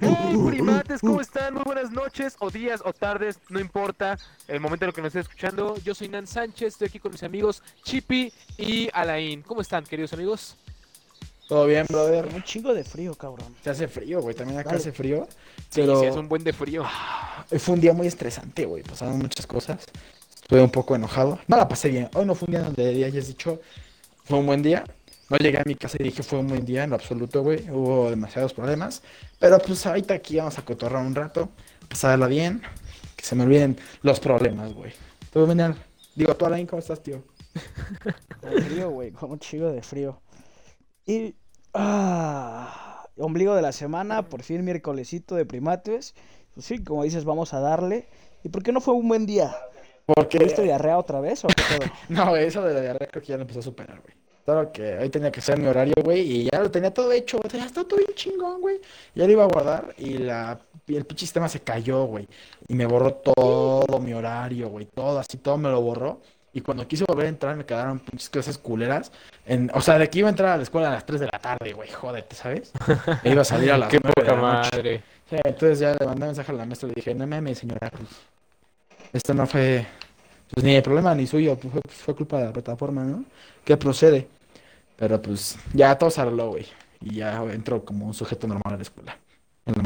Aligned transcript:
Hey, 0.00 0.38
primates, 0.46 1.00
¿cómo 1.02 1.20
están? 1.20 1.52
Muy 1.52 1.62
buenas 1.64 1.90
noches, 1.90 2.36
o 2.38 2.50
días, 2.50 2.80
o 2.82 2.94
tardes, 2.94 3.38
no 3.50 3.60
importa 3.60 4.18
el 4.48 4.60
momento 4.60 4.86
en 4.86 4.88
el 4.88 4.94
que 4.94 5.02
nos 5.02 5.08
esté 5.08 5.20
escuchando. 5.20 5.76
Yo 5.84 5.94
soy 5.94 6.08
Nan 6.08 6.26
Sánchez, 6.26 6.68
estoy 6.68 6.88
aquí 6.88 6.98
con 6.98 7.12
mis 7.12 7.22
amigos 7.22 7.62
Chippy 7.84 8.32
y 8.56 8.88
Alain. 8.94 9.42
¿Cómo 9.42 9.60
están, 9.60 9.84
queridos 9.84 10.14
amigos? 10.14 10.56
Todo 11.48 11.66
bien, 11.66 11.84
brother. 11.86 12.26
Un 12.34 12.42
chingo 12.44 12.72
de 12.72 12.82
frío, 12.82 13.14
cabrón. 13.14 13.54
Se 13.62 13.68
hace 13.68 13.86
frío, 13.86 14.22
güey. 14.22 14.34
También 14.34 14.58
acá 14.58 14.70
Vale. 14.70 14.80
hace 14.80 14.92
frío. 14.92 15.28
Sí, 15.68 15.82
Pero 15.82 16.00
sí, 16.00 16.06
es 16.06 16.16
un 16.16 16.28
buen 16.28 16.44
de 16.44 16.54
frío. 16.54 16.84
fue 17.58 17.74
un 17.74 17.80
día 17.80 17.92
muy 17.92 18.06
estresante, 18.06 18.64
güey. 18.64 18.82
Pasaron 18.84 19.18
muchas 19.18 19.46
cosas. 19.46 19.84
Estuve 20.34 20.62
un 20.62 20.70
poco 20.70 20.94
enojado. 20.96 21.38
No 21.46 21.58
la 21.58 21.68
pasé 21.68 21.90
bien. 21.90 22.08
Hoy 22.14 22.24
no 22.24 22.34
fue 22.34 22.46
un 22.46 22.52
día 22.52 22.62
donde 22.62 22.98
ya 22.98 23.06
hayas 23.06 23.26
dicho 23.26 23.60
fue 24.30 24.38
un 24.38 24.46
buen 24.46 24.62
día. 24.62 24.84
No 25.30 25.36
llegué 25.36 25.58
a 25.58 25.62
mi 25.64 25.76
casa 25.76 25.96
y 26.00 26.02
dije 26.02 26.24
fue 26.24 26.40
un 26.40 26.48
buen 26.48 26.64
día 26.64 26.82
en 26.82 26.90
lo 26.90 26.96
absoluto, 26.96 27.42
güey. 27.42 27.70
Hubo 27.70 28.10
demasiados 28.10 28.52
problemas. 28.52 29.02
Pero 29.38 29.58
pues 29.58 29.86
ahorita 29.86 30.12
aquí 30.12 30.38
vamos 30.38 30.58
a 30.58 30.64
cotorrar 30.64 31.06
un 31.06 31.14
rato. 31.14 31.50
Pasarla 31.88 32.26
bien. 32.26 32.62
Que 33.14 33.24
se 33.24 33.36
me 33.36 33.44
olviden 33.44 33.78
los 34.02 34.18
problemas, 34.18 34.74
güey. 34.74 34.92
Todo 35.32 35.46
bien. 35.46 35.76
Digo, 36.16 36.34
tú, 36.34 36.46
Alain, 36.46 36.66
¿cómo 36.66 36.80
estás, 36.80 37.00
tío? 37.00 37.22
Con 38.40 38.62
frío, 38.62 38.90
güey, 38.90 39.12
con 39.12 39.30
un 39.30 39.38
chingo 39.38 39.70
de 39.70 39.82
frío. 39.82 40.20
Y. 41.06 41.36
Ah, 41.74 43.06
ombligo 43.16 43.54
de 43.54 43.62
la 43.62 43.72
semana, 43.72 44.22
por 44.22 44.42
fin 44.42 44.64
miércolesito 44.64 45.36
de 45.36 45.46
primates. 45.46 46.14
Pues 46.54 46.66
sí, 46.66 46.82
como 46.82 47.04
dices, 47.04 47.24
vamos 47.24 47.54
a 47.54 47.60
darle. 47.60 48.08
¿Y 48.42 48.48
por 48.48 48.64
qué 48.64 48.72
no 48.72 48.80
fue 48.80 48.94
un 48.94 49.06
buen 49.06 49.26
día? 49.26 49.54
Porque... 50.06 50.38
¿Tuviste 50.38 50.62
diarrea 50.62 50.98
otra 50.98 51.20
vez 51.20 51.44
o 51.44 51.48
qué 51.48 51.62
pedo? 51.78 51.92
No, 52.08 52.34
eso 52.34 52.62
de 52.62 52.74
la 52.74 52.80
diarrea 52.80 53.08
creo 53.08 53.22
que 53.22 53.28
ya 53.28 53.36
lo 53.36 53.42
empezó 53.42 53.60
a 53.60 53.62
superar, 53.62 54.00
güey. 54.00 54.19
Claro 54.44 54.72
que 54.72 54.98
hoy 54.98 55.08
tenía 55.10 55.30
que 55.30 55.40
ser 55.40 55.58
mi 55.58 55.66
horario, 55.66 55.94
güey, 56.02 56.20
y 56.20 56.48
ya 56.50 56.60
lo 56.60 56.70
tenía 56.70 56.92
todo 56.92 57.12
hecho, 57.12 57.38
güey, 57.38 57.52
ya 57.52 57.66
está 57.66 57.84
todo 57.84 57.98
bien 57.98 58.10
chingón, 58.14 58.60
güey. 58.60 58.80
Ya 59.14 59.26
lo 59.26 59.32
iba 59.32 59.44
a 59.44 59.48
guardar 59.48 59.94
y 59.98 60.18
la, 60.18 60.58
y 60.86 60.96
el 60.96 61.04
pinche 61.04 61.26
sistema 61.26 61.48
se 61.48 61.60
cayó, 61.60 62.04
güey. 62.04 62.26
Y 62.68 62.74
me 62.74 62.86
borró 62.86 63.14
todo 63.14 63.98
mi 64.00 64.12
horario, 64.12 64.68
güey, 64.68 64.86
todo, 64.86 65.18
así, 65.18 65.36
todo 65.38 65.56
me 65.58 65.68
lo 65.70 65.80
borró. 65.80 66.20
Y 66.52 66.62
cuando 66.62 66.88
quise 66.88 67.04
volver 67.06 67.26
a 67.26 67.28
entrar 67.28 67.54
me 67.54 67.64
quedaron 67.64 68.00
pinches 68.00 68.28
clases 68.28 68.58
culeras. 68.58 69.12
En, 69.46 69.70
o 69.72 69.80
sea, 69.80 69.98
de 69.98 70.10
que 70.10 70.18
iba 70.18 70.28
a 70.28 70.30
entrar 70.30 70.50
a 70.50 70.56
la 70.56 70.64
escuela 70.64 70.88
a 70.88 70.92
las 70.94 71.06
3 71.06 71.20
de 71.20 71.26
la 71.26 71.38
tarde, 71.38 71.72
güey, 71.72 71.88
jódete, 71.90 72.34
¿sabes? 72.34 72.72
E 73.22 73.30
iba 73.30 73.42
a 73.42 73.44
salir 73.44 73.70
a 73.70 73.78
las 73.78 73.88
Qué 73.88 74.00
9 74.02 74.12
de 74.16 74.22
poca 74.22 74.34
la 74.34 74.42
noche. 74.42 74.70
madre. 74.76 75.02
Sí, 75.28 75.36
entonces 75.44 75.78
ya 75.78 75.94
le 75.94 76.06
mandé 76.06 76.26
mensaje 76.26 76.50
a 76.50 76.54
la 76.56 76.64
maestra 76.64 76.88
y 76.88 76.90
le 76.90 76.94
dije, 76.96 77.14
no 77.14 77.24
mames, 77.24 77.58
señora, 77.58 77.88
esto 79.12 79.32
no 79.32 79.46
fue, 79.46 79.86
pues 80.52 80.64
ni 80.64 80.74
el 80.74 80.82
problema 80.82 81.14
ni 81.14 81.26
suyo, 81.26 81.56
pues, 81.56 81.72
fue, 81.72 81.82
fue 81.88 82.16
culpa 82.16 82.38
de 82.38 82.46
la 82.46 82.52
plataforma, 82.52 83.04
¿no? 83.04 83.24
¿Qué 83.64 83.76
procede? 83.76 84.28
Pero 84.96 85.20
pues 85.20 85.58
ya 85.72 85.96
todo 85.96 86.10
se 86.10 86.20
arregló, 86.20 86.50
güey, 86.50 86.66
y 87.00 87.16
ya 87.16 87.42
entró 87.44 87.84
como 87.84 88.06
un 88.06 88.14
sujeto 88.14 88.46
normal 88.46 88.74
a 88.74 88.76
la 88.76 88.82
escuela. 88.82 89.16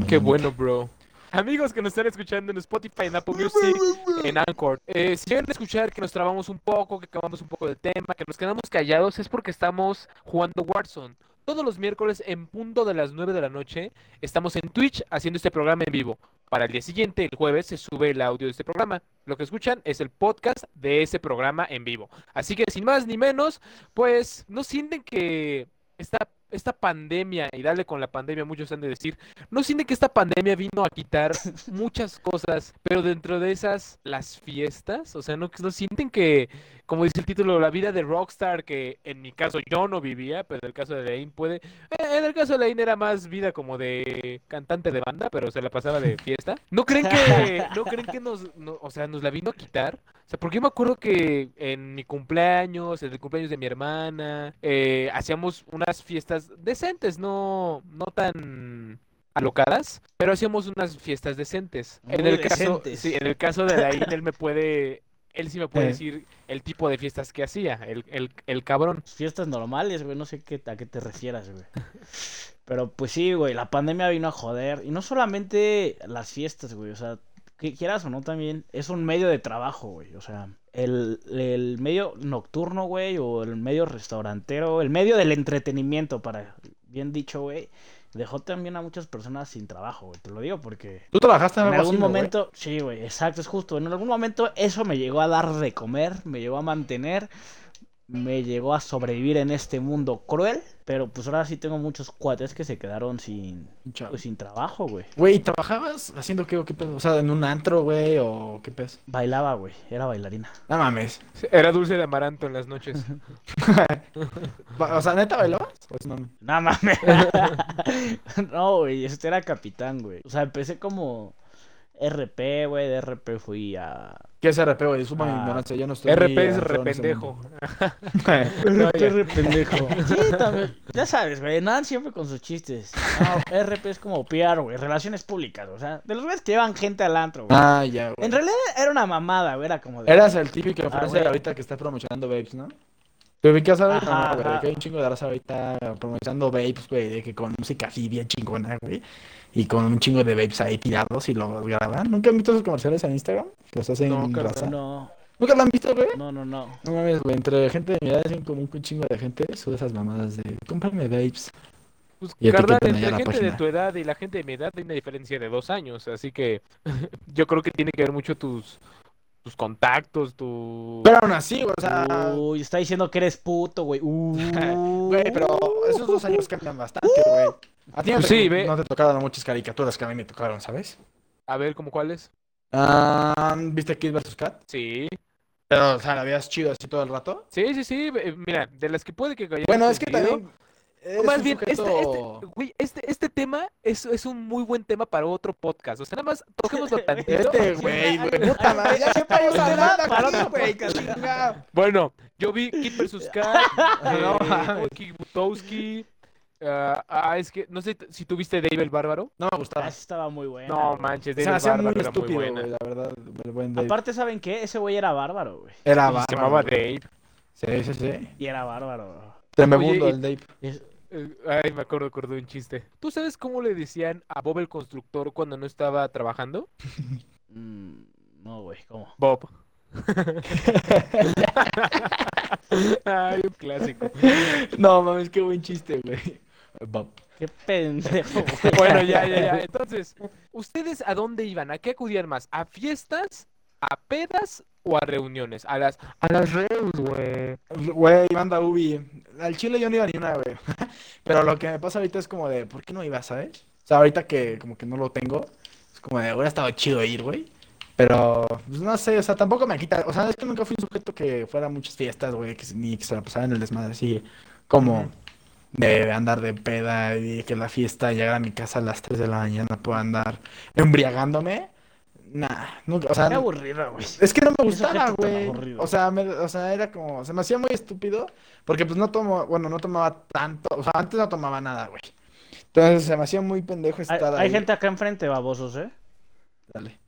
Qué 0.09 0.19
bueno, 0.19 0.51
bro. 0.53 0.89
Amigos 1.31 1.73
que 1.73 1.83
nos 1.83 1.91
están 1.91 2.07
escuchando 2.07 2.53
en 2.53 2.59
Spotify, 2.59 3.07
en 3.07 3.17
Apple 3.17 3.35
Music, 3.35 3.77
en 4.23 4.39
Anchor. 4.39 4.81
Eh, 4.87 5.17
si 5.17 5.31
llegan 5.31 5.45
a 5.49 5.53
escuchar 5.53 5.93
que 5.93 6.01
nos 6.01 6.13
trabamos 6.13 6.49
un 6.49 6.61
poco, 6.61 7.01
que 7.01 7.07
acabamos 7.07 7.43
un 7.43 7.49
poco 7.49 7.67
del 7.67 7.77
tema, 7.77 8.15
que 8.17 8.25
nos 8.25 8.39
quedamos 8.39 8.63
callados, 8.71 9.19
es 9.19 9.29
porque 9.29 9.51
estamos 9.51 10.09
jugando 10.25 10.63
Warzone. 10.63 11.17
Todos 11.45 11.63
los 11.63 11.79
miércoles 11.79 12.23
en 12.27 12.47
punto 12.47 12.87
de 12.87 12.95
las 12.95 13.13
9 13.13 13.35
de 13.35 13.41
la 13.43 13.51
noche 13.51 13.93
estamos 14.23 14.57
en 14.57 14.67
Twitch 14.71 15.05
haciendo 15.11 15.37
este 15.37 15.51
programa 15.51 15.85
en 15.87 15.93
vivo. 15.93 16.19
Para 16.49 16.65
el 16.65 16.73
día 16.73 16.81
siguiente, 16.81 17.29
el 17.31 17.37
jueves, 17.37 17.67
se 17.67 17.77
sube 17.77 18.11
el 18.11 18.23
audio 18.23 18.47
de 18.47 18.53
este 18.53 18.65
programa. 18.65 19.03
Lo 19.27 19.37
que 19.37 19.43
escuchan 19.43 19.83
es 19.85 20.01
el 20.01 20.09
podcast 20.09 20.65
de 20.75 21.03
ese 21.03 21.21
programa 21.21 21.67
en 21.69 21.85
vivo. 21.85 22.09
Así 22.33 22.57
que 22.57 22.65
sin 22.73 22.85
más 22.85 23.07
ni 23.07 23.19
menos, 23.19 23.61
pues 23.93 24.47
no 24.49 24.65
sienten 24.65 25.03
que 25.03 25.69
esta, 25.99 26.29
esta 26.55 26.73
pandemia, 26.73 27.49
y 27.53 27.63
darle 27.63 27.85
con 27.85 28.01
la 28.01 28.07
pandemia, 28.07 28.45
muchos 28.45 28.71
han 28.73 28.81
de 28.81 28.89
decir, 28.89 29.17
no 29.51 29.63
sienten 29.63 29.87
que 29.87 29.95
esta 29.95 30.09
pandemia 30.09 30.57
vino 30.57 30.85
a 30.85 30.89
quitar 30.89 31.33
muchas 31.73 32.19
cosas, 32.19 32.73
pero 32.83 33.03
dentro 33.03 33.41
de 33.41 33.53
esas, 33.53 33.99
las 34.05 34.41
fiestas, 34.41 35.15
o 35.17 35.23
sea, 35.23 35.37
no, 35.37 35.51
no 35.61 35.71
sienten 35.71 36.11
que, 36.11 36.49
como 36.87 37.05
dice 37.05 37.21
el 37.21 37.27
título, 37.27 37.59
la 37.61 37.71
vida 37.71 37.93
de 37.93 38.03
Rockstar, 38.03 38.65
que 38.65 38.99
en 39.05 39.23
mi 39.23 39.33
caso 39.33 39.59
yo 39.71 39.89
no 39.89 40.01
vivía, 40.01 40.45
pero 40.45 40.61
en 40.63 40.69
el 40.69 40.75
caso 40.75 40.95
de 40.95 41.05
Lane 41.05 41.33
puede, 41.35 41.57
eh, 41.57 41.61
en 42.19 42.25
el 42.25 42.35
caso 42.35 42.57
de 42.59 42.69
Lane 42.69 42.83
era 42.83 42.97
más 42.97 43.29
vida 43.29 43.53
como 43.53 43.79
de 43.79 44.41
cantante 44.49 44.91
de 44.91 45.01
banda, 45.05 45.29
pero 45.31 45.51
se 45.51 45.63
la 45.63 45.71
pasaba 45.71 46.01
de 46.01 46.17
fiesta. 46.19 46.55
¿No 46.71 46.85
creen 46.85 47.07
que, 47.09 47.65
no 47.75 47.85
creen 47.85 48.07
que 48.07 48.21
nos, 48.21 48.55
no- 48.57 48.79
o 48.81 48.91
sea, 48.91 49.07
nos 49.07 49.23
la 49.23 49.31
vino 49.31 49.51
a 49.51 49.55
quitar? 49.55 49.99
O 50.27 50.29
sea, 50.29 50.39
porque 50.39 50.55
yo 50.57 50.63
me 50.63 50.69
acuerdo 50.69 50.97
que 50.97 51.51
en 51.57 51.95
mi 51.95 52.05
cumpleaños, 52.05 53.03
en 53.03 53.13
el 53.13 53.21
cumpleaños 53.21 53.51
de 53.51 53.59
mi 53.59 53.67
hermana, 53.67 54.55
eh, 54.63 55.11
hacíamos 55.13 55.65
unas 55.71 56.03
fiestas 56.03 56.44
decentes, 56.59 57.19
no, 57.19 57.83
no 57.87 58.07
tan 58.07 59.01
alocadas, 59.35 60.01
pero 60.17 60.33
hacíamos 60.33 60.67
unas 60.69 60.97
fiestas 60.99 61.37
decentes. 61.37 62.01
En 62.09 62.27
el 62.27 62.41
caso, 62.41 62.57
decentes. 62.79 63.01
sí, 63.01 63.15
en 63.15 63.27
el 63.27 63.37
caso 63.37 63.65
de 63.67 63.77
Laín, 63.77 64.05
él 64.11 64.23
me 64.23 64.33
puede, 64.33 65.03
él 65.35 65.51
sí 65.51 65.59
me 65.59 65.69
puede 65.69 65.87
Eh. 65.87 65.89
decir 65.89 66.27
el 66.49 66.63
tipo 66.63 66.89
de 66.89 66.99
fiestas 66.99 67.33
que 67.33 67.43
hacía, 67.43 67.75
el, 67.87 68.05
el, 68.09 68.31
el 68.47 68.63
cabrón. 68.65 69.03
Fiestas 69.07 69.49
normales, 69.49 70.03
güey, 70.05 70.17
no 70.17 70.25
sé 70.27 70.41
qué, 70.43 70.63
a 70.67 70.77
qué 70.77 70.87
te 70.87 71.01
refieras, 71.01 71.51
güey. 71.51 71.65
Pero 72.65 72.91
pues 72.93 73.13
sí, 73.13 73.35
güey, 73.35 73.53
la 73.55 73.71
pandemia 73.71 74.09
vino 74.09 74.29
a 74.29 74.33
joder. 74.33 74.83
Y 74.85 74.91
no 74.91 75.03
solamente 75.03 75.99
las 76.07 76.31
fiestas, 76.33 76.75
güey, 76.75 76.93
o 76.93 76.97
sea, 76.97 77.19
que 77.59 77.75
quieras 77.75 78.05
o 78.05 78.11
no 78.11 78.21
también, 78.23 78.65
es 78.73 78.89
un 78.89 79.05
medio 79.05 79.29
de 79.29 79.39
trabajo, 79.39 79.89
güey. 79.89 80.15
O 80.15 80.21
sea, 80.21 80.49
el, 80.75 81.21
el 81.31 81.79
medio 81.79 82.15
nocturno, 82.21 82.85
güey, 82.85 83.17
o 83.19 83.43
el 83.43 83.57
medio 83.57 83.87
restaurantero, 83.87 84.83
el 84.83 84.91
medio 84.91 85.17
del 85.17 85.33
entretenimiento, 85.33 86.21
para 86.21 86.57
bien 86.89 87.13
dicho, 87.13 87.43
güey, 87.43 87.71
dejó 88.13 88.41
también 88.41 88.77
a 88.77 88.83
muchas 88.83 89.07
personas 89.07 89.49
sin 89.49 89.67
trabajo, 89.67 90.07
güey. 90.07 90.19
Te 90.21 90.31
lo 90.31 90.41
digo 90.41 90.61
porque 90.61 91.03
¿Tú 91.11 91.21
trabajaste 91.21 91.61
en 91.61 91.69
algún 91.69 91.99
momento, 91.99 92.51
sí, 92.55 92.81
güey, 92.81 93.05
exacto, 93.05 93.41
es 93.41 93.47
justo. 93.47 93.79
En 93.79 93.87
algún 93.87 94.09
momento 94.09 94.53
eso 94.57 94.85
me 94.85 94.99
llegó 94.99 95.21
a 95.21 95.29
dar 95.29 95.55
de 95.55 95.73
comer, 95.73 96.15
me 96.25 96.41
llegó 96.41 96.59
a 96.59 96.63
mantener, 96.63 97.29
me 98.09 98.43
llegó 98.43 98.75
a 98.75 98.81
sobrevivir 98.81 99.37
en 99.37 99.51
este 99.51 99.81
mundo 99.81 100.25
cruel. 100.27 100.61
Pero 100.85 101.09
pues 101.09 101.27
ahora 101.27 101.47
sí 101.47 101.57
tengo 101.57 101.79
muchos 101.79 102.11
cuates 102.11 102.53
que 102.53 102.63
se 102.63 102.77
quedaron 102.77 103.19
sin, 103.19 103.69
pues, 104.11 104.21
sin 104.21 104.37
trabajo, 104.37 104.87
güey. 104.87 105.07
Güey, 105.17 105.39
¿trabajabas 105.39 106.13
haciendo 106.15 106.47
qué 106.47 106.59
o 106.59 106.67
qué 106.67 106.75
pedo? 106.75 106.97
O 106.97 107.01
sea, 107.01 107.19
en 107.19 107.31
un 107.31 107.43
antro, 107.43 107.83
güey, 107.83 108.19
o 108.19 108.61
qué 108.63 108.71
pedo? 108.71 108.89
Bailaba, 109.07 109.55
güey, 109.55 109.73
era 109.91 110.05
bailarina. 110.05 110.51
No 110.69 110.77
mames. 110.77 111.23
Era 111.51 111.73
dulce 111.73 111.97
de 111.97 112.03
amaranto 112.03 112.47
en 112.47 112.53
las 112.53 112.67
noches. 112.67 113.03
O 114.79 115.01
sea, 115.01 115.15
¿neta 115.15 115.37
bailabas? 115.37 115.73
O 115.91 115.97
es 115.99 116.07
mame? 116.07 116.29
No 116.41 116.61
mames. 116.61 116.99
no, 118.53 118.79
güey, 118.79 119.05
este 119.05 119.29
era 119.29 119.41
capitán, 119.41 120.01
güey. 120.01 120.21
O 120.25 120.29
sea, 120.29 120.43
empecé 120.43 120.79
como 120.79 121.35
RP, 122.01 122.67
güey, 122.69 122.89
de 122.89 123.01
RP 123.01 123.39
fui 123.39 123.77
a... 123.77 124.15
¿Qué 124.41 124.49
es 124.51 124.63
RP, 124.63 124.83
güey? 124.87 125.05
Suma 125.05 125.25
mi 125.27 125.33
Ah. 125.33 125.39
ignorancia, 125.43 125.77
yo 125.77 125.87
no 125.87 125.93
estoy 125.95 126.13
RP 126.15 126.37
es 126.49 126.57
rependejo. 126.59 127.35
mundo. 128.67 128.89
RP 128.91 129.11
re 129.11 129.25
pendejo. 129.25 129.89
Sí, 130.07 130.17
también. 130.37 130.77
Ya 130.93 131.07
sabes, 131.07 131.41
güey. 131.41 131.61
Nan 131.63 131.85
siempre 131.85 132.13
con 132.13 132.27
sus 132.29 132.43
chistes. 132.43 132.93
No, 133.21 133.63
RP 133.63 133.87
es 133.91 133.99
como 133.99 134.25
PR, 134.25 134.61
güey. 134.61 134.77
Relaciones 134.77 135.23
públicas. 135.23 135.69
O 135.69 135.79
sea, 135.79 136.03
de 136.05 136.15
los 136.15 136.25
güeyes 136.25 136.43
que 136.43 136.53
llevan 136.53 136.75
gente 136.75 137.05
al 137.05 137.17
antro, 137.17 137.47
güey. 137.47 137.59
Ah, 137.59 137.85
ya, 137.87 138.11
güey. 138.11 138.27
En 138.27 138.33
realidad 138.33 138.55
era 138.77 138.91
una 138.91 139.07
mamada, 139.07 139.55
güey. 139.55 139.65
Era 139.67 139.81
como 139.81 140.03
de. 140.03 140.13
Eras 140.13 140.35
el 140.35 140.51
típico 140.51 140.83
Ah, 140.83 140.87
influencer 140.87 141.21
güey. 141.21 141.27
ahorita 141.29 141.55
que 141.55 141.61
está 141.63 141.77
promocionando 141.79 142.29
vapes, 142.29 142.55
¿no? 142.55 142.69
¿Te 143.41 143.51
ubicas 143.51 143.79
a 143.81 144.35
güey, 144.35 144.61
que 144.61 144.67
hay 144.69 144.73
un 144.75 144.81
chingo 144.81 145.01
de 145.03 145.09
raza 145.09 145.27
ahorita 145.27 145.79
promocionando 146.01 146.51
vapes, 146.51 146.89
güey, 146.89 147.09
de 147.11 147.23
que 147.23 147.35
con 147.35 147.55
música 147.59 147.87
así 147.89 148.09
bien 148.09 148.27
chingona, 148.27 148.79
güey. 148.81 149.03
Y 149.55 149.67
con 149.67 149.85
un 149.85 149.99
chingo 150.01 150.25
de 150.25 150.35
vapes 150.35 150.61
ahí 150.61 150.79
tirados 150.79 151.29
y 151.29 151.35
los 151.35 151.65
graban. 151.65 152.11
¿Nunca 152.11 152.31
han 152.31 152.37
visto 152.37 152.53
esos 152.53 152.65
comerciales 152.65 153.05
en 153.05 153.13
Instagram? 153.13 153.47
Que 153.71 153.79
los 153.79 153.91
hacen 153.91 154.09
No, 154.09 154.29
raza. 154.43 154.69
No, 154.69 155.11
¿Nunca 155.39 155.55
lo 155.55 155.63
han 155.63 155.69
visto, 155.69 155.95
güey? 155.95 156.09
no, 156.17 156.33
no, 156.33 156.45
no. 156.45 156.69
No 156.85 156.93
mames, 156.93 157.21
güey, 157.23 157.37
entre 157.37 157.71
gente 157.71 157.93
de 157.93 157.99
mi 158.03 158.11
edad, 158.11 158.23
hacen 158.25 158.43
como 158.43 158.63
un 158.63 158.83
chingo 158.83 159.05
de 159.09 159.19
gente, 159.19 159.57
sube 159.57 159.77
esas 159.77 159.93
mamadas 159.93 160.37
de, 160.37 160.57
cómprame 160.67 161.09
vapes. 161.09 161.53
Pues, 162.19 162.33
Y 162.41 162.51
carnal, 162.51 162.79
entre 162.83 163.11
la 163.11 163.17
gente 163.17 163.41
de 163.41 163.53
tu 163.53 163.65
edad 163.65 163.95
y 163.95 164.05
la 164.05 164.15
gente 164.15 164.39
de 164.39 164.45
mi 164.45 164.55
edad 164.55 164.73
hay 164.77 164.83
una 164.83 164.95
diferencia 164.95 165.39
de 165.39 165.49
dos 165.49 165.71
años, 165.71 166.07
así 166.09 166.33
que 166.33 166.63
yo 167.27 167.47
creo 167.47 167.63
que 167.63 167.71
tiene 167.71 167.91
que 167.93 168.03
ver 168.03 168.13
mucho 168.13 168.37
tus, 168.37 168.79
tus 169.43 169.55
contactos, 169.55 170.35
tu... 170.35 171.03
Pero 171.05 171.19
aún 171.19 171.33
así, 171.33 171.63
güey, 171.63 171.75
o 171.77 171.81
sea... 171.81 172.33
Uy, 172.37 172.61
está 172.61 172.79
diciendo 172.79 173.11
que 173.11 173.19
eres 173.19 173.37
puto, 173.37 173.85
güey. 173.85 174.01
Uh. 174.03 174.37
Güey, 175.09 175.33
pero 175.33 175.59
esos 175.89 176.07
dos 176.07 176.25
años 176.25 176.49
cambian 176.49 176.79
bastante, 176.79 177.23
güey. 177.27 177.74
A 177.93 178.03
ti 178.03 178.11
no 178.11 178.17
Pues 178.19 178.29
te, 178.29 178.43
sí, 178.43 178.49
ve. 178.49 178.65
no 178.65 178.77
te 178.77 178.85
tocaron 178.85 179.19
muchas 179.21 179.45
caricaturas 179.45 179.97
que 179.99 180.05
a 180.05 180.09
mí 180.09 180.15
me 180.15 180.25
tocaron, 180.25 180.61
¿sabes? 180.61 180.99
A 181.47 181.57
ver, 181.57 181.75
¿cómo 181.75 181.91
cuáles? 181.91 182.31
Ah, 182.73 183.55
¿Viste 183.59 183.97
Kid 183.99 184.13
vs. 184.13 184.35
Kat? 184.35 184.63
Sí, 184.67 185.09
Pero, 185.69 185.95
o 185.97 186.01
sea, 186.01 186.15
la 186.17 186.25
veías 186.25 186.49
chido 186.49 186.73
así 186.73 186.89
todo 186.89 187.03
el 187.03 187.09
rato. 187.09 187.45
sí, 187.51 187.75
sí, 187.75 187.85
sí, 187.85 188.11
eh, 188.17 188.35
mira, 188.47 188.67
de 188.67 188.89
las 188.89 189.05
que 189.05 189.13
puede 189.13 189.37
que 189.37 189.47
Bueno, 189.67 189.89
es 189.91 189.99
que 189.99 190.07
también. 190.11 190.51
más 191.25 191.43
bien, 191.43 191.59
este, 191.61 191.77
sujeto- 191.77 192.35
este, 192.43 192.47
güey, 192.47 192.75
este, 192.79 193.11
este 193.11 193.29
tema 193.29 193.69
es, 193.83 194.07
es 194.07 194.25
un 194.27 194.47
muy 194.49 194.65
buen 194.65 194.83
tema 194.85 195.05
para 195.07 195.27
otro 195.27 195.53
podcast. 195.53 196.01
O 196.01 196.05
sea, 196.05 196.17
nada 196.17 196.31
más 196.31 196.45
toquémoslo 196.57 196.99
tantito. 197.05 197.33
Este, 197.53 197.75
güey, 197.75 198.17
güey. 198.19 198.31
Puta 198.49 198.75
madre, 198.75 198.99
ya 198.99 199.13
una 199.53 199.69
demanda 199.69 200.09
Para 200.09 200.29
aquí, 200.29 200.37
otro 200.37 200.51
güey. 200.51 200.77
Bueno, 201.73 202.13
yo 202.39 202.53
vi 202.53 202.71
Kid 202.71 202.97
vs. 203.01 203.31
Kat, 203.33 203.57
No 204.21 204.39
eh. 204.79 204.89
Kik 204.95 205.15
Ah, 206.67 207.05
ah, 207.09 207.39
es 207.39 207.51
que 207.53 207.67
no 207.69 207.83
sé 207.83 207.97
si 208.11 208.25
tuviste 208.25 208.61
Dave 208.63 208.83
el 208.83 208.91
Bárbaro. 208.91 209.31
No 209.39 209.47
me 209.47 209.51
Ah, 209.53 209.57
gustaba. 209.59 209.89
esa 209.89 210.01
estaba 210.01 210.29
muy 210.31 210.47
buena. 210.47 210.69
No 210.69 210.97
manches, 210.97 211.37
Dave 211.37 211.49
el 211.49 211.55
hacía 211.55 211.75
muy 211.77 211.85
Bárbaro 211.87 212.01
era 212.01 212.11
muy 212.21 212.33
buena. 212.35 212.63
la 212.63 212.77
verdad. 212.83 213.13
El 213.45 213.51
buen 213.53 213.75
Dave. 213.75 213.87
Aparte, 213.87 214.13
¿saben 214.13 214.41
qué? 214.41 214.63
Ese 214.63 214.79
güey 214.79 214.97
era 214.97 215.13
bárbaro, 215.13 215.61
güey. 215.61 215.75
Era 215.85 216.03
Y 216.03 216.05
bárbaro. 216.07 216.25
se 216.29 216.37
llamaba. 216.37 216.63
Dave. 216.63 217.01
Sí, 217.53 217.85
sí, 217.85 217.95
sí. 217.95 218.29
Y 218.39 218.47
era 218.47 218.65
bárbaro. 218.65 219.35
Y- 219.57 219.63
el 220.03 220.21
Dave. 220.21 220.39
Es- 220.61 220.83
Eh, 221.17 221.33
Ay, 221.47 221.71
me 221.71 221.83
acuerdo, 221.83 222.07
acordé 222.07 222.37
un 222.37 222.47
chiste. 222.47 222.83
¿Tú 222.99 223.09
sabes 223.09 223.37
cómo 223.37 223.63
le 223.63 223.77
decían 223.77 224.25
a 224.27 224.41
Bob 224.41 224.59
el 224.59 224.69
constructor 224.69 225.33
cuando 225.33 225.57
no 225.57 225.65
estaba 225.65 226.09
trabajando? 226.09 226.69
mm, 227.51 227.93
no, 228.43 228.63
güey, 228.63 228.81
¿cómo? 228.89 229.15
Bob. 229.19 229.49
Ay, 233.05 233.41
un 233.45 233.51
clásico. 233.57 234.11
No, 234.79 235.03
mames, 235.03 235.31
qué 235.31 235.41
buen 235.41 235.63
chiste, 235.63 236.01
güey. 236.05 236.41
Bob. 236.87 237.09
Qué 237.39 237.49
pendejo, 237.67 238.41
güey. 238.63 238.73
Bueno, 238.77 239.03
ya, 239.03 239.27
ya, 239.27 239.41
ya. 239.41 239.61
Entonces, 239.61 240.15
¿ustedes 240.53 241.03
a 241.07 241.15
dónde 241.15 241.45
iban? 241.45 241.71
¿A 241.71 241.79
qué 241.79 241.91
acudían 241.91 242.29
más? 242.29 242.49
¿A 242.51 242.65
fiestas, 242.65 243.49
a 243.81 243.97
pedas 243.97 244.63
o 244.83 244.97
a 244.97 245.01
reuniones? 245.01 245.65
A 245.65 245.79
las, 245.79 245.99
a 246.21 246.33
las 246.33 246.53
reus, 246.53 246.93
güey. 246.93 247.57
Güey, 247.93 248.27
manda 248.33 248.61
Ubi. 248.61 249.01
Al 249.41 249.57
Chile 249.57 249.81
yo 249.81 249.91
no 249.91 249.97
iba 249.97 250.07
ni 250.07 250.17
una, 250.17 250.35
güey. 250.35 250.57
Pero 251.25 251.43
lo 251.43 251.59
que 251.59 251.69
me 251.71 251.79
pasa 251.79 251.99
ahorita 251.99 252.19
es 252.19 252.29
como 252.29 252.49
de, 252.49 252.67
¿por 252.67 252.83
qué 252.85 252.93
no 252.93 253.03
iba, 253.03 253.23
sabes? 253.23 253.65
O 253.85 253.87
sea, 253.87 253.97
ahorita 253.99 254.27
que 254.27 254.59
como 254.59 254.77
que 254.79 254.87
no 254.87 254.97
lo 254.97 255.11
tengo, 255.11 255.45
es 255.93 256.01
como 256.01 256.21
de, 256.21 256.33
hubiera 256.33 256.49
estado 256.49 256.71
chido 256.71 257.03
ir, 257.05 257.23
güey. 257.23 257.51
Pero, 257.97 258.47
pues 258.67 258.81
no 258.81 258.97
sé, 258.97 259.19
o 259.19 259.23
sea, 259.23 259.37
tampoco 259.37 259.67
me 259.69 259.79
quita. 259.79 260.05
O 260.07 260.13
sea, 260.13 260.29
es 260.29 260.35
que 260.37 260.45
nunca 260.47 260.65
fui 260.65 260.75
un 260.79 260.87
sujeto 260.89 261.15
que 261.15 261.47
fuera 261.47 261.67
a 261.67 261.71
muchas 261.71 261.95
fiestas, 261.97 262.35
güey, 262.35 262.57
que 262.57 262.65
se- 262.65 262.75
ni 262.75 262.97
que 262.97 263.05
se 263.05 263.15
la 263.15 263.23
pasara 263.23 263.45
en 263.45 263.53
el 263.53 263.61
desmadre, 263.61 263.93
así 263.93 264.23
como. 264.67 265.11
De 265.77 266.13
andar 266.13 266.41
de 266.41 266.55
peda 266.55 267.17
y 267.17 267.43
que 267.43 267.57
la 267.57 267.69
fiesta 267.69 268.13
llegara 268.13 268.37
a 268.37 268.41
mi 268.41 268.53
casa 268.53 268.79
a 268.79 268.83
las 268.83 269.03
3 269.03 269.19
de 269.19 269.27
la 269.29 269.39
mañana, 269.39 269.77
puedo 269.83 269.99
andar 269.99 270.39
embriagándome. 270.75 271.69
Nah, 272.33 272.67
nunca, 272.87 273.09
o 273.11 273.15
sea, 273.15 273.29
Qué 273.29 273.35
aburrido, 273.35 273.93
güey. 273.93 274.05
es 274.21 274.35
que 274.35 274.41
no 274.41 274.53
me 274.59 274.65
gustaba, 274.65 275.11
güey. 275.11 275.49
O 275.79 275.87
sea, 275.87 276.11
me- 276.11 276.29
o 276.29 276.49
sea, 276.49 276.75
era 276.75 276.91
como, 276.91 277.25
se 277.25 277.33
me 277.33 277.43
hacía 277.43 277.59
muy 277.59 277.71
estúpido, 277.73 278.27
porque 278.65 278.85
pues 278.87 278.97
no 278.99 279.11
tomo, 279.11 279.47
bueno, 279.47 279.69
no 279.69 279.79
tomaba 279.79 280.25
tanto, 280.33 280.69
o 280.77 280.83
sea, 280.83 280.93
antes 280.97 281.19
no 281.19 281.29
tomaba 281.29 281.61
nada, 281.61 281.87
güey. 281.89 282.03
Entonces 282.67 283.05
se 283.05 283.17
me 283.17 283.23
hacía 283.23 283.41
muy 283.41 283.63
pendejo 283.63 283.99
Hay, 283.99 284.03
estar 284.03 284.35
hay 284.35 284.47
ahí. 284.47 284.51
gente 284.51 284.73
acá 284.73 284.89
enfrente, 284.89 285.29
babosos, 285.29 285.77
¿eh? 285.77 285.91
Dale. 286.73 286.99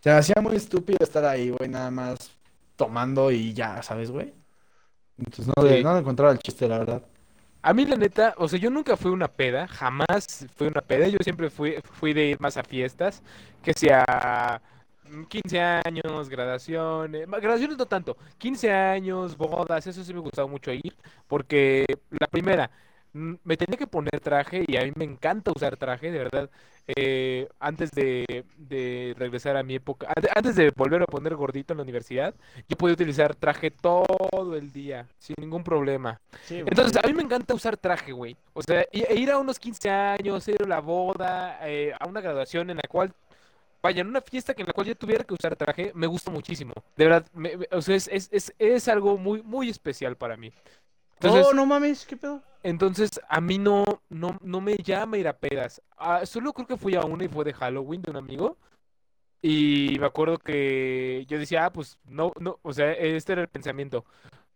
Se 0.00 0.10
me 0.10 0.16
hacía 0.16 0.36
muy 0.40 0.56
estúpido 0.56 0.98
estar 1.02 1.24
ahí, 1.26 1.50
güey, 1.50 1.68
nada 1.68 1.90
más 1.90 2.30
tomando 2.76 3.30
y 3.30 3.52
ya, 3.52 3.82
¿sabes, 3.82 4.10
güey? 4.10 4.32
Entonces 5.18 5.48
no, 5.54 5.68
Sí. 5.68 5.82
no 5.82 5.92
le 5.92 6.00
encontraba 6.00 6.32
el 6.32 6.38
chiste, 6.38 6.66
la 6.66 6.78
verdad. 6.78 7.02
A 7.64 7.72
mí 7.74 7.84
la 7.86 7.96
neta, 7.96 8.34
o 8.38 8.48
sea, 8.48 8.58
yo 8.58 8.70
nunca 8.70 8.96
fui 8.96 9.12
una 9.12 9.28
peda, 9.28 9.68
jamás 9.68 10.46
fui 10.56 10.66
una 10.66 10.80
peda, 10.80 11.06
yo 11.08 11.18
siempre 11.22 11.48
fui, 11.48 11.76
fui 11.84 12.12
de 12.12 12.26
ir 12.30 12.40
más 12.40 12.56
a 12.56 12.64
fiestas, 12.64 13.22
que 13.62 13.72
sea 13.72 14.60
mm, 15.04 15.24
15 15.24 15.60
años, 15.60 16.28
graduaciones, 16.28 17.28
graduaciones 17.28 17.78
no 17.78 17.86
tanto, 17.86 18.16
15 18.38 18.72
años, 18.72 19.36
bodas, 19.36 19.86
eso 19.86 20.02
sí 20.02 20.12
me 20.12 20.18
gustaba 20.20 20.48
mucho 20.48 20.72
ir, 20.72 20.96
porque 21.28 21.86
la 22.10 22.26
primera, 22.26 22.68
mm, 22.68 22.91
me 23.12 23.56
tenía 23.56 23.76
que 23.78 23.86
poner 23.86 24.20
traje 24.20 24.64
y 24.66 24.76
a 24.76 24.82
mí 24.84 24.92
me 24.96 25.04
encanta 25.04 25.52
usar 25.54 25.76
traje, 25.76 26.10
de 26.10 26.18
verdad, 26.18 26.50
eh, 26.96 27.48
antes 27.60 27.90
de, 27.92 28.44
de 28.56 29.14
regresar 29.18 29.56
a 29.56 29.62
mi 29.62 29.74
época, 29.76 30.08
ante- 30.14 30.30
antes 30.34 30.56
de 30.56 30.70
volver 30.76 31.02
a 31.02 31.06
poner 31.06 31.34
gordito 31.36 31.72
en 31.74 31.78
la 31.78 31.82
universidad, 31.84 32.34
yo 32.68 32.76
podía 32.76 32.94
utilizar 32.94 33.34
traje 33.34 33.70
todo 33.70 34.56
el 34.56 34.72
día, 34.72 35.06
sin 35.18 35.36
ningún 35.38 35.62
problema. 35.62 36.20
Sí. 36.40 36.62
Entonces, 36.66 36.96
a 37.02 37.06
mí 37.06 37.14
me 37.14 37.22
encanta 37.22 37.54
usar 37.54 37.76
traje, 37.76 38.12
güey. 38.12 38.36
O 38.54 38.62
sea, 38.62 38.84
e 38.92 39.14
ir 39.14 39.30
a 39.30 39.38
unos 39.38 39.58
15 39.58 39.90
años, 39.90 40.46
ir 40.48 40.62
a 40.62 40.66
la 40.66 40.80
boda, 40.80 41.58
eh, 41.68 41.92
a 41.98 42.06
una 42.06 42.20
graduación 42.20 42.70
en 42.70 42.76
la 42.78 42.82
cual, 42.88 43.12
vaya, 43.82 44.00
en 44.02 44.08
una 44.08 44.20
fiesta 44.20 44.54
que 44.54 44.62
en 44.62 44.68
la 44.68 44.72
cual 44.72 44.86
yo 44.86 44.96
tuviera 44.96 45.24
que 45.24 45.34
usar 45.34 45.56
traje, 45.56 45.92
me 45.94 46.06
gusta 46.06 46.30
muchísimo. 46.30 46.72
De 46.96 47.04
verdad, 47.06 47.26
me- 47.34 47.56
me- 47.56 47.68
o 47.72 47.82
sea, 47.82 47.96
es, 47.96 48.08
es, 48.08 48.28
es, 48.32 48.54
es 48.58 48.88
algo 48.88 49.18
muy, 49.18 49.42
muy 49.42 49.68
especial 49.68 50.16
para 50.16 50.36
mí. 50.36 50.52
Entonces, 51.22 51.46
oh, 51.50 51.54
no 51.54 51.66
mames, 51.66 52.04
¿qué 52.06 52.16
pedo? 52.16 52.42
entonces 52.64 53.10
a 53.28 53.40
mí 53.40 53.58
no, 53.58 53.84
no, 54.08 54.38
no 54.40 54.60
me 54.60 54.76
llama 54.76 55.18
ir 55.18 55.26
a 55.28 55.36
pedas. 55.36 55.82
Ah, 55.96 56.24
solo 56.26 56.52
creo 56.52 56.66
que 56.66 56.76
fui 56.76 56.94
a 56.94 57.00
una 57.00 57.24
y 57.24 57.28
fue 57.28 57.44
de 57.44 57.52
Halloween 57.54 58.02
de 58.02 58.10
un 58.12 58.16
amigo. 58.18 58.56
Y 59.44 59.96
me 59.98 60.06
acuerdo 60.06 60.38
que 60.38 61.24
yo 61.28 61.38
decía, 61.38 61.64
ah, 61.66 61.72
pues 61.72 61.98
no, 62.04 62.32
no, 62.38 62.58
o 62.62 62.72
sea, 62.72 62.92
este 62.92 63.32
era 63.32 63.42
el 63.42 63.48
pensamiento. 63.48 64.04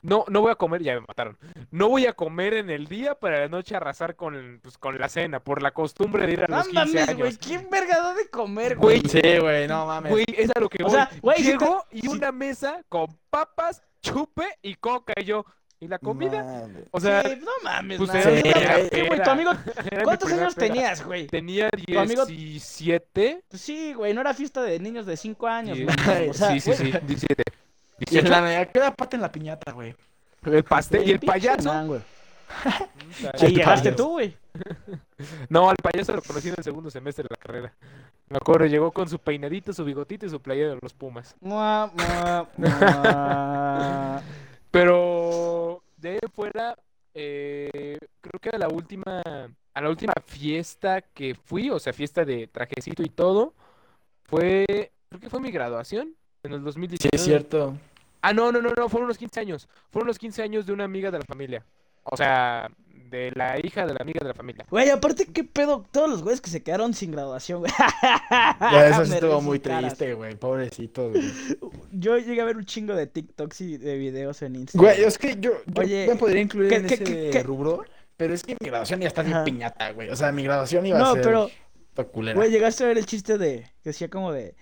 No, 0.03 0.25
no 0.29 0.43
voy 0.43 0.53
a 0.53 0.55
comer, 0.55 0.83
ya 0.85 0.95
me 0.95 1.01
mataron. 1.01 1.37
No 1.73 1.89
voy 1.89 2.07
a 2.07 2.13
comer 2.13 2.55
en 2.55 2.71
el 2.71 2.87
día 2.87 3.17
para 3.19 3.41
la 3.41 3.49
noche 3.49 3.75
arrasar 3.75 4.15
con, 4.15 4.61
pues, 4.63 4.79
con 4.79 4.97
la 5.01 5.09
cena, 5.09 5.41
por 5.41 5.61
la 5.63 5.73
costumbre 5.73 6.25
de 6.29 6.33
ir 6.35 6.45
a 6.45 6.47
No 6.47 6.59
los 6.59 6.69
15 6.69 6.79
mames, 6.85 7.07
güey. 7.17 7.27
años. 7.29 7.39
¿Quién 7.39 7.69
verga 7.71 8.01
da 8.01 8.15
de 8.15 8.29
comer, 8.29 8.77
Güey? 8.77 9.01
Sí, 9.09 9.21
güey, 9.41 9.67
no 9.67 9.87
mames. 9.87 10.13
Güey, 10.13 10.25
es 10.37 10.51
a 10.55 10.61
lo 10.61 10.69
que 10.69 10.85
O 10.85 10.87
voy. 10.87 10.95
sea, 10.95 11.11
güey, 11.21 11.39
si 11.39 11.45
te- 11.45 11.51
Llego 11.53 11.85
y 11.91 12.01
si- 12.03 12.09
una 12.09 12.31
mesa 12.31 12.85
con 12.89 13.09
papas, 13.31 13.83
chupe 14.01 14.47
y 14.63 14.77
coca. 14.77 15.15
Y 15.17 15.25
yo, 15.25 15.45
¿y 15.81 15.89
la 15.89 15.99
comida? 15.99 16.43
Mames. 16.43 16.85
O 16.91 17.01
sea, 17.01 17.23
Sí, 17.23 17.39
no 17.41 17.51
mames, 17.65 17.99
pues 17.99 18.15
era 18.15 18.77
Sí, 18.91 19.07
güey, 19.07 19.23
tu 19.23 19.31
amigo, 19.31 19.51
¿cuántos 20.05 20.33
años 20.33 20.55
tenías, 20.55 21.05
güey? 21.05 21.27
Tenía 21.27 21.71
Tu 21.71 21.99
amigo- 21.99 22.27
17. 22.27 23.43
Pues 23.49 23.63
sí, 23.63 23.93
güey, 23.95 24.15
no 24.15 24.21
era 24.21 24.35
fiesta 24.35 24.63
de 24.63 24.79
niños 24.79 25.07
de 25.07 25.17
5 25.17 25.47
años, 25.47 25.77
Sí, 25.79 25.85
güey. 25.85 26.29
O 26.31 26.35
sea, 26.35 26.51
sí, 26.51 26.61
sí, 26.61 26.71
güey, 26.71 26.93
sí, 26.93 26.99
17. 27.07 27.43
Y 27.99 28.19
en 28.19 28.25
18. 28.25 28.29
la 28.29 28.67
¿qué 28.67 28.81
parte 28.97 29.17
en 29.17 29.23
la 29.23 29.33
piñata, 29.33 29.73
güey? 29.73 29.95
El 30.45 30.63
pastel 30.65 31.09
y 31.09 31.13
el 31.13 31.21
payaso. 31.21 31.87
güey. 31.87 32.01
Sí, 33.37 33.47
llegaste 33.49 33.93
tú, 33.93 34.11
güey. 34.11 34.37
No, 35.49 35.69
al 35.69 35.77
payaso 35.77 36.13
lo 36.15 36.23
conocí 36.23 36.49
en 36.49 36.55
el 36.57 36.65
segundo 36.65 36.91
semestre 36.91 37.25
de 37.25 37.29
la 37.31 37.37
carrera. 37.37 37.75
Me 38.29 38.37
acuerdo, 38.37 38.67
llegó 38.67 38.93
con 38.93 39.09
su 39.09 39.19
peinadito, 39.19 39.73
su 39.73 39.85
bigotito 39.85 40.27
y 40.27 40.31
su 40.31 40.41
playera 40.41 40.71
de 40.71 40.79
los 40.81 40.95
Pumas. 40.95 41.35
Mua, 41.41 41.91
mua, 41.95 42.49
mua. 42.57 44.23
Pero 44.77 45.83
de 45.97 46.11
ahí 46.11 46.19
fuera, 46.35 46.77
eh, 47.15 47.97
creo 48.21 48.39
que 48.39 48.51
a 48.51 48.59
la 48.59 48.69
última, 48.69 49.23
a 49.73 49.81
la 49.81 49.89
última 49.89 50.13
fiesta 50.27 51.01
que 51.01 51.35
fui, 51.35 51.71
o 51.71 51.79
sea, 51.79 51.95
fiesta 51.95 52.27
de 52.27 52.47
trajecito 52.47 53.03
y 53.03 53.09
todo, 53.09 53.55
fue, 54.25 54.93
creo 55.09 55.21
que 55.21 55.31
fue 55.31 55.41
mi 55.41 55.51
graduación 55.51 56.15
en 56.43 56.53
el 56.53 56.59
Sí, 56.59 56.65
2019. 56.65 57.17
es 57.17 57.25
cierto. 57.25 57.75
Ah, 58.21 58.35
no, 58.35 58.53
no, 58.53 58.61
no, 58.61 58.75
no, 58.77 58.89
fueron 58.91 59.09
los 59.09 59.17
15 59.17 59.41
años. 59.41 59.67
Fueron 59.91 60.09
los 60.09 60.19
15 60.19 60.43
años 60.43 60.67
de 60.67 60.75
una 60.75 60.85
amiga 60.85 61.11
de 61.11 61.21
la 61.21 61.25
familia. 61.25 61.65
O 62.11 62.17
sea, 62.17 62.71
de 63.11 63.31
la 63.37 63.59
hija 63.65 63.87
de 63.87 63.95
la 63.95 63.99
amiga 64.01 64.19
de 64.21 64.29
la 64.29 64.35
familia. 64.35 64.67
Güey, 64.69 64.91
aparte, 64.91 65.27
¿qué 65.27 65.45
pedo? 65.45 65.85
Todos 65.93 66.11
los 66.11 66.23
güeyes 66.23 66.41
que 66.41 66.51
se 66.51 66.63
quedaron 66.63 66.93
sin 66.93 67.13
graduación, 67.13 67.61
güey. 67.61 67.73
Ya, 68.61 68.89
eso 68.89 69.05
sí 69.07 69.13
estuvo 69.15 69.41
muy 69.41 69.61
caras. 69.61 69.95
triste, 69.97 70.15
güey. 70.15 70.35
Pobrecito, 70.35 71.11
güey. 71.11 71.23
Yo 71.93 72.19
llegué 72.19 72.41
a 72.41 72.45
ver 72.45 72.57
un 72.57 72.65
chingo 72.65 72.95
de 72.95 73.07
TikToks 73.07 73.61
y 73.61 73.77
de 73.79 73.97
videos 73.97 74.43
en 74.43 74.57
Instagram. 74.57 74.93
Güey, 74.95 75.05
es 75.07 75.19
que 75.19 75.37
yo, 75.39 75.53
yo 75.67 75.83
Oye, 75.83 76.07
me 76.09 76.17
podría 76.17 76.43
incluir 76.43 76.69
¿qué- 76.69 76.77
en 76.77 76.87
qué- 76.87 76.95
ese 76.95 77.05
qué- 77.05 77.31
qué? 77.33 77.43
rubro, 77.43 77.85
pero 78.17 78.35
es 78.35 78.43
que 78.43 78.57
mi 78.61 78.67
graduación 78.69 79.01
ya 79.01 79.09
está 79.09 79.23
bien 79.23 79.45
piñata, 79.45 79.93
güey. 79.93 80.11
O 80.11 80.17
sea, 80.17 80.33
mi 80.33 80.43
graduación 80.43 80.85
iba 80.87 80.99
No, 80.99 81.11
a 81.11 81.13
ser 81.15 81.23
pero- 81.23 81.51
toda 81.95 82.09
culera. 82.09 82.37
Güey, 82.37 82.51
llegaste 82.51 82.85
a 82.85 82.89
ver 82.89 82.99
el 82.99 83.07
chiste 83.07 83.39
de. 83.39 83.63
Que 83.83 83.91
decía 83.91 84.09
como 84.11 84.33
de. 84.33 84.55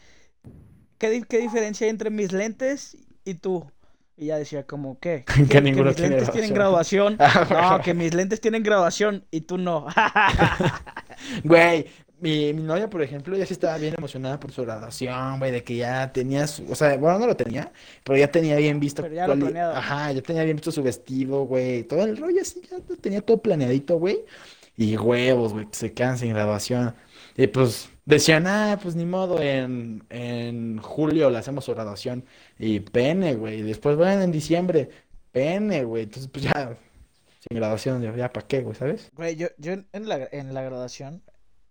¿Qué, 0.99 1.11
di- 1.11 1.23
qué 1.25 1.39
diferencia 1.39 1.87
hay 1.87 1.91
entre 1.91 2.11
mis 2.11 2.31
lentes 2.33 2.97
y 3.25 3.35
tú? 3.35 3.67
Y 4.17 4.27
ya 4.27 4.39
decía 4.39 4.65
como, 4.65 4.99
¿qué? 5.01 5.25
Que 5.51 5.61
ninguno 5.61 5.89
mis 5.89 5.97
tiene 5.97 6.17
lentes 6.17 6.33
tienen 6.33 6.55
graduación. 6.55 7.19
No, 7.51 7.81
que 7.81 7.95
mis 7.95 8.15
lentes 8.15 8.41
tienen 8.41 8.63
graduación 8.63 9.25
y 9.31 9.43
tú 9.43 9.59
no. 9.59 9.87
Güey, 11.45 11.87
mi, 12.21 12.53
mi 12.53 12.63
novia, 12.63 12.89
por 12.89 13.03
ejemplo, 13.03 13.37
ya 13.37 13.45
sí 13.45 13.53
estaba 13.55 13.77
bien 13.77 13.95
emocionada 13.99 14.39
por 14.39 14.53
su 14.53 14.63
graduación, 14.63 15.39
güey, 15.39 15.51
de 15.53 15.65
que 15.65 15.77
ya 15.77 16.13
tenía 16.13 16.47
su, 16.47 16.71
o 16.71 16.75
sea, 16.75 16.97
bueno, 16.97 17.19
no 17.19 17.27
lo 17.27 17.37
tenía, 17.37 17.73
pero 18.03 18.19
ya 18.19 18.31
tenía 18.31 18.57
bien 18.57 18.81
visto 18.81 19.03
Pero 19.03 19.15
ya 19.15 19.27
lo 19.27 19.35
cuál 19.35 19.41
planeado. 19.41 19.75
Ajá, 19.75 20.13
ya 20.13 20.23
tenía 20.23 20.45
bien 20.45 20.57
visto 20.57 20.73
su 20.73 20.83
vestido, 20.83 21.45
güey, 21.45 21.83
todo 21.85 22.05
el 22.05 22.17
rollo 22.17 22.41
así, 22.41 22.63
ya 22.71 22.79
tenía 23.01 23.21
todo 23.21 23.39
planeadito, 23.39 23.99
güey. 23.99 24.25
Y 24.77 24.97
huevos, 24.97 25.53
güey, 25.53 25.67
que 25.67 25.77
se 25.77 25.93
quedan 25.93 26.19
sin 26.19 26.31
graduación. 26.31 26.95
Y 27.37 27.47
pues 27.47 27.89
decían, 28.05 28.47
ah, 28.47 28.79
pues 28.83 28.97
ni 28.97 29.05
modo, 29.05 29.41
en, 29.41 30.05
en 30.11 30.79
julio 30.79 31.31
le 31.31 31.39
hacemos 31.39 31.65
su 31.65 31.73
graduación. 31.73 32.25
Y 32.59 32.81
pene, 32.81 33.35
güey. 33.35 33.61
Y 33.61 33.63
después, 33.63 33.97
bueno, 33.97 34.23
en 34.23 34.33
diciembre, 34.33 34.91
pene, 35.33 35.85
güey. 35.85 36.05
Entonces, 36.05 36.31
pues 36.33 36.45
ya, 36.45 36.77
sin 37.41 37.57
graduación, 37.57 38.03
ya, 38.03 38.15
ya 38.17 38.33
para 38.33 38.47
qué, 38.47 38.63
güey, 38.63 38.75
¿sabes? 38.75 39.11
Güey, 39.15 39.37
yo, 39.37 39.49
yo 39.59 39.73
en 39.73 40.09
la, 40.09 40.29
en 40.33 40.55
la 40.55 40.63
graduación, 40.63 41.23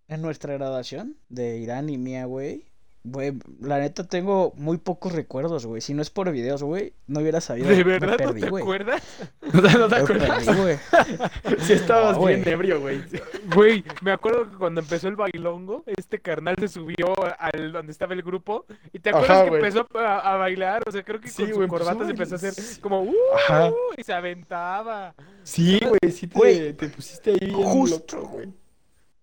en 0.08 0.22
nuestra 0.22 0.54
graduación 0.54 1.18
de 1.30 1.58
Irán 1.58 1.90
y 1.90 1.98
mía, 1.98 2.26
güey, 2.26 2.66
Güey, 3.06 3.34
la 3.60 3.80
neta 3.80 4.08
tengo 4.08 4.54
muy 4.56 4.78
pocos 4.78 5.12
recuerdos, 5.12 5.66
güey. 5.66 5.82
Si 5.82 5.94
no 5.94 6.02
es 6.02 6.10
por 6.10 6.32
videos, 6.32 6.64
güey, 6.64 6.94
no 7.08 7.20
hubiera 7.20 7.42
sabido. 7.42 7.68
¿De 7.68 7.76
Me 7.76 7.84
verdad 7.84 8.18
no 8.18 8.34
te 8.34 8.50
güey. 8.50 8.64
acuerdas? 8.64 9.04
¿No 9.52 9.62
te, 9.62 9.78
no 9.78 9.90
te 9.90 9.96
acuerdas? 9.98 10.46
perdí, 10.46 10.62
güey. 10.62 10.78
Si 11.60 11.74
estabas 11.74 12.14
No, 12.16 12.22
güey. 12.22 12.36
bien 12.38 12.48
ebrio, 12.48 12.80
güey. 12.80 13.02
Güey, 13.54 13.84
me 14.02 14.14
acuerdo 14.14 14.50
que 14.50 14.56
cuando 14.58 14.80
empezó 14.80 15.10
el 15.10 15.18
bailongo, 15.18 15.84
este 15.98 16.20
carnal 16.20 16.56
se 16.58 16.70
subió 16.70 17.14
al 17.40 17.74
donde 17.74 17.92
estaba 17.92 18.14
el 18.14 18.22
grupo 18.24 18.66
y 18.94 19.00
te 19.00 19.10
acuerdas 19.10 19.32
Ajá, 19.32 19.44
que 19.44 19.50
güey. 19.50 19.62
empezó 19.62 19.86
a, 20.00 20.34
a 20.34 20.38
bailar, 20.38 20.82
o 20.88 20.92
sea, 20.92 21.04
creo 21.04 21.20
que 21.20 21.28
Sí, 21.28 21.44
con 21.52 21.64
su 21.64 21.68
corbata 21.68 22.06
se 22.06 22.12
empezó 22.12 22.36
a 22.36 22.38
hacer 22.38 22.54
como 22.80 23.02
uh, 23.04 23.14
Ajá. 23.36 23.70
y 23.98 24.04
se 24.04 24.14
aventaba. 24.14 25.14
Sí, 25.44 25.78
güey, 25.82 26.10
sí 26.14 26.28
te, 26.28 26.88
pusiste 26.88 27.32
ahí 27.32 27.52
justo. 27.54 28.16
loco, 28.16 28.30
güey. 28.30 28.48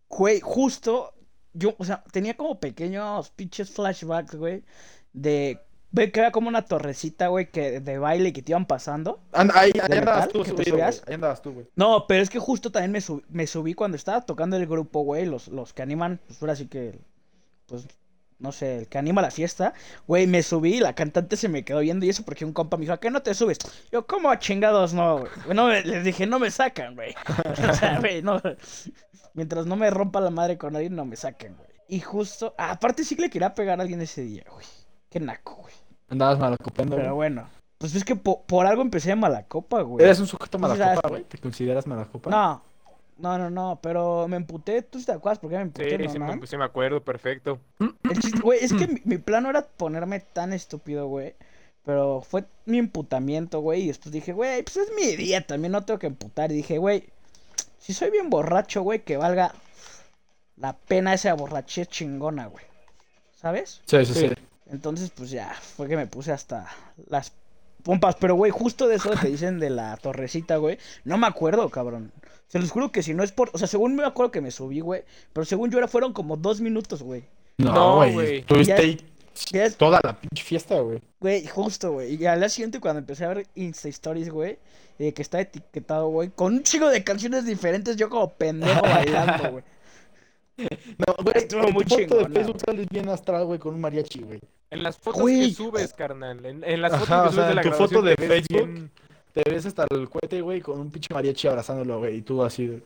Güey, 0.06 0.40
justo, 0.40 1.14
yo, 1.52 1.74
o 1.78 1.84
sea, 1.84 2.02
tenía 2.12 2.36
como 2.36 2.60
pequeños 2.60 3.30
pinches 3.30 3.70
flashbacks, 3.70 4.34
güey, 4.36 4.64
de, 5.12 5.60
ve 5.90 6.12
que 6.12 6.20
era 6.20 6.30
como 6.32 6.48
una 6.48 6.64
torrecita, 6.64 7.28
güey, 7.28 7.50
que 7.50 7.80
de 7.80 7.98
baile 7.98 8.32
que 8.32 8.42
te 8.42 8.52
iban 8.52 8.66
pasando. 8.66 9.20
Anda, 9.32 9.58
ahí, 9.58 9.72
ahí 9.82 9.88
¿De 9.88 9.98
andabas 9.98 10.28
tú 10.28 10.42
¿Que 10.42 10.52
te 10.52 10.64
subido, 10.64 10.76
güey. 10.76 11.00
Ahí 11.06 11.14
andabas 11.14 11.42
tú, 11.42 11.52
güey. 11.52 11.66
No, 11.76 12.06
pero 12.06 12.22
es 12.22 12.30
que 12.30 12.38
justo 12.38 12.70
también 12.72 12.92
me, 12.92 13.00
sub- 13.00 13.24
me 13.28 13.46
subí 13.46 13.74
cuando 13.74 13.96
estaba 13.96 14.20
tocando 14.22 14.56
el 14.56 14.66
grupo, 14.66 15.02
güey, 15.02 15.26
los, 15.26 15.48
los 15.48 15.72
que 15.72 15.82
animan, 15.82 16.20
pues 16.26 16.40
ahora 16.42 16.56
sí 16.56 16.66
que, 16.68 16.98
pues, 17.66 17.86
no 18.40 18.52
sé, 18.52 18.78
el 18.78 18.88
que 18.88 18.98
anima 18.98 19.22
la 19.22 19.30
fiesta, 19.30 19.74
güey, 20.06 20.26
me 20.26 20.42
subí 20.42 20.76
y 20.76 20.80
la 20.80 20.94
cantante 20.94 21.36
se 21.36 21.48
me 21.48 21.64
quedó 21.64 21.80
viendo 21.80 22.04
y 22.06 22.08
eso 22.08 22.24
porque 22.24 22.44
un 22.44 22.52
compa 22.52 22.76
me 22.76 22.82
dijo, 22.82 22.94
¿a 22.94 23.00
qué 23.00 23.10
no 23.10 23.22
te 23.22 23.34
subes? 23.34 23.58
Yo, 23.92 24.06
¿cómo 24.06 24.30
a 24.30 24.38
chingados 24.38 24.94
no, 24.94 25.18
güey? 25.20 25.30
Bueno, 25.46 25.68
les 25.68 26.02
dije, 26.04 26.26
no 26.26 26.38
me 26.38 26.50
sacan, 26.50 26.94
güey. 26.94 27.14
O 27.70 27.74
sea, 27.74 28.00
güey, 28.00 28.22
no, 28.22 28.40
mientras 29.34 29.66
no 29.66 29.76
me 29.76 29.90
rompa 29.90 30.20
la 30.20 30.30
madre 30.30 30.58
con 30.58 30.72
nadie, 30.72 30.90
no 30.90 31.04
me 31.04 31.16
saquen, 31.16 31.56
güey. 31.56 31.68
Y 31.88 32.00
justo, 32.00 32.54
ah, 32.58 32.70
aparte 32.72 33.04
sí 33.04 33.16
que 33.16 33.22
le 33.22 33.30
quería 33.30 33.52
pegar 33.54 33.78
a 33.78 33.82
alguien 33.82 34.00
ese 34.00 34.22
día, 34.22 34.44
güey. 34.52 34.64
Qué 35.10 35.18
naco, 35.20 35.56
güey. 35.56 35.74
Andabas 36.08 36.38
malacopando, 36.38 36.96
Pero 36.96 37.14
güey. 37.14 37.30
bueno, 37.30 37.48
pues 37.78 37.94
es 37.94 38.04
que 38.04 38.14
po- 38.16 38.44
por 38.46 38.66
algo 38.66 38.82
empecé 38.82 39.08
de 39.10 39.16
mala 39.16 39.44
copa, 39.44 39.82
güey. 39.82 40.04
¿Eres 40.04 40.20
un 40.20 40.26
sujeto 40.26 40.58
malacopa, 40.58 41.08
güey? 41.08 41.24
¿Te 41.24 41.38
consideras 41.38 41.86
malacopa? 41.86 42.30
No, 42.30 42.62
no, 43.20 43.38
no, 43.38 43.50
no, 43.50 43.78
pero 43.82 44.26
me 44.28 44.36
emputé, 44.36 44.82
¿tú 44.82 45.02
te 45.02 45.12
acuerdas 45.12 45.38
por 45.38 45.50
qué 45.50 45.56
me 45.56 45.62
Sí, 45.62 45.66
emputé, 45.68 45.98
no, 45.98 46.10
sí, 46.12 46.18
Nan? 46.18 46.40
me, 46.40 46.46
sí 46.46 46.56
me 46.56 46.64
acuerdo, 46.64 47.02
perfecto. 47.02 47.58
El 47.78 48.18
chiste- 48.18 48.40
Güey, 48.40 48.58
es 48.64 48.72
que 48.72 48.86
mi, 48.88 49.00
mi 49.04 49.18
plan 49.18 49.42
no 49.44 49.50
era 49.50 49.62
ponerme 49.66 50.20
tan 50.20 50.52
estúpido, 50.52 51.06
güey. 51.06 51.34
Pero 51.84 52.20
fue 52.20 52.44
mi 52.66 52.78
emputamiento, 52.78 53.60
güey. 53.60 53.82
Y 53.82 53.86
después 53.88 54.12
dije, 54.12 54.32
güey, 54.32 54.62
pues 54.62 54.76
es 54.76 54.88
mi 54.94 55.16
día, 55.16 55.46
también 55.46 55.72
no 55.72 55.84
tengo 55.84 55.98
que 55.98 56.06
emputar. 56.08 56.52
Y 56.52 56.56
dije, 56.56 56.78
güey, 56.78 57.04
si 57.78 57.94
soy 57.94 58.10
bien 58.10 58.28
borracho, 58.30 58.82
güey, 58.82 59.02
que 59.02 59.16
valga 59.16 59.54
la 60.56 60.74
pena 60.76 61.14
esa 61.14 61.32
borrachez 61.34 61.88
chingona, 61.88 62.46
güey. 62.46 62.64
¿Sabes? 63.34 63.80
Sí, 63.86 64.04
sí, 64.04 64.12
Sí. 64.14 64.28
sí. 64.28 64.34
Entonces, 64.70 65.10
pues 65.10 65.30
ya, 65.30 65.52
fue 65.76 65.88
que 65.88 65.96
me 65.96 66.06
puse 66.06 66.32
hasta 66.32 66.66
las 67.08 67.32
pompas. 67.82 68.14
Pero, 68.16 68.34
güey, 68.34 68.52
justo 68.52 68.86
de 68.86 68.96
eso 68.96 69.10
que 69.18 69.28
dicen 69.28 69.58
de 69.58 69.70
la 69.70 69.96
torrecita, 69.96 70.58
güey, 70.58 70.78
no 71.04 71.16
me 71.16 71.26
acuerdo, 71.26 71.70
cabrón. 71.70 72.12
Se 72.50 72.58
los 72.58 72.70
juro 72.70 72.92
que 72.92 73.02
si 73.02 73.14
no 73.14 73.22
es 73.22 73.32
por. 73.32 73.48
O 73.54 73.58
sea, 73.58 73.66
según 73.66 73.94
me 73.94 74.04
acuerdo 74.04 74.30
que 74.32 74.40
me 74.42 74.50
subí, 74.50 74.80
güey. 74.80 75.04
Pero 75.32 75.44
según 75.44 75.70
yo 75.70 75.78
era, 75.78 75.88
fueron 75.88 76.12
como 76.12 76.36
dos 76.36 76.60
minutos, 76.60 77.02
güey. 77.02 77.22
No, 77.58 77.96
güey. 78.12 78.42
Tuviste 78.42 78.74
Ya- 78.74 78.80
ahí 78.80 79.00
Ya 79.52 79.64
es- 79.66 79.76
toda 79.76 80.00
la 80.02 80.18
pinche 80.20 80.42
fiesta, 80.44 80.80
güey. 80.80 81.00
Güey, 81.20 81.46
justo, 81.46 81.92
güey. 81.92 82.14
Y 82.20 82.26
al 82.26 82.40
día 82.40 82.48
siguiente, 82.48 82.80
cuando 82.80 82.98
empecé 82.98 83.24
a 83.24 83.28
ver 83.28 83.46
Insta 83.54 83.88
Stories, 83.88 84.28
güey, 84.30 84.58
que 84.98 85.14
está 85.22 85.40
etiquetado, 85.40 86.08
güey, 86.08 86.28
con 86.30 86.54
un 86.54 86.62
chico 86.62 86.88
de 86.90 87.02
canciones 87.04 87.46
diferentes, 87.46 87.96
yo 87.96 88.10
como 88.10 88.30
pendejo 88.34 88.82
bailando, 88.82 89.50
güey. 89.52 89.64
No, 90.58 91.14
güey, 91.22 91.36
Estuvo 91.38 91.68
en 91.68 91.72
muy 91.72 91.84
foto 91.84 92.16
de 92.16 92.28
Facebook 92.28 92.60
sales 92.66 92.86
bien 92.90 93.08
astral, 93.08 93.44
güey, 93.46 93.58
con 93.58 93.74
un 93.74 93.80
mariachi, 93.80 94.20
güey. 94.20 94.40
En 94.70 94.82
las 94.82 94.98
fotos 94.98 95.24
que 95.24 95.50
subes, 95.52 95.92
carnal, 95.94 96.44
en, 96.44 96.62
en 96.64 96.82
las 96.82 96.92
fotos 96.92 97.08
o 97.08 97.22
que 97.22 97.28
subes 97.30 97.34
sea, 97.34 97.48
de 97.48 97.54
la 97.54 97.62
tu 97.62 97.70
foto 97.72 98.02
de 98.02 98.14
Facebook. 98.16 98.66
bien- 98.68 98.90
Te 99.32 99.42
ves 99.48 99.66
hasta 99.66 99.86
el 99.90 100.08
cohete, 100.08 100.40
güey, 100.40 100.60
con 100.60 100.80
un 100.80 100.90
pinche 100.90 101.12
mariachi 101.14 101.48
abrazándolo, 101.48 101.98
güey, 101.98 102.16
y 102.16 102.22
tú 102.22 102.42
así 102.42 102.66
de... 102.66 102.82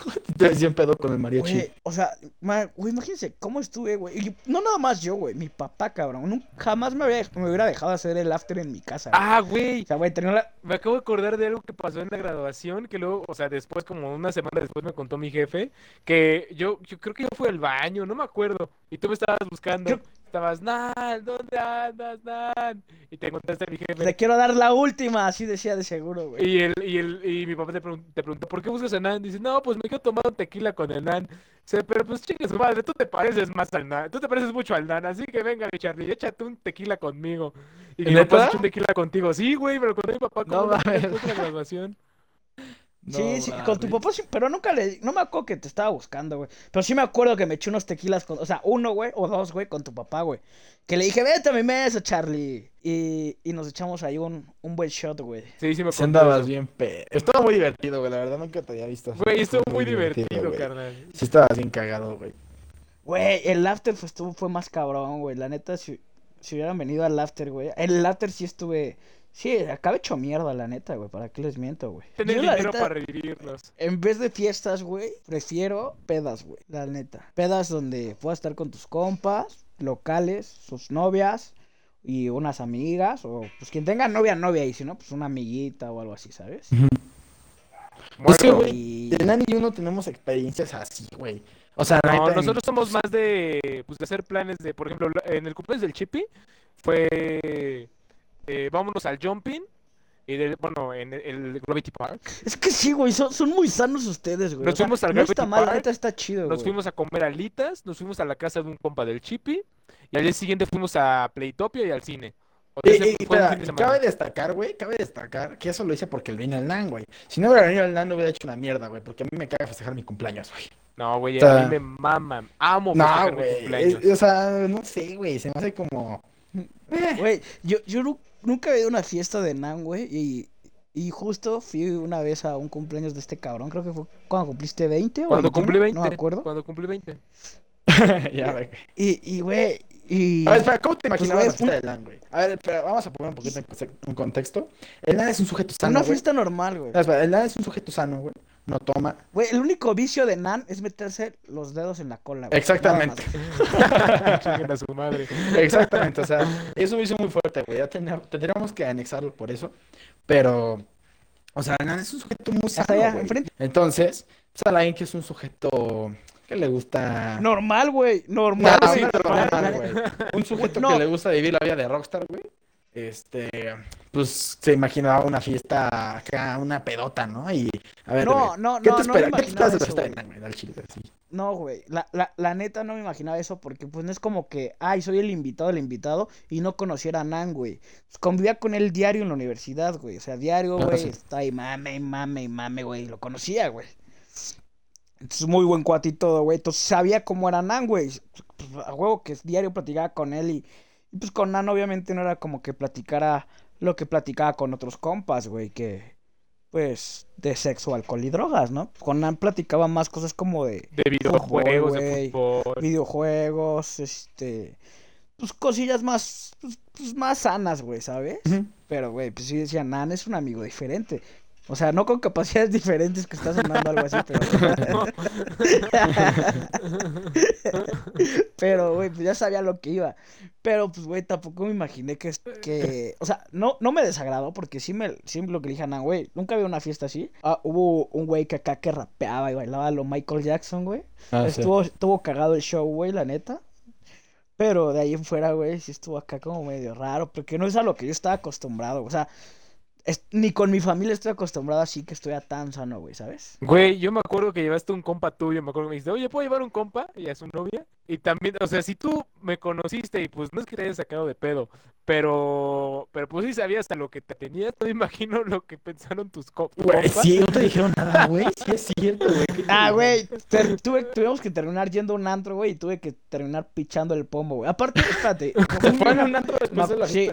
Te 0.38 0.48
ves 0.48 0.60
bien 0.60 0.72
pedo 0.72 0.96
con 0.96 1.12
el 1.12 1.18
mariachi. 1.18 1.52
Güey, 1.52 1.72
o 1.82 1.92
sea, 1.92 2.10
ma- 2.40 2.66
güey, 2.76 2.92
imagínense 2.92 3.34
cómo 3.38 3.60
estuve, 3.60 3.96
güey. 3.96 4.18
Y 4.18 4.36
no 4.46 4.62
nada 4.62 4.78
más 4.78 5.02
yo, 5.02 5.14
güey, 5.16 5.34
mi 5.34 5.48
papá, 5.50 5.90
cabrón. 5.92 6.42
jamás 6.56 6.94
me, 6.94 7.04
había- 7.04 7.22
me 7.34 7.46
hubiera 7.46 7.66
dejado 7.66 7.92
hacer 7.92 8.16
el 8.16 8.32
after 8.32 8.58
en 8.58 8.72
mi 8.72 8.80
casa. 8.80 9.10
güey. 9.10 9.22
Ah, 9.22 9.40
güey. 9.40 9.82
O 9.82 9.86
sea, 9.86 9.96
güey, 9.96 10.10
tenía 10.14 10.32
la... 10.32 10.50
Me 10.62 10.76
acabo 10.76 10.94
de 10.94 11.00
acordar 11.00 11.36
de 11.36 11.46
algo 11.48 11.60
que 11.60 11.74
pasó 11.74 12.00
en 12.00 12.08
la 12.10 12.16
graduación, 12.16 12.86
que 12.86 12.98
luego, 12.98 13.24
o 13.28 13.34
sea, 13.34 13.48
después, 13.50 13.84
como 13.84 14.14
una 14.14 14.32
semana 14.32 14.60
después 14.60 14.84
me 14.84 14.92
contó 14.94 15.18
mi 15.18 15.30
jefe, 15.30 15.70
que 16.06 16.48
yo, 16.54 16.78
yo 16.86 16.98
creo 16.98 17.14
que 17.14 17.24
yo 17.24 17.28
fui 17.36 17.48
al 17.48 17.58
baño, 17.58 18.06
no 18.06 18.14
me 18.14 18.24
acuerdo, 18.24 18.70
y 18.90 18.96
tú 18.96 19.08
me 19.08 19.14
estabas 19.14 19.40
buscando. 19.50 19.84
Creo- 19.90 20.00
Estabas, 20.30 20.62
Nan, 20.62 20.92
¿dónde 21.24 21.58
andas, 21.58 22.22
Nan? 22.22 22.80
Y 23.10 23.16
te 23.16 23.26
encontraste 23.26 23.64
a 23.66 23.68
mi 23.68 23.76
jefe. 23.78 24.04
Le 24.04 24.14
quiero 24.14 24.36
dar 24.36 24.54
la 24.54 24.72
última, 24.72 25.26
así 25.26 25.44
decía 25.44 25.74
de 25.74 25.82
seguro, 25.82 26.28
güey. 26.30 26.48
Y, 26.48 26.60
el, 26.60 26.74
y, 26.84 26.98
el, 26.98 27.20
y 27.24 27.46
mi 27.48 27.56
papá 27.56 27.72
te, 27.72 27.82
pregun- 27.82 28.04
te 28.14 28.22
preguntó, 28.22 28.46
¿por 28.46 28.62
qué 28.62 28.70
buscas 28.70 28.92
a 28.92 29.00
Nan? 29.00 29.20
Dice, 29.20 29.40
no, 29.40 29.60
pues 29.60 29.76
me 29.76 29.82
quiero 29.82 29.98
tomar 29.98 30.22
un 30.28 30.36
tequila 30.36 30.72
con 30.72 30.92
el 30.92 31.02
Nan. 31.02 31.26
Dice, 31.64 31.82
pero 31.82 32.06
pues 32.06 32.22
chingue 32.22 32.46
su 32.46 32.54
madre, 32.56 32.84
tú 32.84 32.92
te 32.92 33.06
pareces 33.06 33.52
más 33.56 33.74
al 33.74 33.88
Nan, 33.88 34.08
tú 34.08 34.20
te 34.20 34.28
pareces 34.28 34.52
mucho 34.52 34.72
al 34.76 34.86
Nan, 34.86 35.04
así 35.04 35.24
que 35.24 35.42
venga, 35.42 35.68
Charlie, 35.76 36.12
échate 36.12 36.44
un 36.44 36.56
tequila 36.58 36.96
conmigo. 36.96 37.52
Y 37.96 38.04
mi 38.04 38.14
papá 38.14 38.50
un 38.54 38.62
tequila 38.62 38.94
contigo. 38.94 39.34
Sí, 39.34 39.56
güey, 39.56 39.80
me 39.80 39.88
lo 39.88 39.96
contó 39.96 40.12
mi 40.12 40.18
papá 40.20 40.44
No 40.46 40.64
una 40.66 40.76
mames. 40.84 41.02
después 41.10 41.72
Sí, 43.08 43.40
sí, 43.40 43.52
con 43.64 43.80
tu 43.80 43.88
papá 43.88 44.12
sí, 44.12 44.22
pero 44.28 44.48
nunca 44.48 44.72
le, 44.72 44.98
no 45.02 45.12
me 45.12 45.22
acuerdo 45.22 45.46
que 45.46 45.56
te 45.56 45.68
estaba 45.68 45.88
buscando, 45.88 46.36
güey. 46.36 46.50
Pero 46.70 46.82
sí 46.82 46.94
me 46.94 47.02
acuerdo 47.02 47.34
que 47.34 47.46
me 47.46 47.54
eché 47.54 47.70
unos 47.70 47.86
tequilas 47.86 48.24
con, 48.24 48.38
o 48.38 48.44
sea, 48.44 48.60
uno, 48.62 48.92
güey, 48.92 49.10
o 49.14 49.26
dos, 49.26 49.52
güey, 49.52 49.66
con 49.66 49.82
tu 49.82 49.94
papá, 49.94 50.20
güey. 50.22 50.40
Que 50.86 50.96
le 50.96 51.04
dije, 51.04 51.22
vete 51.22 51.48
a 51.48 51.52
mi 51.52 51.62
mesa, 51.62 52.02
Charlie. 52.02 52.70
Y, 52.82 53.38
y 53.42 53.52
nos 53.52 53.68
echamos 53.68 54.02
ahí 54.02 54.18
un, 54.18 54.52
un 54.60 54.76
buen 54.76 54.90
shot, 54.90 55.20
güey. 55.20 55.44
Sí, 55.58 55.74
sí 55.74 55.82
me 55.82 55.90
contó 55.90 56.04
andabas 56.04 56.46
bien 56.46 56.66
pe... 56.66 57.06
Estaba 57.10 57.42
muy 57.42 57.54
divertido, 57.54 58.00
güey, 58.00 58.10
la 58.10 58.18
verdad 58.18 58.38
nunca 58.38 58.60
te 58.62 58.72
había 58.72 58.86
visto. 58.86 59.14
Güey, 59.14 59.40
estuvo 59.40 59.62
muy 59.72 59.84
divertido, 59.84 60.28
güey. 60.48 60.58
carnal. 60.58 61.06
Sí 61.14 61.24
estabas 61.24 61.56
bien 61.56 61.70
cagado, 61.70 62.18
güey. 62.18 62.32
Güey, 63.04 63.40
el 63.44 63.66
after 63.66 63.94
fue, 63.96 64.06
estuvo, 64.06 64.32
fue 64.34 64.48
más 64.48 64.68
cabrón, 64.68 65.20
güey. 65.20 65.36
La 65.36 65.48
neta, 65.48 65.76
si, 65.76 66.00
si 66.40 66.54
hubieran 66.54 66.76
venido 66.76 67.04
al 67.04 67.18
after, 67.18 67.50
güey. 67.50 67.70
El 67.76 68.04
after 68.04 68.30
sí 68.30 68.44
estuve, 68.44 68.98
sí, 69.32 69.56
acabé 69.58 69.98
hecho 69.98 70.16
mierda, 70.16 70.52
la 70.54 70.66
neta, 70.68 70.94
güey. 70.96 71.08
¿Para 71.08 71.28
qué 71.28 71.42
les 71.42 71.58
miento, 71.58 71.90
güey? 71.90 72.06
Tener 72.16 72.36
Yo, 72.36 72.42
dinero 72.42 72.64
neta, 72.64 72.78
para 72.80 72.94
revivirlos. 72.94 73.72
En 73.78 74.00
vez 74.00 74.18
de 74.18 74.30
fiestas, 74.30 74.82
güey, 74.82 75.10
prefiero 75.26 75.96
pedas, 76.06 76.44
güey, 76.44 76.60
la 76.68 76.86
neta. 76.86 77.30
Pedas 77.34 77.68
donde 77.68 78.16
puedas 78.20 78.38
estar 78.38 78.54
con 78.54 78.70
tus 78.70 78.86
compas, 78.86 79.64
locales, 79.78 80.46
sus 80.46 80.90
novias 80.90 81.54
y 82.02 82.28
unas 82.30 82.60
amigas, 82.60 83.24
o 83.24 83.42
pues 83.58 83.70
quien 83.70 83.84
tenga 83.84 84.08
novia, 84.08 84.34
novia, 84.34 84.64
y 84.64 84.72
si 84.72 84.84
no, 84.84 84.96
pues 84.96 85.10
una 85.12 85.26
amiguita 85.26 85.90
o 85.92 86.00
algo 86.00 86.14
así, 86.14 86.32
¿sabes? 86.32 86.68
Pues 88.22 88.36
sí, 88.40 88.46
Muerto. 88.46 88.56
güey. 88.56 88.70
Y... 88.76 89.14
El 89.18 89.26
Nani 89.26 89.44
y 89.46 89.52
yo 89.52 89.60
no 89.60 89.70
tenemos 89.72 90.06
experiencias 90.06 90.72
así, 90.74 91.06
güey. 91.18 91.42
O 91.76 91.84
sea, 91.84 92.00
la 92.02 92.12
No, 92.12 92.18
neta, 92.20 92.30
en- 92.32 92.36
nosotros 92.36 92.62
somos 92.64 92.90
más 92.92 93.10
de, 93.10 93.84
pues, 93.86 93.98
de 93.98 94.04
hacer 94.04 94.24
planes 94.24 94.56
de, 94.58 94.74
por 94.74 94.86
ejemplo, 94.88 95.08
en 95.24 95.46
el 95.46 95.54
cumpleaños 95.54 95.82
del 95.82 95.92
Chippy 95.92 96.24
fue, 96.76 97.88
eh, 98.50 98.70
vámonos 98.70 99.04
al 99.06 99.18
jumping 99.22 99.62
y 100.26 100.36
del, 100.36 100.56
bueno, 100.60 100.94
en 100.94 101.12
el, 101.14 101.20
el 101.22 101.60
Gravity 101.60 101.90
Park. 101.90 102.20
Es 102.44 102.56
que 102.56 102.70
sí, 102.70 102.92
güey, 102.92 103.12
son, 103.12 103.32
son 103.32 103.50
muy 103.50 103.68
sanos 103.68 104.06
ustedes, 104.06 104.54
güey. 104.54 104.64
Nos 104.66 104.74
o 104.74 104.76
sea, 104.76 104.86
fuimos 104.86 105.04
al 105.04 105.14
no 105.14 105.22
está 105.22 105.44
Gravity 105.46 105.66
mal, 105.66 105.74
neta 105.74 105.90
está 105.90 106.14
chido, 106.14 106.42
Nos 106.42 106.58
güey. 106.58 106.64
fuimos 106.64 106.86
a 106.86 106.92
comer 106.92 107.24
alitas, 107.24 107.84
nos 107.84 107.98
fuimos 107.98 108.20
a 108.20 108.24
la 108.24 108.34
casa 108.36 108.62
de 108.62 108.68
un 108.70 108.76
compa 108.76 109.04
del 109.04 109.20
Chippy 109.20 109.60
y 110.10 110.16
al 110.16 110.22
día 110.22 110.32
siguiente 110.32 110.66
fuimos 110.66 110.94
a 110.96 111.30
Playtopia 111.34 111.86
y 111.86 111.90
al 111.90 112.02
cine. 112.02 112.34
Y- 112.84 112.90
y- 112.90 113.16
espera, 113.18 113.56
de 113.56 113.74
cabe 113.74 113.98
destacar, 113.98 114.52
güey, 114.52 114.76
cabe 114.76 114.96
destacar 114.96 115.58
que 115.58 115.68
eso 115.70 115.84
lo 115.84 115.92
hice 115.92 116.06
porque 116.06 116.30
él 116.30 116.38
vino 116.38 116.56
al 116.56 116.66
NAN, 116.66 116.88
güey. 116.88 117.04
Si 117.26 117.40
no 117.40 117.50
hubiera 117.50 117.66
venido 117.66 117.84
al 117.84 117.92
NAN, 117.92 118.08
no 118.08 118.14
hubiera 118.14 118.30
hecho 118.30 118.46
una 118.46 118.56
mierda, 118.56 118.86
güey, 118.86 119.02
porque 119.02 119.24
a 119.24 119.26
mí 119.30 119.36
me 119.36 119.48
caga 119.48 119.66
festejar 119.66 119.94
mi 119.94 120.02
cumpleaños, 120.04 120.50
güey. 120.50 120.64
No, 120.96 121.18
güey, 121.18 121.38
O 121.38 121.40
sea, 121.40 121.62
a 121.62 121.64
mí 121.64 121.70
me 121.70 121.80
maman, 121.80 122.48
amo 122.58 122.92
No, 122.94 123.04
festejar 123.04 123.30
mi 123.32 123.36
güey, 123.38 123.58
cumpleaños. 123.58 124.04
es- 124.04 124.12
o 124.12 124.16
sea, 124.16 124.50
no 124.68 124.84
sé, 124.84 125.16
güey, 125.16 125.38
se 125.40 125.48
me 125.48 125.54
hace 125.56 125.74
como... 125.74 126.22
eh, 126.54 126.68
Güey, 127.18 127.40
yo, 127.64 127.78
yo 127.86 128.02
nunca 128.42 128.74
he 128.74 128.78
ido 128.78 128.86
a 128.86 128.90
una 128.90 129.02
fiesta 129.02 129.40
de 129.40 129.54
Nan, 129.54 129.84
güey, 129.84 130.04
y, 130.10 130.48
y 130.94 131.10
justo 131.10 131.60
fui 131.60 131.88
una 131.90 132.20
vez 132.20 132.44
a 132.44 132.56
un 132.56 132.68
cumpleaños 132.68 133.14
de 133.14 133.20
este 133.20 133.36
cabrón, 133.36 133.70
creo 133.70 133.84
que 133.84 133.92
fue 133.92 134.04
cuando 134.28 134.48
cumpliste 134.48 134.88
20 134.88 135.24
o 135.24 135.28
Cuando 135.28 135.42
21, 135.50 135.52
cumplí 135.66 135.78
20, 135.78 135.98
no 136.00 136.06
me 136.08 136.14
acuerdo. 136.14 136.42
cuando 136.42 136.64
cumplí 136.64 136.86
20. 136.86 137.18
ya, 138.34 138.52
güey. 138.52 138.68
Y, 138.96 139.36
y, 139.36 139.40
güey, 139.40 139.80
y... 140.08 140.46
A 140.46 140.50
ver, 140.52 140.60
espera, 140.60 140.78
¿cómo 140.78 140.96
te 140.96 141.08
Pues, 141.08 141.20
imaginabas 141.20 141.44
güey, 141.44 141.50
la 141.50 141.56
fiesta 141.56 141.74
del 141.76 141.84
NAN, 141.86 142.04
güey? 142.04 142.18
A 142.30 142.38
ver, 142.40 142.50
espera, 142.52 142.82
vamos 142.82 143.06
a 143.06 143.12
poner 143.12 143.28
un 143.30 143.34
poquito 143.36 143.58
en 143.58 143.64
conte- 143.64 143.90
en 144.06 144.14
contexto. 144.14 144.68
El 145.02 145.16
NAN 145.16 145.28
es 145.28 145.40
un 145.40 145.46
sujeto 145.46 145.74
sano, 145.78 145.90
una 145.90 146.00
güey. 146.00 146.08
fiesta 146.10 146.32
normal, 146.32 146.78
güey. 146.78 146.92
No, 146.92 147.00
espera, 147.00 147.22
el 147.24 147.30
NAN 147.30 147.46
es 147.46 147.56
un 147.56 147.64
sujeto 147.64 147.92
sano, 147.92 148.20
güey. 148.20 148.34
No 148.66 148.78
toma. 148.78 149.16
Güey, 149.32 149.48
el 149.50 149.58
único 149.60 149.94
vicio 149.94 150.26
de 150.26 150.36
Nan 150.36 150.64
es 150.68 150.80
meterse 150.82 151.32
los 151.48 151.74
dedos 151.74 151.98
en 151.98 152.08
la 152.08 152.18
cola, 152.18 152.46
güey. 152.48 152.58
Exactamente. 152.58 153.22
A 154.68 154.76
su 154.76 154.94
madre. 154.94 155.26
Exactamente, 155.56 156.20
o 156.20 156.26
sea, 156.26 156.46
eso 156.76 156.96
me 156.96 157.02
hizo 157.02 157.16
muy 157.18 157.28
fuerte, 157.30 157.62
güey. 157.66 157.78
Ya 157.78 157.88
tendríamos 157.88 158.72
que 158.72 158.84
anexarlo 158.84 159.34
por 159.34 159.50
eso. 159.50 159.72
Pero, 160.26 160.78
o 161.54 161.62
sea, 161.62 161.76
Nan 161.84 161.98
es 162.00 162.12
un 162.14 162.20
sujeto 162.20 162.52
muy 162.52 162.70
sano, 162.70 162.86
allá, 162.94 163.10
güey. 163.12 163.22
enfrente. 163.22 163.50
Entonces, 163.58 164.26
pues, 164.52 164.62
Alain, 164.66 164.94
que 164.94 165.04
es 165.04 165.14
un 165.14 165.22
sujeto 165.22 166.12
que 166.46 166.54
le 166.56 166.68
gusta. 166.68 167.40
Normal, 167.40 167.90
güey. 167.90 168.24
Normal, 168.28 168.78
No, 168.80 169.20
normal, 169.20 169.48
la- 169.50 169.70
güey. 169.70 169.90
Un 170.34 170.44
sujeto 170.44 170.80
No. 170.80 170.90
que 170.90 170.98
le 171.00 171.06
gusta 171.06 171.30
vivir 171.30 171.52
la 171.54 171.60
vida 171.64 171.76
de 171.76 171.88
rockstar, 171.88 172.24
güey. 172.28 172.42
Este, 172.92 173.48
pues 174.10 174.58
se 174.60 174.72
imaginaba 174.72 175.24
una 175.24 175.40
fiesta 175.40 176.16
acá, 176.18 176.58
una 176.58 176.84
pedota, 176.84 177.24
¿no? 177.26 177.50
Y 177.52 177.70
a 178.04 178.14
ver, 178.14 178.26
No, 178.26 178.56
no, 178.56 178.80
¿qué 178.82 178.90
no, 178.90 178.96
te 178.96 179.04
no 179.06 179.14
me 179.14 179.20
espera- 179.20 179.36
¿Qué 179.36 179.42
te 179.42 179.48
esperas 179.48 179.72
de 179.72 179.78
la 179.78 179.84
fiesta 179.84 180.02
de 180.02 180.08
eso, 180.08 180.26
güey? 180.26 180.44
Al 180.44 180.54
chile, 180.56 180.74
sí. 180.92 181.00
No, 181.30 181.54
güey. 181.54 181.84
La, 181.86 182.08
la, 182.10 182.32
la 182.36 182.54
neta 182.56 182.82
no 182.82 182.94
me 182.94 183.00
imaginaba 183.00 183.38
eso 183.38 183.60
porque 183.60 183.86
pues 183.86 184.04
no 184.04 184.10
es 184.10 184.18
como 184.18 184.48
que, 184.48 184.74
ay, 184.80 185.02
soy 185.02 185.20
el 185.20 185.30
invitado, 185.30 185.70
el 185.70 185.78
invitado 185.78 186.28
y 186.48 186.60
no 186.62 186.76
conociera 186.76 187.20
a 187.20 187.24
Nan, 187.24 187.54
güey. 187.54 187.78
Pues, 187.78 188.18
convivía 188.18 188.56
con 188.56 188.74
él 188.74 188.90
diario 188.90 189.22
en 189.22 189.28
la 189.28 189.34
universidad, 189.34 189.96
güey. 190.00 190.16
O 190.16 190.20
sea, 190.20 190.36
diario, 190.36 190.76
Ah, 190.80 190.86
güey. 190.86 190.98
sí. 190.98 191.08
Está 191.10 191.36
ahí, 191.38 191.52
mame, 191.52 192.00
mame, 192.00 192.48
mame, 192.48 192.82
güey. 192.82 193.06
Lo 193.06 193.20
conocía, 193.20 193.68
güey. 193.68 193.86
Entonces, 195.20 195.46
muy 195.46 195.64
buen 195.64 195.82
cuate 195.84 196.08
y 196.08 196.12
todo, 196.12 196.42
güey. 196.42 196.56
Entonces, 196.56 196.82
sabía 196.82 197.24
cómo 197.24 197.48
era 197.48 197.62
Nan, 197.62 197.86
güey. 197.86 198.10
Pues, 198.56 198.86
a 198.86 198.94
huevo 198.94 199.22
que 199.22 199.36
diario 199.44 199.72
platicaba 199.72 200.08
con 200.14 200.32
él 200.32 200.50
y, 200.50 200.64
y, 201.12 201.18
pues 201.18 201.30
con 201.30 201.52
Nan 201.52 201.68
obviamente 201.68 202.14
no 202.14 202.20
era 202.22 202.36
como 202.36 202.62
que 202.62 202.74
platicara 202.74 203.46
lo 203.78 203.96
que 203.96 204.06
platicaba 204.06 204.52
con 204.54 204.74
otros 204.74 204.96
compas, 204.96 205.48
güey, 205.48 205.70
que 205.70 206.18
pues 206.70 207.26
de 207.36 207.56
sexo, 207.56 207.94
alcohol 207.94 208.24
y 208.24 208.30
drogas, 208.30 208.70
¿no? 208.70 208.92
Con 209.00 209.20
Nan 209.20 209.36
platicaba 209.36 209.88
más 209.88 210.08
cosas 210.08 210.34
como 210.34 210.64
de 210.66 210.88
De 210.92 211.10
videojuegos, 211.10 211.92
de 211.94 211.98
güey. 212.10 212.30
fútbol. 212.30 212.74
videojuegos, 212.80 213.98
este, 213.98 214.76
pues 215.36 215.52
cosillas 215.52 216.02
más, 216.02 216.52
pues, 216.60 216.78
pues, 216.92 217.14
más 217.14 217.38
sanas, 217.38 217.82
güey, 217.82 218.00
¿sabes? 218.00 218.38
Pero, 218.86 219.10
güey, 219.10 219.30
pues 219.32 219.48
sí 219.48 219.56
decía, 219.56 219.82
Nan 219.82 220.12
es 220.12 220.26
un 220.28 220.34
amigo 220.34 220.62
diferente. 220.62 221.22
O 221.70 221.76
sea, 221.76 221.92
no 221.92 222.04
con 222.04 222.18
capacidades 222.18 222.72
diferentes 222.72 223.28
que 223.28 223.36
está 223.36 223.54
sonando 223.54 223.90
algo 223.90 224.04
así, 224.04 224.16
pero... 224.26 224.40
pero, 228.58 228.96
güey, 228.96 229.10
pues 229.10 229.20
ya 229.20 229.36
sabía 229.36 229.62
lo 229.62 229.78
que 229.80 229.90
iba. 229.90 230.16
Pero, 230.62 230.90
pues, 230.90 231.06
güey, 231.06 231.22
tampoco 231.22 231.66
me 231.66 231.70
imaginé 231.70 232.18
que, 232.18 232.32
que... 232.60 233.14
O 233.20 233.26
sea, 233.26 233.44
no, 233.52 233.76
no 233.80 233.92
me 233.92 234.02
desagradó 234.02 234.52
porque 234.52 234.80
sí, 234.80 234.92
me, 234.92 235.16
sí 235.24 235.42
lo 235.42 235.62
que 235.62 235.68
le 235.68 235.74
dije 235.74 235.84
a 235.84 235.98
güey, 236.00 236.32
nunca 236.34 236.56
había 236.56 236.66
una 236.66 236.80
fiesta 236.80 237.06
así. 237.06 237.30
Ah, 237.44 237.60
hubo 237.62 238.06
un 238.06 238.26
güey 238.26 238.46
que 238.46 238.56
acá 238.56 238.80
que 238.80 238.90
rapeaba 238.90 239.52
y 239.52 239.54
bailaba 239.54 239.92
lo 239.92 240.02
Michael 240.04 240.42
Jackson, 240.42 240.84
güey. 240.84 241.04
Ah, 241.30 241.44
sí. 241.44 241.60
Estuvo, 241.60 241.82
estuvo 241.82 242.20
cagado 242.20 242.56
el 242.56 242.62
show, 242.62 242.84
güey, 242.84 243.12
la 243.12 243.24
neta. 243.24 243.62
Pero 244.56 244.92
de 244.92 245.00
ahí 245.00 245.14
en 245.14 245.24
fuera, 245.24 245.52
güey, 245.52 245.78
sí 245.78 245.92
estuvo 245.92 246.18
acá 246.18 246.40
como 246.40 246.64
medio 246.64 246.94
raro, 246.94 247.32
porque 247.32 247.58
no 247.58 247.66
es 247.66 247.76
a 247.76 247.84
lo 247.84 247.94
que 247.94 248.06
yo 248.06 248.12
estaba 248.12 248.34
acostumbrado. 248.34 249.04
O 249.04 249.10
sea, 249.10 249.28
es- 250.04 250.24
ni 250.32 250.52
con 250.52 250.70
mi 250.70 250.80
familia 250.80 251.12
estoy 251.14 251.32
acostumbrado 251.32 251.80
así 251.82 252.04
que 252.04 252.14
estoy 252.14 252.32
a 252.32 252.40
tan 252.40 252.72
sano, 252.72 253.00
güey, 253.00 253.14
¿sabes? 253.14 253.58
Güey, 253.60 253.98
yo 253.98 254.12
me 254.12 254.20
acuerdo 254.20 254.52
que 254.52 254.62
llevaste 254.62 254.92
un 254.92 255.02
compa 255.02 255.30
tuyo, 255.30 255.62
me 255.62 255.70
acuerdo 255.70 255.88
que 255.88 255.90
me 255.90 255.94
dijiste, 255.96 256.10
oye, 256.10 256.28
¿puedo 256.28 256.44
llevar 256.44 256.62
un 256.62 256.70
compa? 256.70 257.08
Y 257.16 257.28
a 257.28 257.34
su 257.34 257.46
novia. 257.52 257.86
Y 258.12 258.18
también, 258.18 258.56
o 258.60 258.66
sea, 258.66 258.82
si 258.82 258.96
tú 258.96 259.24
me 259.40 259.56
conociste 259.58 260.20
y 260.20 260.28
pues 260.28 260.52
no 260.52 260.60
es 260.60 260.66
que 260.66 260.74
te 260.74 260.82
hayas 260.82 260.96
sacado 260.96 261.26
de 261.26 261.34
pedo, 261.36 261.68
pero, 262.04 263.08
pero 263.12 263.28
pues 263.28 263.46
sí 263.46 263.54
sabías 263.54 263.88
a 263.90 263.94
lo 263.94 264.08
que 264.08 264.20
te 264.20 264.34
tenías, 264.34 264.72
no 264.80 264.86
me 264.86 264.90
imagino 264.90 265.44
lo 265.44 265.60
que 265.60 265.78
pensaron 265.78 266.28
tus 266.28 266.50
co- 266.50 266.70
Güey, 266.76 267.02
compas. 267.04 267.22
sí, 267.22 267.38
no 267.38 267.46
te 267.46 267.60
dijeron 267.60 267.92
nada, 267.96 268.26
güey. 268.26 268.46
Sí 268.56 268.72
es 268.74 268.92
cierto, 268.98 269.26
güey. 269.28 269.44
¿Qué 269.46 269.62
te 269.62 269.64
Ah, 269.68 269.90
güey, 269.92 270.26
tuve, 270.82 271.04
tuvimos 271.04 271.40
que 271.40 271.52
terminar 271.52 271.88
yendo 271.88 272.14
a 272.14 272.16
un 272.16 272.26
antro, 272.26 272.56
güey, 272.56 272.72
y 272.72 272.74
tuve 272.74 272.98
que 272.98 273.12
terminar 273.28 273.68
pichando 273.72 274.14
el 274.14 274.26
pomo, 274.26 274.56
güey. 274.56 274.68
Aparte, 274.68 275.00
espérate. 275.00 275.52
¿Se 275.80 275.92
fueron 275.92 276.18
a 276.20 276.24
un 276.24 276.34
antro 276.34 276.54
Ma- 276.54 276.58
después 276.60 276.88
de 276.88 276.96
la 276.96 277.06
sí. 277.06 277.30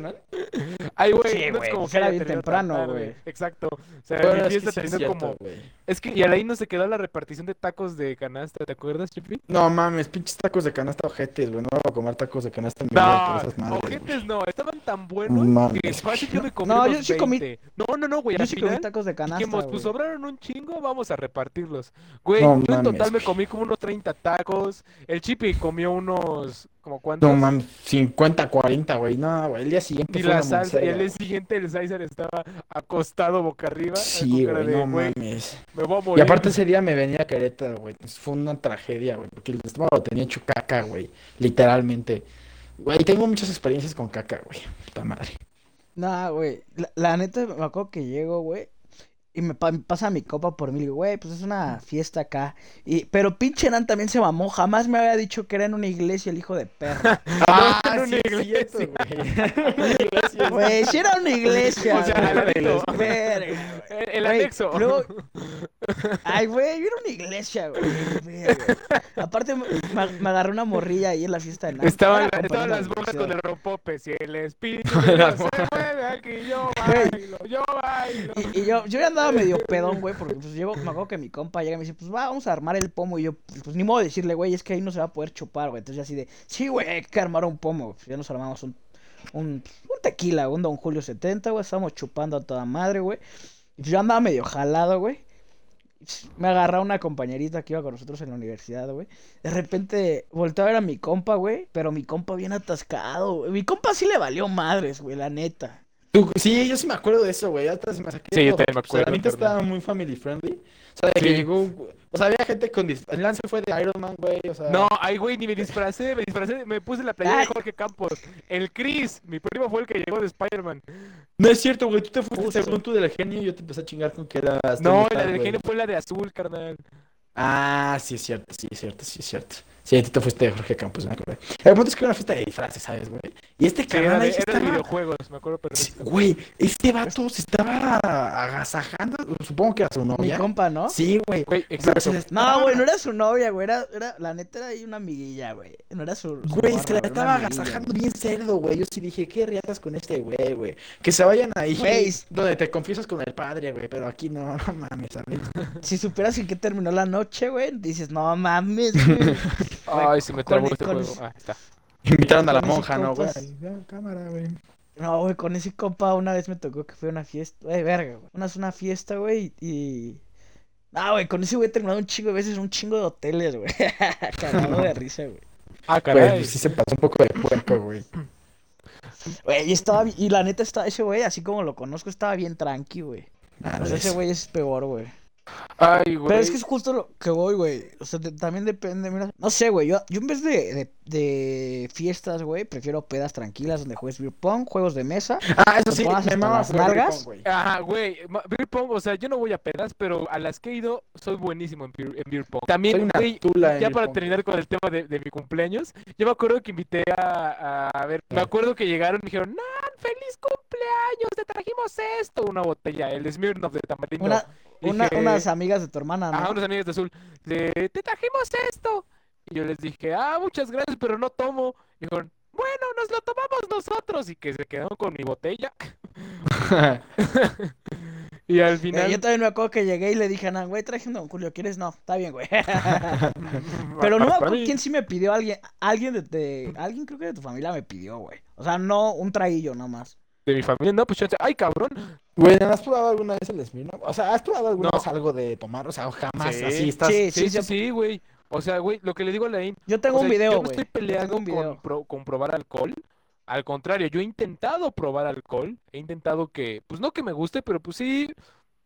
Ay, 0.95 1.11
güey, 1.11 1.31
Sí, 1.31 1.51
no 1.51 1.63
es 1.63 1.69
como 1.69 1.81
pues 1.83 1.91
que 1.91 1.97
era 1.97 2.09
bien 2.11 2.25
temprano, 2.25 2.87
güey. 2.87 3.15
Exacto. 3.25 3.69
O 3.71 3.79
sea, 4.03 4.17
Bueno, 4.21 4.33
mi 4.33 4.39
es 4.41 4.43
que 4.45 4.49
fiesta 4.51 4.71
sí 4.71 4.79
es 4.85 4.91
terminó 4.91 4.97
cierto, 5.15 5.37
como... 5.37 5.51
Es 5.87 6.01
que 6.01 6.09
y 6.13 6.21
ahí 6.21 6.43
no 6.43 6.55
se 6.55 6.67
quedó 6.67 6.85
la 6.85 6.97
repartición 6.97 7.45
de 7.47 7.55
tacos 7.55 7.97
de 7.97 8.15
canasta, 8.15 8.63
¿te 8.65 8.73
acuerdas, 8.73 9.09
Chipi? 9.09 9.39
No 9.47 9.69
mames, 9.69 10.07
pinches 10.09 10.37
tacos 10.37 10.65
de 10.67 10.73
canasta 10.73 11.07
ojetes, 11.07 11.49
güey. 11.51 11.61
No 11.63 11.69
voy 11.71 11.81
a 11.85 11.91
comer 11.93 12.15
tacos 12.15 12.43
de 12.43 12.51
canasta 12.51 12.83
en 12.83 12.89
mi 12.91 12.95
vida 12.95 13.43
No, 13.57 13.75
ojetes 13.77 14.25
no, 14.25 14.43
estaban 14.45 14.79
tan 14.81 15.01
No 15.01 15.07
buenos 15.07 15.45
mames. 15.47 15.81
que 15.81 15.93
fácil 15.93 16.29
yo 16.29 16.43
me 16.43 16.51
comí 16.51 16.69
No, 16.69 16.87
yo 16.87 17.01
sí 17.03 17.13
comí- 17.13 17.39
20. 17.39 17.59
No, 17.75 17.85
no, 17.97 18.07
no, 18.07 18.21
güey, 18.21 18.37
Yo 18.37 18.41
al 18.43 18.47
sí 18.47 18.59
comí 18.61 18.79
tacos 18.79 19.05
de 19.05 19.15
canasta, 19.15 19.37
dijimos, 19.39 19.65
pues 19.65 19.81
sobraron 19.81 20.23
un 20.25 20.37
chingo, 20.37 20.79
vamos 20.81 21.09
a 21.11 21.15
repartirlos. 21.15 21.91
Güey, 22.23 22.41
No 22.41 22.61
yo 22.63 22.75
en 22.75 22.83
total 22.83 23.11
me 23.11 23.19
comí 23.21 23.47
como 23.47 23.63
unos 23.63 23.79
30 23.79 24.13
tacos, 24.13 24.83
el 25.07 25.21
Chipi 25.21 25.53
comió 25.55 25.91
unos, 25.91 26.67
como 26.87 26.99
cuántos? 27.01 27.29
No 27.29 27.35
mames, 27.35 27.65
50, 27.83 28.49
40, 28.49 28.95
güey. 28.95 29.17
No, 29.17 29.49
güey. 29.49 29.63
El 29.63 29.69
día 29.69 29.81
siguiente 29.81 30.19
Y 30.19 30.21
fue 30.23 30.29
la 30.29 30.35
una 30.37 30.43
salsa, 30.43 30.81
y 30.83 30.87
al 30.87 30.99
día 30.99 31.09
siguiente 31.09 31.57
el 31.57 31.69
César 31.69 32.01
estaba 32.01 32.43
acostado 32.69 33.43
boca 33.43 33.67
arriba, 33.67 33.97
Sí, 33.97 34.45
güey, 34.45 34.65
no 34.67 34.87
güey, 34.87 35.11
mames. 35.17 35.57
me 35.75 35.83
voy 35.83 35.97
a 35.97 35.99
Y 35.99 36.03
morir. 36.05 36.23
aparte 36.23 36.49
ese 36.49 36.63
día 36.63 36.81
me 36.81 36.95
venía 36.95 37.17
a 37.21 37.25
Querétaro, 37.27 37.77
güey. 37.77 37.95
Fue 38.05 38.33
una 38.35 38.55
tragedia, 38.55 39.17
güey. 39.17 39.27
Porque 39.29 39.51
el 39.51 39.59
estómago 39.63 39.97
lo 39.97 40.01
tenía 40.03 40.23
hecho 40.23 40.41
caca, 40.45 40.83
güey. 40.83 41.09
Literalmente. 41.39 42.23
Güey, 42.77 42.99
tengo 42.99 43.27
muchas 43.27 43.49
experiencias 43.49 43.93
con 43.93 44.07
caca, 44.07 44.39
güey. 44.45 44.59
Puta 44.85 45.03
madre. 45.03 45.29
Nah, 45.95 46.29
güey. 46.29 46.61
La, 46.75 46.89
la 46.95 47.17
neta, 47.17 47.45
me 47.45 47.65
acuerdo 47.65 47.89
que 47.89 48.05
llego, 48.05 48.39
güey. 48.41 48.69
Y 49.37 49.41
me, 49.43 49.53
pa- 49.53 49.71
me 49.71 49.77
pasa 49.79 50.09
mi 50.09 50.23
copa 50.23 50.57
por 50.57 50.71
mí. 50.71 50.79
Le 50.79 50.85
digo, 50.85 50.95
güey, 50.95 51.17
pues 51.17 51.35
es 51.35 51.43
una 51.43 51.79
fiesta 51.79 52.21
acá. 52.21 52.55
Y, 52.85 53.05
pero 53.05 53.37
pinche 53.37 53.69
Nan 53.69 53.85
también 53.85 54.09
se 54.09 54.19
mamó. 54.19 54.49
Jamás 54.49 54.87
me 54.87 54.97
había 54.97 55.15
dicho 55.15 55.45
que 55.47 55.57
era 55.57 55.65
en 55.65 55.75
una 55.75 55.85
iglesia 55.85 56.31
el 56.31 56.39
hijo 56.39 56.55
de 56.55 56.65
perra. 56.65 57.21
Ah, 57.47 57.79
en 57.93 57.99
una 57.99 58.07
sí, 58.07 58.21
es 58.25 58.47
iglesia. 58.47 58.89
güey. 58.97 60.49
Güey, 60.49 60.85
si 60.85 60.97
era 60.97 61.11
una 61.19 61.29
iglesia. 61.29 61.99
O 61.99 62.03
sea, 62.03 62.33
güey. 62.33 62.63
ladito. 62.63 62.83
Verga, 62.97 63.45
güey. 63.45 64.01
El, 64.01 64.09
el 64.09 64.23
Güey, 64.25 64.39
anexo. 64.41 64.71
luego- 64.79 65.03
Ay, 66.23 66.45
güey, 66.47 66.81
era 66.81 66.95
una 67.03 67.13
iglesia, 67.13 67.69
güey. 67.69 67.81
Verga. 68.23 68.77
Aparte, 69.17 69.55
me, 69.55 69.65
me- 70.19 70.29
agarré 70.29 70.51
una 70.51 70.65
morrilla 70.65 71.09
ahí 71.09 71.25
en 71.25 71.31
la 71.31 71.39
fiesta 71.39 71.67
de 71.67 71.73
Nan. 71.73 71.87
Estaban, 71.87 72.23
estaban 72.25 72.41
compañera 72.47 72.67
las 72.77 72.87
bolas 72.87 73.15
con 73.15 73.31
el 73.31 73.39
rompope. 73.39 73.99
Si 73.99 74.11
el 74.19 74.35
espíritu 74.35 74.89
se 75.01 75.15
mueve 75.71 76.05
aquí, 76.05 76.47
yo 76.49 76.71
bailo, 76.87 77.37
yo 77.47 77.63
bailo. 77.81 78.33
Y, 78.53 78.59
y 78.61 78.65
yo, 78.65 78.85
yo 78.87 78.99
ya 78.99 79.09
andaba 79.27 79.43
medio 79.43 79.57
pedón, 79.59 80.01
güey, 80.01 80.15
porque 80.17 80.35
pues 80.35 80.53
llego, 80.53 80.75
me 80.75 80.81
acuerdo 80.81 81.07
que 81.07 81.17
mi 81.17 81.29
compa 81.29 81.63
llega 81.63 81.75
y 81.75 81.77
me 81.77 81.83
dice, 81.83 81.93
pues 81.93 82.11
va, 82.11 82.27
vamos 82.27 82.47
a 82.47 82.53
armar 82.53 82.75
el 82.75 82.89
pomo. 82.89 83.19
Y 83.19 83.23
yo, 83.23 83.33
pues, 83.33 83.63
pues, 83.63 83.75
ni 83.75 83.83
modo 83.83 83.99
de 83.99 84.05
decirle, 84.05 84.33
güey, 84.33 84.53
es 84.53 84.63
que 84.63 84.73
ahí 84.73 84.81
no 84.81 84.91
se 84.91 84.99
va 84.99 85.05
a 85.05 85.13
poder 85.13 85.31
chupar, 85.33 85.69
güey. 85.69 85.79
Entonces 85.79 86.03
así 86.03 86.15
de, 86.15 86.27
sí, 86.47 86.67
güey, 86.67 86.87
hay 86.87 87.01
que 87.01 87.19
armar 87.19 87.45
un 87.45 87.57
pomo. 87.57 87.93
Pues 87.93 88.05
ya 88.05 88.17
nos 88.17 88.29
armamos 88.31 88.63
un, 88.63 88.75
un, 89.33 89.43
un 89.43 90.01
tequila, 90.01 90.49
un 90.49 90.61
Don 90.61 90.77
Julio 90.77 91.01
70, 91.01 91.51
güey. 91.51 91.61
Estábamos 91.61 91.93
chupando 91.95 92.37
a 92.37 92.43
toda 92.43 92.65
madre, 92.65 92.99
güey. 92.99 93.19
Y 93.77 93.81
pues 93.81 93.91
yo 93.91 93.99
andaba 93.99 94.19
medio 94.19 94.43
jalado, 94.43 94.99
güey. 94.99 95.25
Me 96.37 96.47
agarra 96.49 96.79
una 96.79 96.99
compañerita 96.99 97.63
que 97.63 97.73
iba 97.73 97.81
con 97.81 97.93
nosotros 97.93 98.21
en 98.21 98.29
la 98.29 98.35
universidad, 98.35 98.91
güey. 98.91 99.07
De 99.43 99.49
repente 99.49 100.27
volteé 100.31 100.63
a 100.63 100.67
ver 100.67 100.75
a 100.75 100.81
mi 100.81 100.97
compa, 100.97 101.35
güey. 101.35 101.67
Pero 101.71 101.91
mi 101.91 102.03
compa 102.03 102.35
bien 102.35 102.53
atascado. 102.53 103.43
Mi 103.49 103.63
compa 103.63 103.93
sí 103.93 104.05
le 104.07 104.17
valió 104.17 104.47
madres, 104.47 105.01
güey, 105.01 105.15
la 105.15 105.29
neta. 105.29 105.86
Tú- 106.21 106.31
sí, 106.35 106.67
yo 106.67 106.77
sí 106.77 106.87
me 106.87 106.93
acuerdo 106.93 107.23
de 107.23 107.31
eso, 107.31 107.49
güey. 107.49 107.67
Hasta 107.67 107.93
se 107.93 108.03
me 108.03 108.11
saqué 108.11 108.29
Sí, 108.33 108.45
yo 108.45 108.55
también 108.55 108.75
me 108.75 108.79
O 108.79 108.83
sea, 108.83 108.93
la 108.97 109.01
acuerdo, 109.01 109.11
neta 109.17 109.29
estaba 109.29 109.61
muy 109.61 109.81
family 109.81 110.15
friendly. 110.15 110.53
O 110.53 110.99
sea, 110.99 111.11
de 111.13 111.21
que 111.21 111.35
llegó. 111.35 111.69
O 112.11 112.17
sea, 112.17 112.25
había 112.27 112.43
gente 112.45 112.71
con. 112.71 112.87
dis- 112.87 113.03
El 113.09 113.21
lance 113.21 113.41
fue 113.47 113.61
de 113.61 113.81
Iron 113.81 113.99
Man, 114.01 114.15
güey. 114.17 114.39
O 114.49 114.53
sea. 114.55 114.69
No, 114.69 114.87
ay, 114.99 115.17
güey, 115.17 115.37
ni 115.37 115.45
me 115.45 115.53
disfracé, 115.55 116.15
me 116.15 116.23
disfracé, 116.25 116.65
me 116.65 116.81
puse 116.81 117.03
la 117.03 117.13
playera 117.13 117.41
de. 117.41 117.45
Jorge 117.45 117.73
Campos. 117.73 118.13
El 118.49 118.71
Chris, 118.71 119.21
mi 119.25 119.39
primo 119.39 119.69
fue 119.69 119.81
el 119.81 119.87
que 119.87 119.99
llegó 119.99 120.19
de 120.19 120.25
Spider-Man. 120.27 120.81
No 121.37 121.49
es 121.49 121.61
cierto, 121.61 121.87
güey. 121.87 122.01
Tú 122.01 122.09
te 122.09 122.23
fuiste 122.23 122.63
según 122.63 122.81
tú 122.81 122.93
del 122.93 123.09
genio 123.11 123.41
y 123.41 123.45
yo 123.45 123.53
te 123.53 123.61
empecé 123.61 123.81
a 123.81 123.85
chingar 123.85 124.11
con 124.13 124.25
que 124.25 124.39
eras. 124.39 124.81
No, 124.81 125.07
la 125.13 125.25
del 125.25 125.39
genio 125.41 125.59
fue 125.63 125.75
la 125.75 125.85
de 125.85 125.95
azul, 125.97 126.33
carnal. 126.33 126.75
Ah, 127.35 127.97
sí 128.01 128.15
es 128.15 128.21
cierto, 128.23 128.51
sí 128.57 128.67
es 128.71 128.79
cierto, 128.79 129.05
sí 129.05 129.19
es 129.19 129.25
cierto. 129.25 129.57
Sí, 129.87 129.95
a 129.95 130.03
ti 130.03 130.09
te 130.09 130.19
fuiste 130.19 130.43
de 130.43 130.51
Jorge 130.51 130.75
Campos, 130.75 131.05
me 131.05 131.13
acordé. 131.13 131.37
El 131.63 131.73
punto 131.73 131.87
es 131.87 131.95
que 131.95 132.03
era 132.03 132.09
una 132.09 132.13
fiesta 132.13 132.33
de 132.33 132.43
disfraces, 132.43 132.83
¿sabes, 132.83 133.07
güey? 133.07 133.21
Y 133.57 133.67
este 133.67 133.85
de, 133.85 134.09
ahí 134.09 134.29
estaba... 134.37 134.59
videojuegos, 134.59 135.15
me 135.31 135.37
acuerdo 135.37 135.59
perfecto. 135.59 136.03
Güey, 136.03 136.35
este 136.57 136.91
vato 136.91 137.29
se 137.29 137.41
estaba 137.41 137.95
agasajando, 138.03 139.15
supongo 139.45 139.75
que 139.75 139.83
era 139.83 139.89
su 139.93 140.01
Mi 140.01 140.07
novia. 140.07 140.37
compa, 140.37 140.69
¿no? 140.69 140.89
Sí, 140.89 141.21
güey. 141.25 141.45
Exacto. 141.69 142.11
No, 142.31 142.63
güey, 142.63 142.75
no 142.75 142.83
era 142.83 142.97
su 142.97 143.13
novia, 143.13 143.49
güey. 143.49 143.63
Era, 143.63 143.85
era, 143.95 144.15
la 144.19 144.33
neta 144.33 144.59
era 144.59 144.67
ahí 144.67 144.83
una 144.83 144.97
amiguilla, 144.97 145.53
güey. 145.53 145.77
No 145.91 146.03
era 146.03 146.15
su. 146.15 146.41
su 146.45 146.55
Güey, 146.55 146.77
se 146.85 146.93
la 146.93 146.99
estaba 146.99 147.35
agasajando 147.35 147.93
bien 147.93 148.11
cerdo, 148.11 148.57
güey. 148.57 148.79
Yo 148.79 148.85
sí 148.91 148.99
dije, 148.99 149.25
¿qué 149.25 149.45
riatas 149.45 149.79
con 149.79 149.95
este 149.95 150.19
güey, 150.19 150.51
güey? 150.53 150.75
Que 151.01 151.13
se 151.13 151.23
vayan 151.23 151.51
ahí 151.55 151.75
Güey. 151.77 152.13
donde 152.29 152.57
te 152.57 152.69
confiesas 152.69 153.07
con 153.07 153.21
el 153.25 153.33
padre, 153.33 153.71
güey. 153.71 153.87
Pero 153.87 154.05
aquí 154.05 154.29
no, 154.29 154.57
no 154.67 154.73
mames, 154.73 155.11
¿sabes? 155.13 155.39
Si 155.79 155.97
supieras 155.97 156.37
en 156.39 156.45
qué 156.45 156.57
terminó 156.57 156.91
la 156.91 157.05
noche, 157.05 157.47
güey, 157.47 157.71
dices, 157.73 158.11
no 158.11 158.35
mames, 158.35 158.91
güey. 159.07 159.33
Ay, 159.85 160.21
se 160.21 160.33
me 160.33 160.43
trabó 160.43 160.67
este 160.67 160.85
con- 160.85 160.95
juego. 161.03 161.13
Ah, 161.21 161.33
está. 161.35 161.55
Invitaron 162.03 162.47
a 162.49 162.53
la 162.53 162.61
monja, 162.61 162.97
¿no, 162.97 163.13
güey? 163.15 163.29
Cámara, 163.87 164.29
güey. 164.29 164.47
No, 164.95 165.21
güey, 165.21 165.35
con 165.35 165.55
ese 165.55 165.73
compa 165.73 166.13
una 166.15 166.33
vez 166.33 166.49
me 166.49 166.55
tocó 166.55 166.83
que 166.85 166.95
fue 166.95 167.09
una 167.09 167.23
fiesta. 167.23 167.57
Güey, 167.61 167.83
verga, 167.83 168.15
güey. 168.15 168.29
Una, 168.33 168.47
una 168.55 168.71
fiesta, 168.71 169.15
güey, 169.17 169.53
y. 169.61 170.17
Ah, 170.93 171.11
güey, 171.11 171.27
con 171.27 171.43
ese 171.43 171.55
güey 171.57 171.69
he 171.69 171.71
terminado 171.71 171.99
un 171.99 172.05
chingo 172.05 172.29
de 172.29 172.33
veces 172.35 172.57
un 172.57 172.69
chingo 172.69 172.97
de 172.97 173.03
hoteles, 173.03 173.55
güey. 173.55 173.69
Cagado 174.39 174.81
de 174.81 174.93
risa, 174.93 175.23
güey. 175.23 175.39
Ah, 175.87 175.99
Güey, 175.99 176.15
caray. 176.15 176.37
pues 176.39 176.49
sí 176.49 176.57
se 176.59 176.69
pasó 176.69 176.91
un 176.91 176.97
poco 176.97 177.23
de 177.23 177.29
puerco, 177.29 177.79
güey. 177.79 178.03
Güey, 179.43 179.69
y 179.69 179.73
estaba. 179.73 180.05
Y 180.17 180.29
la 180.29 180.43
neta, 180.43 180.63
está, 180.63 180.87
ese 180.87 181.03
güey, 181.03 181.23
así 181.23 181.41
como 181.43 181.61
lo 181.63 181.75
conozco, 181.75 182.09
estaba 182.09 182.35
bien 182.35 182.55
tranqui, 182.55 183.01
güey. 183.01 183.27
Sea, 183.61 183.95
ese 183.97 184.11
güey 184.11 184.29
es 184.29 184.47
peor, 184.47 184.85
güey. 184.85 185.05
Ay, 185.77 186.15
güey. 186.15 186.27
Pero 186.29 186.39
es 186.39 186.49
que 186.49 186.57
es 186.57 186.63
justo 186.63 186.93
lo 186.93 187.09
que 187.19 187.29
voy, 187.29 187.55
güey. 187.55 187.85
O 187.99 188.05
sea, 188.05 188.19
te- 188.19 188.31
también 188.31 188.65
depende, 188.65 189.11
mira. 189.11 189.29
No 189.37 189.49
sé, 189.49 189.69
güey. 189.69 189.87
Yo, 189.87 189.99
yo 190.09 190.19
en 190.19 190.27
vez 190.27 190.43
de, 190.43 190.73
de, 190.73 190.91
de 191.05 191.89
fiestas, 191.93 192.41
güey, 192.41 192.65
prefiero 192.65 193.03
pedas 193.03 193.31
tranquilas 193.33 193.81
donde 193.81 193.95
juegues 193.95 194.19
beer 194.19 194.33
pong, 194.33 194.65
juegos 194.67 194.95
de 194.95 195.03
mesa. 195.03 195.37
Ah, 195.57 195.75
eso 195.79 195.91
¿Te 195.91 195.95
sí, 195.97 196.03
me 196.03 196.13
güey. 197.25 197.41
Ajá, 197.45 197.79
güey. 197.81 198.17
Beer 198.49 198.67
pong, 198.69 198.89
o 198.91 198.99
sea, 198.99 199.15
yo 199.15 199.29
no 199.29 199.37
voy 199.37 199.53
a 199.53 199.57
pedas, 199.57 199.93
pero 199.93 200.27
a 200.31 200.39
las 200.39 200.59
que 200.59 200.71
he 200.71 200.73
ido 200.75 201.03
soy 201.15 201.35
buenísimo 201.35 201.85
en 201.85 201.91
beer, 201.95 202.09
en 202.17 202.23
beer 202.31 202.45
pong. 202.45 202.61
Soy 202.61 202.67
También, 202.67 203.01
una 203.03 203.11
güey, 203.15 203.39
ya 203.79 203.89
para 203.91 204.07
pong. 204.07 204.13
terminar 204.13 204.43
con 204.43 204.57
el 204.57 204.67
tema 204.67 204.89
de, 204.89 205.03
de 205.03 205.19
mi 205.19 205.29
cumpleaños, 205.29 205.93
yo 206.17 206.25
me 206.25 206.31
acuerdo 206.31 206.61
que 206.61 206.71
invité 206.71 207.03
a, 207.15 207.89
a, 207.93 208.05
ver, 208.07 208.21
me 208.29 208.41
acuerdo 208.41 208.73
que 208.75 208.87
llegaron 208.87 209.19
y 209.21 209.23
me 209.23 209.27
dijeron, 209.27 209.49
¡Nan, 209.49 209.91
feliz 209.99 210.37
cumpleaños! 210.39 211.29
Te 211.35 211.45
trajimos 211.45 211.93
esto, 212.19 212.43
una 212.43 212.61
botella, 212.61 213.11
el 213.11 213.31
Smirnoff 213.31 213.73
de 213.73 213.79
tamarindo. 213.81 214.25
Una, 214.25 214.45
una- 214.81 215.05
Dije, 215.09 215.21
unas 215.21 215.47
amigas 215.47 215.81
de 215.81 215.87
tu 215.87 215.97
hermana, 215.99 216.31
¿no? 216.31 216.37
Ajá, 216.37 216.51
unos 216.51 216.63
amigos 216.63 216.85
de 216.85 216.91
azul. 216.91 217.11
de, 217.45 217.89
te 217.93 218.03
trajimos 218.03 218.49
esto. 218.69 219.05
Y 219.49 219.55
yo 219.55 219.65
les 219.65 219.77
dije, 219.77 220.13
ah, 220.13 220.37
muchas 220.41 220.69
gracias, 220.71 220.97
pero 220.99 221.17
no 221.17 221.29
tomo. 221.29 221.73
Y 221.99 222.05
dijeron, 222.05 222.31
bueno, 222.51 222.85
nos 222.97 223.09
lo 223.11 223.21
tomamos 223.21 223.59
nosotros. 223.69 224.29
Y 224.29 224.35
que 224.35 224.53
se 224.53 224.65
quedaron 224.65 224.95
con 224.97 225.13
mi 225.17 225.23
botella. 225.23 225.71
y 228.47 228.59
al 228.61 228.73
Eh, 228.75 228.77
final. 228.77 229.09
yo 229.11 229.19
también 229.19 229.41
me 229.41 229.47
acuerdo 229.47 229.69
que 229.71 229.85
llegué 229.85 230.11
y 230.11 230.15
le 230.15 230.27
dije 230.27 230.47
a 230.47 230.51
Nan, 230.51 230.69
güey, 230.69 230.83
traje 230.83 231.07
un 231.07 231.13
Don 231.13 231.27
Julio, 231.27 231.53
¿quieres? 231.53 231.77
No, 231.77 231.89
está 231.89 232.15
bien, 232.17 232.31
güey. 232.31 232.47
Pero 234.01 234.19
no 234.19 234.25
me 234.25 234.33
acuerdo 234.33 234.55
quién 234.65 234.77
sí 234.77 234.89
me 234.89 235.03
pidió, 235.03 235.33
alguien, 235.33 235.59
alguien 235.79 236.13
de, 236.13 236.21
de- 236.21 236.73
alguien 236.77 237.05
creo 237.05 237.19
que 237.19 237.25
de 237.27 237.33
tu 237.33 237.41
familia 237.41 237.71
me 237.73 237.83
pidió, 237.83 238.17
güey. 238.19 238.39
O 238.55 238.63
sea, 238.63 238.77
no 238.77 239.13
un 239.13 239.31
traillo 239.31 239.75
nomás. 239.75 240.17
De 240.47 240.55
mi 240.55 240.63
familia, 240.63 240.93
no, 240.93 241.05
pues 241.05 241.19
chance. 241.19 241.35
Ay, 241.39 241.55
cabrón. 241.55 241.89
Güey, 242.33 242.57
¿no 242.57 242.69
¿has 242.69 242.81
probado 242.81 243.09
alguna 243.09 243.33
vez 243.33 243.49
el 243.49 243.65
Smirnoff? 243.65 244.01
O 244.01 244.13
sea, 244.13 244.33
¿has 244.33 244.41
probado 244.41 244.69
alguna 244.69 244.89
No. 244.93 244.97
vez 244.97 245.05
algo 245.07 245.33
de 245.33 245.57
tomar? 245.57 245.85
O 245.87 245.91
sea, 245.91 246.09
jamás 246.09 246.55
Sí. 246.55 246.63
así 246.63 246.87
estás... 246.89 247.09
Sí, 247.09 247.31
Sí, 247.31 247.49
sí, 247.49 247.49
sí, 247.49 247.63
sí, 247.63 247.89
güey. 247.89 248.21
O 248.47 248.61
sea, 248.61 248.77
güey, 248.79 249.01
lo 249.03 249.13
que 249.13 249.25
le 249.25 249.33
digo 249.33 249.45
a 249.45 249.49
Lain. 249.49 249.75
Yo 249.87 249.99
tengo 249.99 250.19
o 250.19 250.21
un 250.21 250.29
video, 250.29 250.51
Yo 250.53 250.57
no 250.59 250.61
güey. 250.63 250.71
estoy 250.71 250.85
peleando 250.85 251.35
Tengo 251.35 251.37
un 251.39 251.43
video. 251.45 251.63
con, 251.71 251.81
pro- 251.81 252.03
con 252.05 252.23
probar 252.23 252.55
alcohol. 252.55 252.93
Al 253.45 253.65
contrario, 253.65 254.07
yo 254.07 254.21
he 254.21 254.23
intentado 254.23 254.89
probar 254.91 255.27
alcohol. 255.27 255.77
He 255.91 255.97
intentado 255.99 256.47
que, 256.47 256.81
pues 256.87 257.01
no 257.01 257.11
que 257.11 257.23
me 257.23 257.33
guste, 257.33 257.61
pero 257.61 257.81
pues 257.81 257.97
sí, 257.97 258.29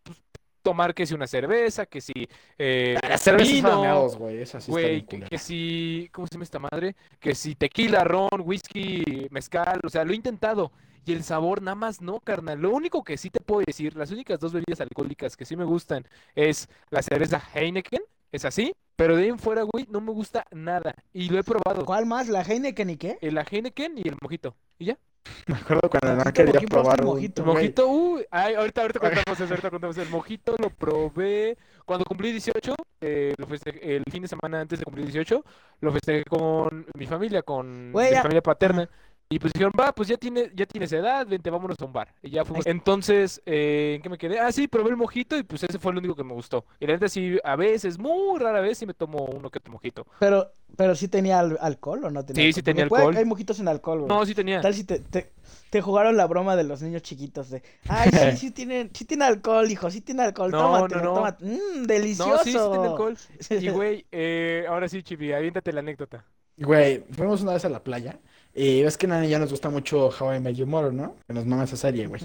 pues, 0.01 0.17
tomar 0.63 0.95
que 0.95 1.05
si 1.05 1.13
una 1.13 1.27
cerveza, 1.27 1.85
que 1.85 2.01
si 2.01 2.13
eh, 2.57 2.97
cervezas 3.19 3.53
vino, 3.53 4.09
güey, 4.17 4.45
sí 4.47 5.03
que, 5.03 5.19
que 5.29 5.37
si, 5.37 6.09
¿cómo 6.11 6.25
se 6.25 6.33
llama 6.33 6.43
esta 6.43 6.57
madre? 6.57 6.95
Que 7.19 7.35
si 7.35 7.53
tequila, 7.53 8.03
ron, 8.03 8.29
whisky, 8.43 9.27
mezcal, 9.29 9.79
o 9.83 9.89
sea, 9.89 10.03
lo 10.03 10.11
he 10.13 10.15
intentado. 10.15 10.71
Y 11.05 11.13
el 11.13 11.23
sabor 11.23 11.61
nada 11.61 11.75
más 11.75 12.01
no, 12.01 12.19
carnal. 12.19 12.59
Lo 12.59 12.71
único 12.71 13.03
que 13.03 13.17
sí 13.17 13.29
te 13.29 13.39
puedo 13.39 13.63
decir, 13.65 13.95
las 13.95 14.11
únicas 14.11 14.39
dos 14.39 14.53
bebidas 14.53 14.81
alcohólicas 14.81 15.35
que 15.35 15.45
sí 15.45 15.55
me 15.55 15.63
gustan 15.65 16.05
es 16.35 16.69
la 16.89 17.01
cerveza 17.01 17.41
Heineken, 17.53 18.01
es 18.31 18.45
así, 18.45 18.73
pero 18.95 19.15
de 19.15 19.23
ahí 19.23 19.29
en 19.29 19.39
fuera, 19.39 19.63
güey, 19.63 19.87
no 19.89 19.99
me 19.99 20.11
gusta 20.11 20.45
nada. 20.51 20.93
Y 21.11 21.29
lo 21.29 21.39
he 21.39 21.43
probado. 21.43 21.85
¿Cuál 21.85 22.05
más? 22.05 22.27
¿La 22.29 22.43
Heineken 22.43 22.89
y 22.91 22.97
qué? 22.97 23.17
El 23.21 23.33
la 23.35 23.45
Heineken 23.49 23.97
y 23.97 24.07
el 24.07 24.15
mojito. 24.21 24.55
¿Y 24.77 24.85
ya? 24.85 24.97
Me 25.47 25.55
acuerdo 25.55 25.87
cuando 25.87 26.09
no 26.09 26.15
Mojito, 26.17 26.33
quería 26.33 26.53
¿quién 26.59 26.69
probó 26.69 26.83
probar 26.83 26.99
el 27.01 27.05
mojito? 27.05 27.41
El 27.43 27.47
mojito, 27.47 27.87
uy, 27.87 28.25
ay, 28.31 28.55
ahorita, 28.55 28.81
ahorita 28.81 28.99
contamos 29.25 29.39
eso, 29.39 29.53
ahorita 29.53 29.69
contamos. 29.69 29.97
El 29.97 30.09
mojito 30.09 30.55
lo 30.57 30.69
probé 30.71 31.57
cuando 31.85 32.05
cumplí 32.05 32.31
18, 32.31 32.75
eh, 33.01 33.33
lo 33.37 33.47
festejé- 33.47 33.79
el 33.83 34.03
fin 34.11 34.21
de 34.23 34.27
semana 34.27 34.61
antes 34.61 34.79
de 34.79 34.85
cumplir 34.85 35.05
18, 35.05 35.43
lo 35.81 35.91
festejé 35.91 36.23
con 36.25 36.85
mi 36.97 37.05
familia, 37.05 37.43
con 37.43 37.91
Güey, 37.91 38.09
mi 38.09 38.15
ya- 38.15 38.21
familia 38.23 38.41
paterna. 38.41 38.89
Y 39.31 39.39
pues 39.39 39.53
dijeron, 39.53 39.71
va, 39.79 39.93
pues 39.93 40.09
ya, 40.09 40.17
tiene, 40.17 40.51
ya 40.53 40.65
tienes 40.65 40.91
edad, 40.91 41.25
vente, 41.25 41.49
vámonos 41.49 41.77
a 41.79 41.85
un 41.85 41.93
bar. 41.93 42.13
Y 42.21 42.31
ya 42.31 42.43
fuimos. 42.43 42.67
Entonces, 42.67 43.41
eh, 43.45 43.93
¿en 43.95 44.01
qué 44.01 44.09
me 44.09 44.17
quedé? 44.17 44.39
Ah, 44.39 44.51
sí, 44.51 44.67
probé 44.67 44.89
el 44.89 44.97
mojito 44.97 45.37
y 45.37 45.43
pues 45.43 45.63
ese 45.63 45.79
fue 45.79 45.93
el 45.93 45.99
único 45.99 46.15
que 46.15 46.23
me 46.25 46.33
gustó. 46.33 46.65
Y 46.81 46.85
la 46.85 46.93
neta 46.93 47.07
sí, 47.07 47.37
a 47.43 47.55
veces, 47.55 47.97
muy 47.97 48.37
rara 48.39 48.59
vez, 48.59 48.77
sí 48.77 48.85
me 48.85 48.93
tomo 48.93 49.23
uno 49.25 49.49
que 49.49 49.59
otro 49.59 49.71
mojito. 49.71 50.05
Pero, 50.19 50.51
pero 50.75 50.95
sí 50.95 51.07
tenía 51.07 51.39
al- 51.39 51.57
alcohol 51.61 52.03
o 52.03 52.09
no 52.11 52.25
tenía 52.25 52.43
Sí, 52.43 52.51
sí 52.51 52.59
alcohol? 52.59 52.63
tenía 52.65 52.83
Porque 52.83 52.89
puede- 52.89 53.01
alcohol. 53.03 53.17
Hay 53.17 53.25
mojitos 53.25 53.55
sin 53.57 53.67
alcohol, 53.69 53.99
güey. 54.01 54.09
No, 54.09 54.25
sí 54.25 54.35
tenía. 54.35 54.59
Tal 54.59 54.73
si 54.73 54.83
te, 54.83 54.99
te, 54.99 55.31
te 55.69 55.81
jugaron 55.81 56.17
la 56.17 56.27
broma 56.27 56.57
de 56.57 56.65
los 56.65 56.81
niños 56.81 57.01
chiquitos 57.01 57.49
de, 57.49 57.63
ay, 57.87 58.09
sí, 58.11 58.37
sí 58.47 58.51
tiene, 58.51 58.89
sí 58.93 59.05
tiene 59.05 59.23
alcohol, 59.23 59.71
hijo, 59.71 59.89
sí 59.89 60.01
tiene 60.01 60.23
alcohol, 60.23 60.51
No, 60.51 60.59
tómatelo, 60.59 61.01
no, 61.03 61.07
no. 61.09 61.13
tómate. 61.15 61.45
Mmm, 61.45 61.81
No, 61.81 61.87
delicioso. 61.87 62.43
sí, 62.43 62.51
sí 62.51 62.57
tenía 62.57 62.89
alcohol. 62.89 63.17
Y 63.49 63.69
güey, 63.69 64.05
eh, 64.11 64.65
ahora 64.67 64.89
sí, 64.89 65.01
Chibi, 65.03 65.31
aviéntate 65.31 65.71
la 65.71 65.79
anécdota. 65.79 66.25
Güey, 66.57 67.05
fuimos 67.13 67.41
una 67.41 67.53
vez 67.53 67.63
a 67.63 67.69
la 67.69 67.81
playa 67.81 68.19
y 68.53 68.83
ves 68.83 68.97
que 68.97 69.05
a 69.05 69.09
Nani 69.09 69.27
ya 69.29 69.39
nos 69.39 69.49
gusta 69.51 69.69
mucho 69.69 70.09
How 70.09 70.35
I 70.35 70.39
Met 70.39 70.55
Your 70.55 70.67
Mother, 70.67 70.93
¿no? 70.93 71.15
Que 71.27 71.33
nos 71.33 71.45
mama 71.45 71.63
esa 71.63 71.77
serie, 71.77 72.07
güey. 72.07 72.21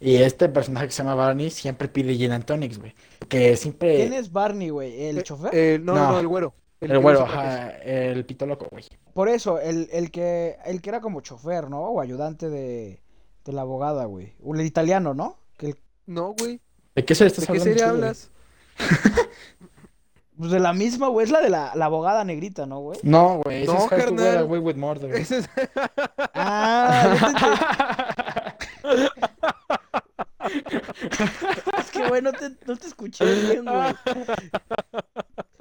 Y 0.00 0.16
este 0.16 0.48
personaje 0.48 0.86
que 0.86 0.92
se 0.92 0.98
llama 1.02 1.14
Barney 1.14 1.50
siempre 1.50 1.88
pide 1.88 2.14
gin 2.16 2.32
and 2.32 2.44
tonics, 2.44 2.78
güey. 2.78 2.94
Que 3.28 3.56
siempre... 3.56 3.96
¿Quién 3.96 4.12
es 4.14 4.32
Barney, 4.32 4.70
güey? 4.70 5.06
¿El 5.06 5.22
chofer? 5.22 5.50
Eh, 5.54 5.78
no, 5.82 5.94
no, 5.94 6.18
el 6.18 6.26
güero. 6.28 6.54
El 6.80 6.98
güero, 7.00 7.22
ajá, 7.22 7.70
el 7.78 8.24
pito 8.24 8.46
loco, 8.46 8.68
güey. 8.70 8.84
Por 9.12 9.28
eso, 9.28 9.58
el, 9.60 9.88
el 9.90 10.12
que 10.12 10.56
el 10.64 10.80
que 10.80 10.90
era 10.90 11.00
como 11.00 11.20
chofer, 11.22 11.68
¿no? 11.68 11.80
O 11.80 12.00
ayudante 12.00 12.48
de, 12.48 13.00
de 13.44 13.52
la 13.52 13.62
abogada, 13.62 14.04
güey. 14.04 14.34
O 14.44 14.54
el 14.54 14.60
italiano, 14.60 15.12
¿no? 15.12 15.38
Que 15.56 15.70
el- 15.70 15.78
No, 16.06 16.34
güey. 16.38 16.60
¿De 16.94 17.04
qué 17.04 17.16
serie 17.16 17.28
estás 17.32 17.48
¿De 17.48 17.52
qué 17.52 17.60
serie 17.60 17.82
hablas? 17.82 18.30
pues 20.38 20.50
de 20.52 20.60
la 20.60 20.72
misma, 20.72 21.08
güey. 21.08 21.24
Es 21.24 21.30
la 21.32 21.40
de 21.40 21.50
la, 21.50 21.72
la 21.74 21.84
abogada 21.86 22.24
negrita, 22.24 22.64
¿no, 22.66 22.78
güey? 22.80 22.98
No, 23.02 23.40
güey, 23.44 23.64
ese 23.64 23.72
No, 23.72 23.78
es 23.78 23.82
How 23.84 23.88
to 23.88 23.96
Get 23.96 24.04
carnal. 24.06 24.38
Away 24.38 24.60
with 24.60 24.76
Murder. 24.76 25.14
Ese 25.14 25.38
es- 25.38 25.50
Ah, 26.34 27.16
es 31.78 31.90
que, 31.90 32.08
güey, 32.08 32.22
no 32.22 32.32
te, 32.32 32.50
no 32.66 32.76
te 32.76 32.86
escuché 32.86 33.24
bien, 33.24 33.64
güey. 33.64 33.94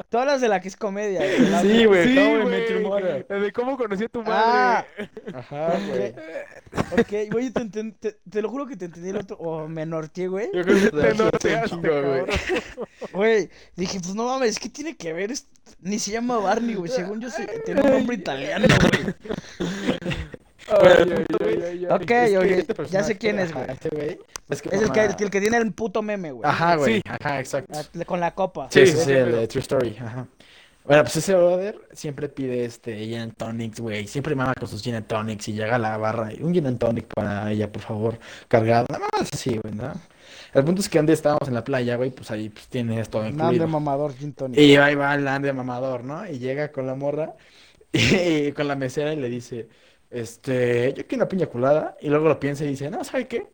Tú 0.09 0.17
hablas 0.17 0.39
de 0.39 0.47
la 0.47 0.61
que 0.61 0.69
es 0.69 0.77
comedia, 0.77 1.19
la 1.49 1.61
Sí, 1.61 1.83
güey, 1.85 2.07
Sí, 2.07 2.15
güey. 2.15 3.25
La 3.27 3.39
de 3.39 3.51
cómo 3.51 3.77
conocí 3.77 4.05
a 4.05 4.09
tu 4.09 4.23
Ah, 4.25 4.85
madre. 4.97 5.09
Ajá, 5.33 5.73
güey. 5.89 6.13
ok, 6.93 7.31
güey, 7.31 7.49
te, 7.51 7.91
te, 7.91 8.17
te 8.29 8.41
lo 8.41 8.49
juro 8.49 8.65
que 8.67 8.77
te 8.77 8.85
entendí 8.85 9.09
el 9.09 9.17
otro, 9.17 9.35
o 9.37 9.67
me 9.67 9.85
norteé, 9.85 10.29
güey. 10.29 10.49
Yo 10.53 10.63
creo 10.63 10.79
que 10.79 10.89
te 10.91 11.13
norteaste, 11.13 11.75
güey. 11.75 12.23
Güey, 13.11 13.49
dije, 13.75 13.99
pues 13.99 14.15
no 14.15 14.25
mames, 14.25 14.59
¿qué 14.59 14.69
tiene 14.69 14.95
que 14.95 15.11
ver? 15.11 15.33
Ni 15.81 15.99
se 15.99 16.11
llama 16.11 16.37
Barney, 16.37 16.75
güey. 16.75 16.89
Según 16.89 17.19
yo, 17.19 17.29
se... 17.29 17.45
tiene 17.65 17.81
un 17.81 17.91
nombre 17.91 18.15
italiano, 18.15 18.65
güey. 18.81 19.13
Ok, 20.69 22.11
ya 22.89 23.03
sé 23.03 23.17
quién 23.17 23.39
es, 23.39 23.53
güey. 23.53 23.65
Este 23.69 23.89
güey. 23.89 24.19
Es, 24.49 24.61
que 24.61 24.69
Es 24.69 24.81
el 24.81 24.91
que, 24.91 25.01
mamá- 25.01 25.15
el 25.19 25.29
que 25.29 25.41
tiene 25.41 25.57
el 25.57 25.71
puto 25.73 26.01
meme, 26.01 26.31
güey. 26.31 26.49
Ajá, 26.49 26.75
güey. 26.75 26.95
Sí. 26.95 27.01
Ajá, 27.07 27.39
exacto. 27.39 27.79
La- 27.93 28.05
Con 28.05 28.19
la 28.19 28.33
copa. 28.33 28.67
Sí, 28.71 28.85
Sí, 28.87 28.93
sí, 28.97 29.11
el 29.11 29.31
de 29.31 29.47
True 29.47 29.61
Story, 29.61 29.97
ajá. 29.99 30.27
Bueno, 30.85 31.03
pues 31.03 31.17
ese 31.17 31.35
brother 31.35 31.77
siempre 31.91 32.29
pide 32.29 32.63
este 32.63 32.97
gin 32.97 33.19
and 33.19 33.35
tonics, 33.35 33.79
güey. 33.81 34.07
Siempre 34.07 34.35
mama 34.35 34.53
con 34.57 34.69
sus 34.69 34.81
gin 34.81 34.95
and 34.95 35.05
tonics 35.05 35.45
y 35.49 35.53
llega 35.53 35.75
a 35.75 35.79
la 35.79 35.97
barra 35.97 36.29
un 36.39 36.53
gin 36.53 36.65
and 36.65 36.79
tonic 36.79 37.07
para 37.13 37.51
ella, 37.51 37.69
por 37.69 37.81
favor, 37.81 38.17
cargado. 38.47 38.85
Nada 38.89 39.05
más 39.19 39.29
así, 39.33 39.57
güey, 39.61 39.73
¿no? 39.75 39.91
El 40.53 40.63
punto 40.63 40.79
es 40.79 40.87
que 40.87 40.97
antes 40.97 41.15
estábamos 41.15 41.45
en 41.49 41.55
la 41.55 41.63
playa, 41.65 41.97
güey, 41.97 42.11
pues 42.11 42.31
ahí 42.31 42.47
pues 42.49 42.67
tiene 42.69 43.01
esto 43.01 43.21
Nan 43.21 43.35
de 43.35 43.43
incluido. 43.43 43.67
mamador, 43.67 44.15
gin 44.15 44.31
tonic. 44.33 44.57
Y 44.57 44.77
ahí 44.77 44.95
va 44.95 45.13
el 45.13 45.25
de 45.41 45.51
mamador, 45.51 46.05
¿no? 46.05 46.25
Y 46.25 46.39
llega 46.39 46.71
con 46.71 46.87
la 46.87 46.95
morra 46.95 47.33
y, 47.91 48.53
con 48.53 48.69
la 48.69 48.75
mesera 48.75 49.11
y 49.11 49.17
le 49.17 49.27
dice, 49.27 49.67
este, 50.09 50.93
yo 50.93 51.07
quiero 51.07 51.23
una 51.23 51.29
piña 51.29 51.47
colada. 51.47 51.97
Y 52.01 52.09
luego 52.09 52.27
lo 52.27 52.39
piensa 52.39 52.65
y 52.65 52.69
dice, 52.69 52.89
no, 52.89 53.03
¿sabe 53.03 53.27
qué? 53.27 53.47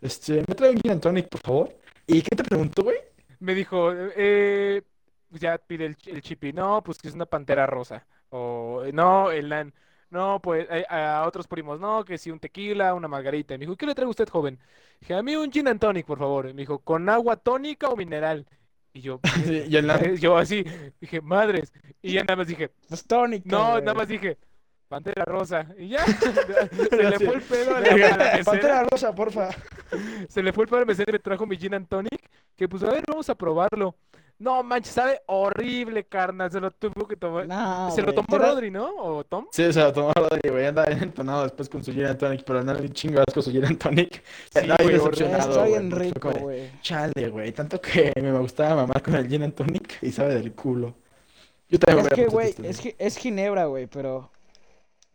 Este, 0.00 0.44
me 0.48 0.54
trae 0.54 0.70
un 0.70 0.78
gin 0.80 0.92
and 0.92 1.02
tonic, 1.02 1.28
por 1.28 1.40
favor. 1.40 1.78
¿Y 2.06 2.22
qué 2.22 2.36
te 2.36 2.44
preguntó, 2.44 2.82
güey? 2.84 2.98
Me 3.38 3.54
dijo, 3.54 3.90
eh, 3.92 4.82
ya 5.30 5.58
pide 5.58 5.86
el, 5.86 5.96
el 6.06 6.22
chipi. 6.22 6.52
No, 6.52 6.82
pues 6.82 6.98
que 6.98 7.08
es 7.08 7.14
una 7.14 7.26
pantera 7.26 7.66
rosa. 7.66 8.06
O 8.28 8.82
no, 8.92 9.30
el 9.30 9.48
nan. 9.48 9.74
No, 10.10 10.40
pues 10.42 10.66
eh, 10.70 10.84
a 10.88 11.24
otros 11.26 11.48
primos, 11.48 11.80
no, 11.80 12.04
que 12.04 12.18
sí, 12.18 12.30
un 12.30 12.38
tequila, 12.38 12.94
una 12.94 13.08
margarita. 13.08 13.54
Y 13.54 13.58
me 13.58 13.64
dijo, 13.64 13.76
¿qué 13.76 13.86
le 13.86 13.94
trae 13.94 14.06
usted, 14.06 14.28
joven? 14.28 14.58
Dije, 15.00 15.14
a 15.14 15.22
mí 15.22 15.34
un 15.36 15.50
gin 15.50 15.68
and 15.68 15.80
tonic, 15.80 16.06
por 16.06 16.18
favor. 16.18 16.48
Y 16.48 16.54
me 16.54 16.62
dijo, 16.62 16.78
¿con 16.80 17.08
agua 17.08 17.36
tónica 17.36 17.88
o 17.88 17.96
mineral? 17.96 18.46
Y 18.92 19.00
yo, 19.00 19.20
Sí, 19.44 19.64
y 19.68 19.76
el 19.76 19.86
yo 20.20 20.36
así, 20.36 20.64
dije, 21.00 21.20
madres. 21.20 21.72
Y 22.02 22.12
ya 22.14 22.22
nada 22.22 22.36
más 22.36 22.46
dije, 22.46 22.70
Pues 22.88 23.06
tónica, 23.06 23.48
no, 23.50 23.80
nada 23.80 23.94
más 23.94 24.08
dije, 24.08 24.38
pantera 24.92 25.24
rosa. 25.24 25.66
Y 25.78 25.88
ya, 25.88 26.04
se 26.90 26.96
le 27.02 27.18
fue 27.18 27.34
el 27.34 27.42
pedo 27.42 27.76
a 27.76 27.80
la, 27.80 27.88
a 27.88 27.96
la 27.96 28.16
mesera. 28.16 28.44
Pantera 28.44 28.84
rosa, 28.84 29.14
porfa. 29.14 29.48
Se 30.28 30.42
le 30.42 30.52
fue 30.52 30.64
el 30.64 30.70
padre 30.70 30.84
mesero 30.84 31.10
y 31.10 31.12
me 31.14 31.18
trajo 31.18 31.46
mi 31.46 31.56
gin 31.56 31.74
and 31.74 31.88
tonic. 31.88 32.28
Que 32.56 32.68
pues, 32.68 32.82
a 32.82 32.90
ver, 32.90 33.02
vamos 33.08 33.28
a 33.30 33.34
probarlo. 33.34 33.96
No, 34.38 34.62
manches, 34.64 34.92
sabe 34.92 35.20
horrible, 35.26 36.04
carnal. 36.04 36.50
Se 36.50 36.60
lo 36.60 36.70
tuvo 36.72 37.06
que 37.06 37.16
tomar. 37.16 37.46
No, 37.46 37.90
se 37.92 38.02
lo 38.02 38.12
tomó 38.12 38.26
da- 38.38 38.50
Rodri, 38.50 38.70
¿no? 38.70 38.90
¿O 38.96 39.24
Tom? 39.24 39.46
Sí, 39.52 39.72
se 39.72 39.80
lo 39.80 39.92
tomó 39.92 40.12
Rodri, 40.12 40.50
güey. 40.50 40.66
Anda 40.66 40.84
bien 40.84 41.02
entonado 41.04 41.44
después 41.44 41.68
con 41.68 41.82
su 41.84 41.92
gin 41.92 42.06
and 42.06 42.18
tonic, 42.18 42.42
pero 42.44 42.58
anda 42.58 42.74
bien 42.74 42.92
chingo 42.92 43.20
asco 43.26 43.40
su 43.40 43.50
gin 43.52 43.64
and 43.64 43.78
tonic. 43.78 44.22
Sí, 44.52 44.58
Andaba 44.58 44.78
bien 44.84 44.98
güey, 44.98 45.10
decepcionado, 45.10 45.48
Está 45.50 45.60
güey, 45.60 45.70
bien 45.70 45.90
porque 45.90 46.10
fue 46.20 46.32
rico, 46.32 46.40
güey. 46.40 46.70
Chale, 46.82 47.28
güey. 47.30 47.52
Tanto 47.52 47.80
que 47.80 48.12
me 48.16 48.32
gustaba 48.38 48.74
mamar 48.74 49.00
con 49.02 49.14
el 49.14 49.28
gin 49.28 49.44
and 49.44 49.54
tonic 49.54 49.98
y 50.02 50.10
sabe 50.12 50.34
del 50.34 50.52
culo. 50.52 50.94
Yo 51.68 51.78
también 51.78 52.04
Es 52.06 52.10
me 52.10 52.16
que, 52.16 52.26
güey, 52.28 52.54
es, 52.64 52.82
es 52.98 53.16
ginebra, 53.16 53.64
güey, 53.66 53.86
pero 53.86 54.30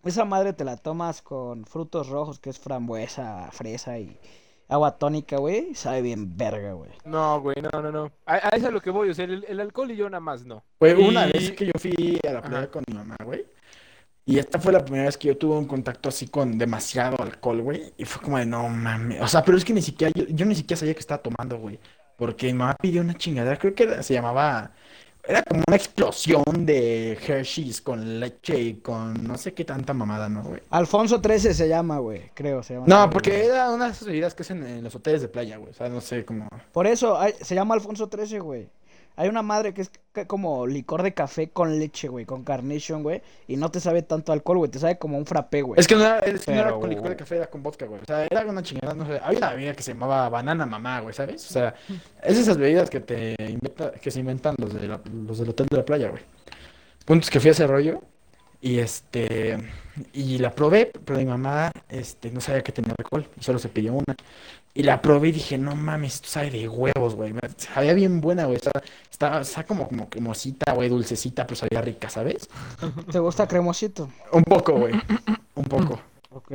esa 0.08 0.26
madre 0.26 0.54
te 0.54 0.64
la 0.64 0.78
tomas 0.78 1.22
con 1.22 1.66
frutos 1.66 2.08
rojos, 2.10 2.40
que 2.40 2.50
es 2.50 2.60
frambuesa, 2.60 3.50
fresa 3.52 4.00
y, 4.00 4.20
agua 4.70 4.98
tónica, 4.98 5.38
güey, 5.38 5.74
sabe 5.76 6.02
bien 6.02 6.38
verga, 6.38 6.74
güey. 6.74 6.92
No, 7.06 7.42
güey, 7.42 7.56
no, 7.62 7.82
no, 7.82 7.92
no. 7.92 8.12
A, 8.26 8.36
a 8.36 8.38
eso 8.50 8.58
es 8.58 8.66
a 8.66 8.72
lo 8.72 8.82
que 8.82 8.90
voy, 8.90 9.10
o 9.10 9.14
sea, 9.14 9.26
el, 9.26 9.46
el 9.48 9.60
alcohol 9.60 9.92
y 9.92 9.96
yo 9.96 10.10
nada 10.10 10.20
más 10.20 10.46
no. 10.46 10.64
Güey, 10.80 10.94
una 10.94 11.26
vez 11.28 11.52
que 11.52 11.66
yo 11.66 11.72
fui 11.80 12.20
a 12.28 12.34
la 12.34 12.42
playa 12.42 12.58
Ajá. 12.60 12.72
con 12.72 12.84
mi 12.88 12.94
mamá, 12.94 13.16
güey. 13.24 13.46
Y 14.26 14.40
esta 14.40 14.60
fue 14.60 14.74
la 14.74 14.84
primera 14.84 15.06
vez 15.06 15.18
que 15.18 15.30
yo 15.30 15.38
tuve 15.38 15.56
un 15.58 15.66
contacto 15.66 16.10
así 16.10 16.28
con 16.28 16.58
demasiado 16.58 17.16
alcohol, 17.22 17.62
güey. 17.62 17.94
Y 17.98 18.04
fue 18.04 18.22
como 18.22 18.38
de, 18.38 18.46
no 18.46 18.68
mames. 18.68 19.22
O 19.22 19.28
sea, 19.28 19.42
pero 19.44 19.58
es 19.58 19.64
que 19.64 19.74
ni 19.74 19.82
siquiera, 19.82 20.12
yo, 20.14 20.26
yo 20.28 20.46
ni 20.46 20.54
siquiera 20.54 20.78
sabía 20.78 20.94
que 20.94 21.00
estaba 21.00 21.22
tomando, 21.24 21.58
güey. 21.58 21.80
Porque 22.18 22.48
mi 22.48 22.54
mamá 22.54 22.76
pidió 22.76 23.02
una 23.02 23.14
chingadera, 23.14 23.58
creo 23.58 23.74
que 23.74 24.04
se 24.04 24.14
llamaba, 24.14 24.74
era 25.28 25.44
como 25.44 25.64
una 25.68 25.76
explosión 25.76 26.66
de 26.66 27.14
Hershey's 27.14 27.82
con 27.82 28.20
leche 28.20 28.60
y 28.60 28.74
con 28.76 29.24
no 29.24 29.38
sé 29.38 29.54
qué 29.54 29.66
tanta 29.66 29.94
mamada, 29.94 30.30
¿no, 30.30 30.44
güey? 30.44 30.62
Alfonso 30.70 31.20
13 31.20 31.54
se 31.54 31.68
llama, 31.68 32.00
güey, 32.00 32.32
creo, 32.34 32.64
se 32.64 32.76
llama. 32.76 32.86
No, 32.88 33.10
porque 33.10 33.32
güey. 33.32 33.46
era 33.46 33.72
una 33.72 33.86
de 33.86 33.92
esas 33.92 34.08
bebidas 34.08 34.34
que 34.34 34.44
hacen 34.44 34.66
en 34.66 34.84
los 34.84 34.96
hoteles 34.96 35.22
de 35.22 35.28
playa, 35.28 35.58
güey. 35.58 35.72
O 35.72 35.74
sea, 35.74 35.90
no 35.90 36.02
sé 36.02 36.24
cómo. 36.26 36.48
Por 36.72 36.88
eso, 36.88 37.18
se 37.42 37.56
llama 37.56 37.76
Alfonso 37.76 38.08
13, 38.08 38.40
güey. 38.40 38.70
Hay 39.18 39.28
una 39.28 39.42
madre 39.42 39.74
que 39.74 39.82
es 39.82 39.92
como 40.28 40.66
licor 40.68 41.04
de 41.04 41.14
café 41.14 41.50
con 41.50 41.78
leche, 41.80 42.08
güey, 42.08 42.26
con 42.26 42.44
carnation, 42.44 43.04
güey. 43.04 43.22
Y 43.48 43.58
no 43.58 43.70
te 43.72 43.80
sabe 43.80 44.04
tanto 44.04 44.32
alcohol, 44.32 44.60
güey, 44.60 44.72
te 44.72 44.80
sabe 44.80 44.98
como 44.98 45.18
un 45.18 45.26
frappé, 45.26 45.64
güey. 45.64 45.80
Es 45.80 45.88
que 45.88 45.96
no 45.96 46.02
era, 46.06 46.20
es 46.20 46.46
que 46.46 46.52
no 46.54 46.62
era 46.62 46.72
con 46.74 46.90
licor 46.90 47.10
de 47.10 47.16
café, 47.18 47.38
era 47.38 47.48
con 47.48 47.62
vodka, 47.64 47.86
güey. 47.88 48.00
O 48.02 48.06
sea, 48.06 48.26
era 48.30 48.46
una 48.46 48.64
chingada, 48.64 48.94
no 48.94 49.06
sé. 49.06 49.20
Había 49.22 49.40
una 49.40 49.50
bebida 49.54 49.74
que 49.74 49.84
se 49.84 49.94
llamaba 49.94 50.30
banana 50.30 50.66
mamá, 50.66 51.02
güey, 51.02 51.14
¿sabes? 51.14 51.46
O 51.50 51.52
sea, 51.54 51.74
es 52.24 52.38
esas 52.38 52.58
bebidas 52.58 52.90
que 52.90 53.00
te 53.00 53.36
inventa, 53.40 53.92
que 53.92 54.10
se 54.12 54.20
inventan 54.20 54.56
los, 54.60 54.74
de 54.74 54.88
la- 54.88 55.02
los 55.26 55.40
del 55.40 55.50
hotel 55.50 55.68
de 55.70 55.78
la 55.78 55.84
playa, 55.86 56.10
güey. 56.10 56.24
Puntos 57.06 57.30
que 57.30 57.40
fui 57.40 57.50
a 57.50 57.52
ese 57.52 57.66
rollo 57.68 58.02
y 58.62 58.80
este 58.80 59.58
y 60.14 60.38
la 60.40 60.52
probé, 60.52 60.92
pero 61.06 61.18
mi 61.20 61.26
mamá 61.26 61.72
este 61.90 62.30
no 62.32 62.40
sabía 62.42 62.62
que 62.64 62.72
tenía 62.72 62.94
alcohol 62.98 63.28
y 63.40 63.44
solo 63.44 63.60
se 63.60 63.70
pidió 63.70 63.94
una. 63.94 64.16
Y 64.78 64.84
la 64.84 65.02
probé 65.02 65.30
y 65.30 65.32
dije, 65.32 65.58
no 65.58 65.76
mames, 65.76 66.16
esto 66.16 66.28
sabe 66.30 66.52
de 66.52 66.68
huevos, 66.68 67.16
güey. 67.16 67.34
Sabía 67.58 67.94
bien 67.96 68.22
buena, 68.22 68.46
güey. 68.46 68.58
Estaba, 68.58 68.84
estaba, 69.10 69.42
estaba 69.42 69.66
como, 69.66 69.88
como 69.88 70.08
cremosita, 70.08 70.74
güey, 70.74 70.88
dulcecita, 70.88 71.48
pero 71.48 71.56
sabía 71.56 71.82
rica, 71.82 72.10
¿sabes? 72.10 72.48
¿Te 73.12 73.18
gusta 73.18 73.48
cremosito? 73.48 74.10
Un 74.32 74.44
poco, 74.44 74.74
güey. 74.74 74.94
Un 75.56 75.64
poco. 75.64 76.00
Ok. 76.30 76.52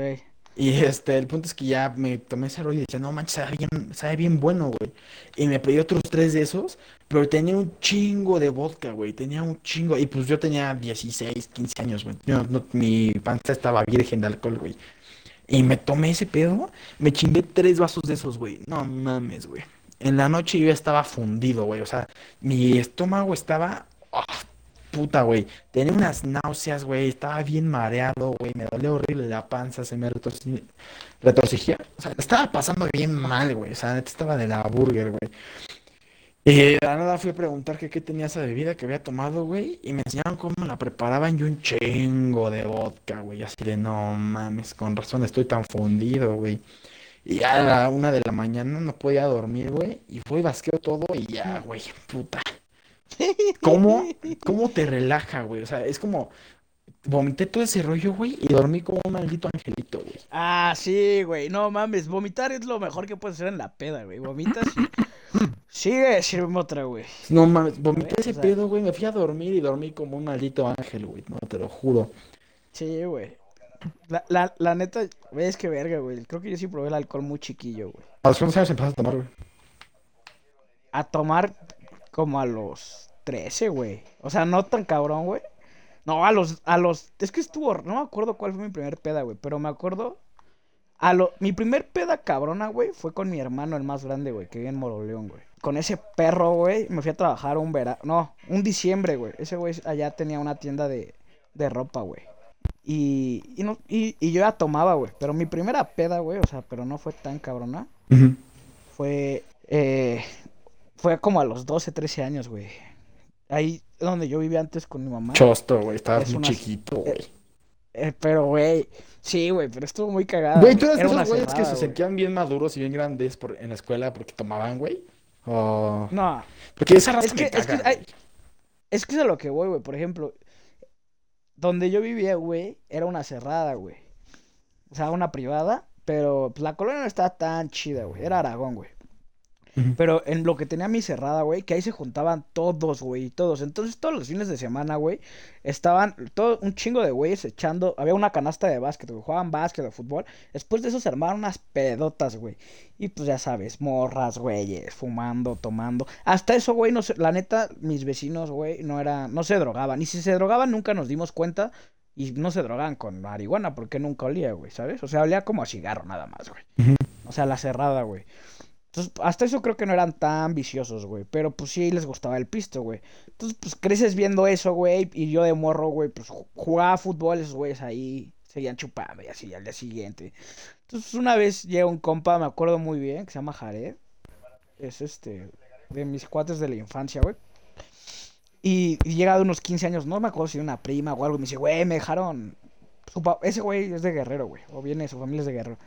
Y 0.55 0.71
este, 0.85 1.17
el 1.19 1.27
punto 1.27 1.47
es 1.47 1.55
que 1.55 1.65
ya 1.65 1.93
me 1.97 2.19
tomé 2.19 2.47
ese 2.49 2.63
rollo 2.63 2.79
y 2.79 2.85
decía, 2.87 3.01
no 3.01 3.11
manches, 3.11 3.35
sabe 3.37 3.57
bien, 3.57 3.95
sabe 3.95 4.17
bien 4.17 4.39
bueno, 4.39 4.67
güey. 4.69 4.93
Y 5.35 5.47
me 5.49 5.59
pedí 5.59 5.79
otros 5.79 6.03
tres 6.11 6.35
de 6.35 6.43
esos, 6.43 6.79
pero 7.09 7.29
tenía 7.29 7.57
un 7.57 7.73
chingo 7.81 8.39
de 8.39 8.51
vodka, 8.51 8.93
güey. 8.93 9.15
Tenía 9.15 9.43
un 9.43 9.61
chingo. 9.63 9.97
Y 9.99 10.07
pues 10.07 10.27
yo 10.29 10.39
tenía 10.39 10.75
16, 10.75 11.49
15 11.49 11.83
años, 11.83 12.05
güey. 12.05 12.17
No- 12.27 12.47
mi 12.73 13.13
panza 13.15 13.51
estaba 13.53 13.83
virgen 13.85 14.21
de 14.21 14.27
alcohol, 14.29 14.59
güey. 14.59 14.77
Y 15.53 15.63
me 15.63 15.77
tomé 15.77 16.11
ese 16.11 16.25
pedo, 16.27 16.71
me 16.99 17.13
chingué 17.13 17.43
tres 17.43 17.79
vasos 17.79 18.03
de 18.05 18.15
esos, 18.15 18.39
güey. 18.39 18.61
No 18.67 18.85
mames, 18.85 19.47
güey. 19.47 19.63
En 20.01 20.17
la 20.17 20.29
noche 20.29 20.59
yo 20.59 20.71
estaba 20.71 21.05
fundido, 21.05 21.65
güey. 21.65 21.81
O 21.83 21.87
sea, 21.87 22.09
mi 22.41 22.79
estómago 22.79 23.35
estaba. 23.35 23.87
ah, 24.13 24.25
puta, 24.91 25.23
güey. 25.23 25.47
Tenía 25.71 25.93
unas 25.93 26.25
náuseas, 26.25 26.85
güey. 26.85 27.09
Estaba 27.09 27.43
bien 27.43 27.69
mareado, 27.69 28.35
güey. 28.39 28.53
Me 28.55 28.65
dolía 28.65 28.93
horrible 28.93 29.29
la 29.29 29.47
panza, 29.49 29.85
se 29.85 29.97
me 29.97 30.11
retorci- 30.11 30.63
retorcijía. 31.21 31.77
O 31.99 32.03
sea, 32.03 32.13
estaba 32.17 32.51
pasando 32.51 32.89
bien 32.93 33.15
mal, 33.15 33.55
güey. 33.55 33.73
O 33.73 33.77
sea, 33.77 33.99
estaba 33.99 34.37
de 34.39 34.49
la 34.49 34.63
burger, 34.63 35.11
güey. 35.11 35.31
Y 36.45 36.57
de 36.57 36.79
la 36.83 36.97
nada 36.97 37.19
fui 37.19 37.31
a 37.31 37.35
preguntar 37.35 37.79
que 37.79 37.89
qué 37.89 38.01
tenía 38.01 38.27
esa 38.27 38.41
bebida 38.41 38.75
que 38.75 38.85
había 38.85 39.03
tomado, 39.03 39.45
güey. 39.45 39.79
Y 39.83 39.93
me 39.93 40.03
enseñaron 40.05 40.37
cómo 40.37 40.55
la 40.67 40.77
preparaban 40.77 41.39
y 41.39 41.45
un 41.45 41.63
chingo 41.63 42.51
de 42.51 42.65
vodka, 42.65 43.21
güey. 43.21 43.43
Así 43.45 43.65
de, 43.65 43.77
no 43.77 44.15
mames, 44.15 44.75
con 44.75 44.97
razón 44.97 45.25
estoy 45.25 45.45
tan 45.45 45.65
fundido, 45.65 46.35
güey. 46.35 46.59
Y 47.25 47.39
ya 47.39 47.61
a 47.61 47.63
la 47.63 47.89
una 47.89 48.11
de 48.11 48.23
la 48.25 48.33
mañana 48.33 48.81
no 48.81 48.97
podía 48.97 49.27
dormir, 49.27 49.71
güey. 49.71 50.01
Y 50.09 50.19
fue 50.21 50.41
y 50.41 50.43
basqueo 50.43 50.81
todo 50.81 51.07
y 51.15 51.27
ya, 51.27 51.61
güey, 51.61 51.81
puta. 52.09 52.43
¿Cómo, 53.61 54.05
cómo 54.45 54.69
te 54.69 54.85
relaja, 54.87 55.43
güey? 55.43 55.63
O 55.63 55.67
sea, 55.67 55.87
es 55.87 56.01
como, 56.01 56.31
vomité 57.05 57.47
todo 57.47 57.63
ese 57.63 57.83
rollo, 57.83 58.15
güey, 58.15 58.37
y 58.41 58.49
dormí 58.49 58.81
como 58.81 59.01
un 59.05 59.13
maldito 59.13 59.49
angelito, 59.53 60.01
güey. 60.01 60.19
Ah, 60.33 60.75
sí, 60.77 61.23
güey. 61.23 61.49
No 61.49 61.71
mames, 61.71 62.09
vomitar 62.09 62.51
es 62.51 62.65
lo 62.65 62.81
mejor 62.81 63.07
que 63.07 63.17
puedes 63.17 63.37
hacer 63.37 63.49
en 63.49 63.59
la 63.59 63.73
peda, 63.75 64.05
güey. 64.05 64.19
Vomitas 64.19 64.67
y... 64.77 64.89
Sigue, 65.73 66.23
sirve 66.23 66.55
otra, 66.59 66.85
güey. 66.85 67.07
No 67.31 67.47
mames, 67.47 67.81
vomité 67.81 68.15
ese 68.19 68.35
pedo, 68.35 68.69
güey. 68.69 68.83
Me 68.83 68.93
fui 68.93 69.07
a 69.07 69.11
dormir 69.11 69.55
y 69.55 69.61
dormí 69.61 69.91
como 69.93 70.19
un 70.19 70.25
maldito 70.25 70.69
ángel, 70.69 71.07
güey. 71.07 71.25
No, 71.29 71.39
te 71.49 71.59
lo 71.59 71.67
juro. 71.67 72.11
Sí, 72.73 73.03
güey. 73.05 73.39
La, 74.09 74.23
la, 74.29 74.55
la 74.59 74.75
neta, 74.75 75.01
güey, 75.31 75.47
es 75.47 75.57
que 75.57 75.71
verga, 75.71 75.99
güey. 75.99 76.23
Creo 76.27 76.43
que 76.43 76.51
yo 76.51 76.59
sí 76.59 76.67
probé 76.67 76.89
el 76.89 76.95
alcohol 76.95 77.23
muy 77.23 77.39
chiquillo, 77.39 77.91
güey. 77.91 78.05
¿A 78.23 78.29
los 78.29 78.39
cuántos 78.39 78.59
años 78.59 78.69
empezaste 78.69 79.01
a 79.01 79.03
tomar, 79.03 79.17
güey? 79.17 79.29
A 80.93 81.05
tomar 81.05 81.55
como 82.11 82.39
a 82.39 82.45
los 82.45 83.09
13, 83.25 83.71
güey. 83.71 84.03
O 84.21 84.29
sea, 84.29 84.45
no 84.45 84.67
tan 84.67 84.85
cabrón, 84.85 85.25
güey. 85.25 85.41
No, 86.05 86.27
a 86.27 86.33
los, 86.33 86.61
a 86.67 86.77
los, 86.77 87.15
es 87.19 87.33
que 87.33 87.41
estuvo, 87.41 87.73
no 87.79 87.95
me 87.95 88.01
acuerdo 88.03 88.37
cuál 88.37 88.53
fue 88.53 88.65
mi 88.65 88.71
primer 88.71 88.99
peda, 88.99 89.23
güey, 89.23 89.39
pero 89.41 89.59
me 89.59 89.71
acuerdo, 89.71 90.19
a 90.99 91.15
lo, 91.15 91.33
mi 91.39 91.53
primer 91.53 91.89
peda 91.89 92.19
cabrona, 92.19 92.67
güey, 92.69 92.91
fue 92.93 93.15
con 93.15 93.31
mi 93.31 93.41
hermano, 93.41 93.77
el 93.77 93.85
más 93.85 94.05
grande, 94.05 94.33
güey, 94.33 94.49
que 94.49 94.59
vive 94.59 94.69
en 94.69 94.77
Moroleón, 94.77 95.29
güey. 95.29 95.41
Con 95.63 95.79
ese 95.79 95.97
perro, 96.17 96.53
güey, 96.55 96.87
me 96.91 97.01
fui 97.01 97.13
a 97.13 97.17
trabajar 97.17 97.57
un 97.57 97.73
verano, 97.73 97.99
no, 98.03 98.35
un 98.49 98.63
diciembre, 98.63 99.17
güey. 99.17 99.33
Ese 99.39 99.57
güey 99.57 99.75
allá 99.87 100.11
tenía 100.11 100.39
una 100.41 100.57
tienda 100.57 100.89
de, 100.89 101.15
de 101.55 101.69
ropa, 101.71 102.03
güey. 102.03 102.21
Y, 102.85 103.43
y, 103.57 103.63
no, 103.63 103.79
y, 103.89 104.17
y 104.21 104.33
yo 104.33 104.41
ya 104.41 104.53
tomaba, 104.53 104.95
güey, 104.95 105.13
pero 105.19 105.33
mi 105.33 105.47
primera 105.47 105.85
peda, 105.85 106.19
güey, 106.19 106.39
o 106.41 106.47
sea, 106.47 106.63
pero 106.63 106.85
no 106.85 106.99
fue 106.99 107.13
tan 107.13 107.39
cabrona, 107.39 107.87
fue, 108.97 109.45
eh, 109.69 110.23
fue 110.97 111.19
como 111.19 111.41
a 111.41 111.45
los 111.45 111.65
12, 111.65 111.93
13 111.93 112.23
años, 112.25 112.49
güey. 112.49 112.69
Ahí 113.49 113.83
donde 114.01 114.29
yo 114.29 114.39
vivía 114.41 114.61
antes 114.61 114.87
con 114.87 115.05
mi 115.05 115.11
mamá. 115.11 115.35
Chosto, 115.35 115.81
güey. 115.81 115.97
Estabas 115.97 116.25
Es 116.25 116.31
muy 116.31 116.39
una- 116.39 116.49
chiquito, 116.49 116.97
güey. 116.97 117.25
Eh, 117.95 118.13
pero, 118.19 118.47
güey, 118.47 118.89
sí, 119.21 119.51
güey, 119.51 119.69
pero 119.69 119.85
estuvo 119.85 120.11
muy 120.11 120.25
cagada. 120.25 120.61
Güey, 120.61 120.75
¿tú 120.77 120.87
una 120.87 121.03
esos 121.03 121.29
güeyes 121.29 121.55
que 121.55 121.65
se 121.65 121.77
sentían 121.77 122.17
bien 122.17 122.33
maduros 122.33 122.77
y 122.77 122.81
bien 122.81 122.93
grandes 122.93 123.37
por, 123.37 123.57
en 123.61 123.69
la 123.69 123.75
escuela 123.75 124.13
porque 124.13 124.33
tomaban, 124.33 124.79
güey? 124.79 125.05
O... 125.47 126.09
No, 126.11 126.43
Porque 126.75 126.97
esa 126.97 127.13
raza 127.13 127.27
es 127.27 127.33
que, 127.35 127.43
me 127.51 127.59
es 127.59 127.67
que, 127.67 127.81
hay- 127.85 128.07
es 128.91 129.07
que 129.07 129.17
es 129.17 129.21
a 129.23 129.25
lo 129.25 129.39
que 129.39 129.51
voy, 129.51 129.69
güey. 129.69 129.81
Por 129.81 129.95
ejemplo, 129.95 130.35
donde 131.57 131.91
yo 131.91 132.01
vivía, 132.01 132.35
güey, 132.37 132.79
era 132.89 133.07
una 133.07 133.25
cerrada, 133.25 133.75
güey. 133.75 133.97
O 134.91 134.95
sea, 134.95 135.11
una 135.11 135.33
privada, 135.33 135.89
pero 136.05 136.53
pues, 136.55 136.63
la 136.63 136.77
colonia 136.77 137.01
no 137.01 137.07
estaba 137.07 137.31
tan 137.31 137.71
chida, 137.71 138.05
güey. 138.05 138.25
Era 138.25 138.39
Aragón, 138.41 138.75
güey. 138.75 138.91
Pero 139.97 140.23
en 140.27 140.45
lo 140.45 140.57
que 140.57 140.67
tenía 140.67 140.87
mi 140.87 141.01
cerrada, 141.01 141.43
güey, 141.43 141.63
que 141.63 141.73
ahí 141.75 141.83
se 141.83 141.93
juntaban 141.93 142.45
todos, 142.53 143.01
güey, 143.01 143.31
todos. 143.31 143.63
Entonces, 143.63 143.97
todos 143.97 144.15
los 144.15 144.29
fines 144.29 144.49
de 144.49 144.59
semana, 144.59 144.97
güey, 144.97 145.21
estaban 145.63 146.15
todo 146.35 146.59
un 146.61 146.75
chingo 146.75 147.03
de 147.03 147.11
güeyes 147.11 147.47
echando. 147.47 147.95
Había 147.97 148.15
una 148.15 148.31
canasta 148.31 148.69
de 148.69 148.79
básquet, 148.79 149.11
güey, 149.11 149.23
jugaban 149.23 149.51
básquet 149.51 149.87
o 149.87 149.91
fútbol. 149.91 150.27
Después 150.53 150.83
de 150.83 150.89
eso 150.89 151.01
se 151.01 151.09
armaron 151.09 151.39
unas 151.39 151.57
pedotas, 151.57 152.37
güey. 152.37 152.59
Y 152.99 153.09
pues 153.09 153.27
ya 153.27 153.39
sabes, 153.39 153.81
morras, 153.81 154.37
güeyes, 154.37 154.95
fumando, 154.95 155.57
tomando. 155.57 156.07
Hasta 156.25 156.55
eso, 156.55 156.75
güey, 156.75 156.93
no 156.93 157.01
sé, 157.03 157.15
la 157.17 157.33
neta, 157.33 157.69
mis 157.81 158.05
vecinos, 158.05 158.51
güey, 158.51 158.83
no 158.83 159.01
eran, 159.01 159.33
no 159.35 159.43
se 159.43 159.59
drogaban. 159.59 160.03
Y 160.03 160.07
si 160.07 160.21
se 160.21 160.35
drogaban, 160.35 160.71
nunca 160.71 160.93
nos 160.93 161.09
dimos 161.09 161.33
cuenta. 161.33 161.73
Y 162.15 162.33
no 162.33 162.51
se 162.51 162.63
drogaban 162.63 162.95
con 162.95 163.23
marihuana, 163.23 163.75
porque 163.75 163.99
nunca 163.99 164.27
olía, 164.27 164.53
güey, 164.53 164.71
¿sabes? 164.71 165.03
O 165.03 165.09
sea, 165.09 165.23
olía 165.23 165.47
como 165.47 165.63
a 165.63 165.67
cigarro 165.67 166.05
nada 166.05 166.27
más, 166.27 166.51
güey. 166.51 166.63
O 167.25 167.33
sea, 167.33 167.47
la 167.47 167.57
cerrada, 167.57 168.03
güey. 168.03 168.27
Entonces, 168.95 169.15
hasta 169.23 169.47
eso 169.47 169.63
creo 169.63 169.75
que 169.79 169.87
no 169.87 169.95
eran 169.95 170.13
tan 170.13 170.55
viciosos, 170.55 171.07
güey. 171.07 171.25
Pero 171.25 171.51
pues 171.51 171.71
sí 171.71 171.91
les 171.91 172.05
gustaba 172.05 172.37
el 172.37 172.47
pisto, 172.47 172.83
güey. 172.83 173.01
Entonces, 173.27 173.57
pues 173.59 173.75
creces 173.75 174.15
viendo 174.15 174.47
eso, 174.47 174.75
güey. 174.75 175.09
Y 175.15 175.31
yo 175.31 175.43
de 175.45 175.55
morro, 175.55 175.89
güey, 175.89 176.11
pues 176.11 176.29
ju- 176.29 176.47
jugaba 176.55 176.99
fútbol, 176.99 177.39
esos 177.39 177.55
güeyes 177.55 177.81
ahí 177.81 178.35
seguían 178.47 178.77
chupando 178.77 179.23
y 179.23 179.29
así 179.29 179.55
al 179.55 179.65
día 179.65 179.73
siguiente. 179.73 180.35
Entonces, 180.83 181.15
una 181.15 181.37
vez 181.37 181.63
llega 181.63 181.87
un 181.87 181.97
compa, 181.97 182.39
me 182.39 182.45
acuerdo 182.45 182.79
muy 182.79 183.01
bien, 183.01 183.25
que 183.25 183.33
se 183.33 183.39
llama 183.39 183.55
Jared. 183.55 183.97
Es 184.79 185.01
este, 185.01 185.49
de 185.89 186.05
mis 186.05 186.29
cuates 186.29 186.59
de 186.59 186.69
la 186.69 186.75
infancia, 186.75 187.23
güey. 187.23 187.35
Y, 188.61 188.99
llega 189.09 189.37
de 189.37 189.43
unos 189.43 189.63
15 189.63 189.87
años, 189.87 190.05
no 190.05 190.21
me 190.21 190.29
acuerdo 190.29 190.49
si 190.49 190.59
de 190.59 190.65
una 190.65 190.83
prima 190.83 191.15
o 191.15 191.25
algo. 191.25 191.37
Y 191.37 191.39
me 191.41 191.45
dice, 191.45 191.57
güey, 191.57 191.87
me 191.87 191.95
dejaron. 191.95 192.57
Ese 193.43 193.63
güey 193.63 193.91
es 193.91 194.03
de 194.03 194.13
Guerrero, 194.13 194.47
güey. 194.47 194.63
O 194.71 194.83
viene, 194.83 195.09
su 195.09 195.19
familia 195.19 195.41
es 195.41 195.47
de 195.47 195.53
Guerrero. 195.53 195.79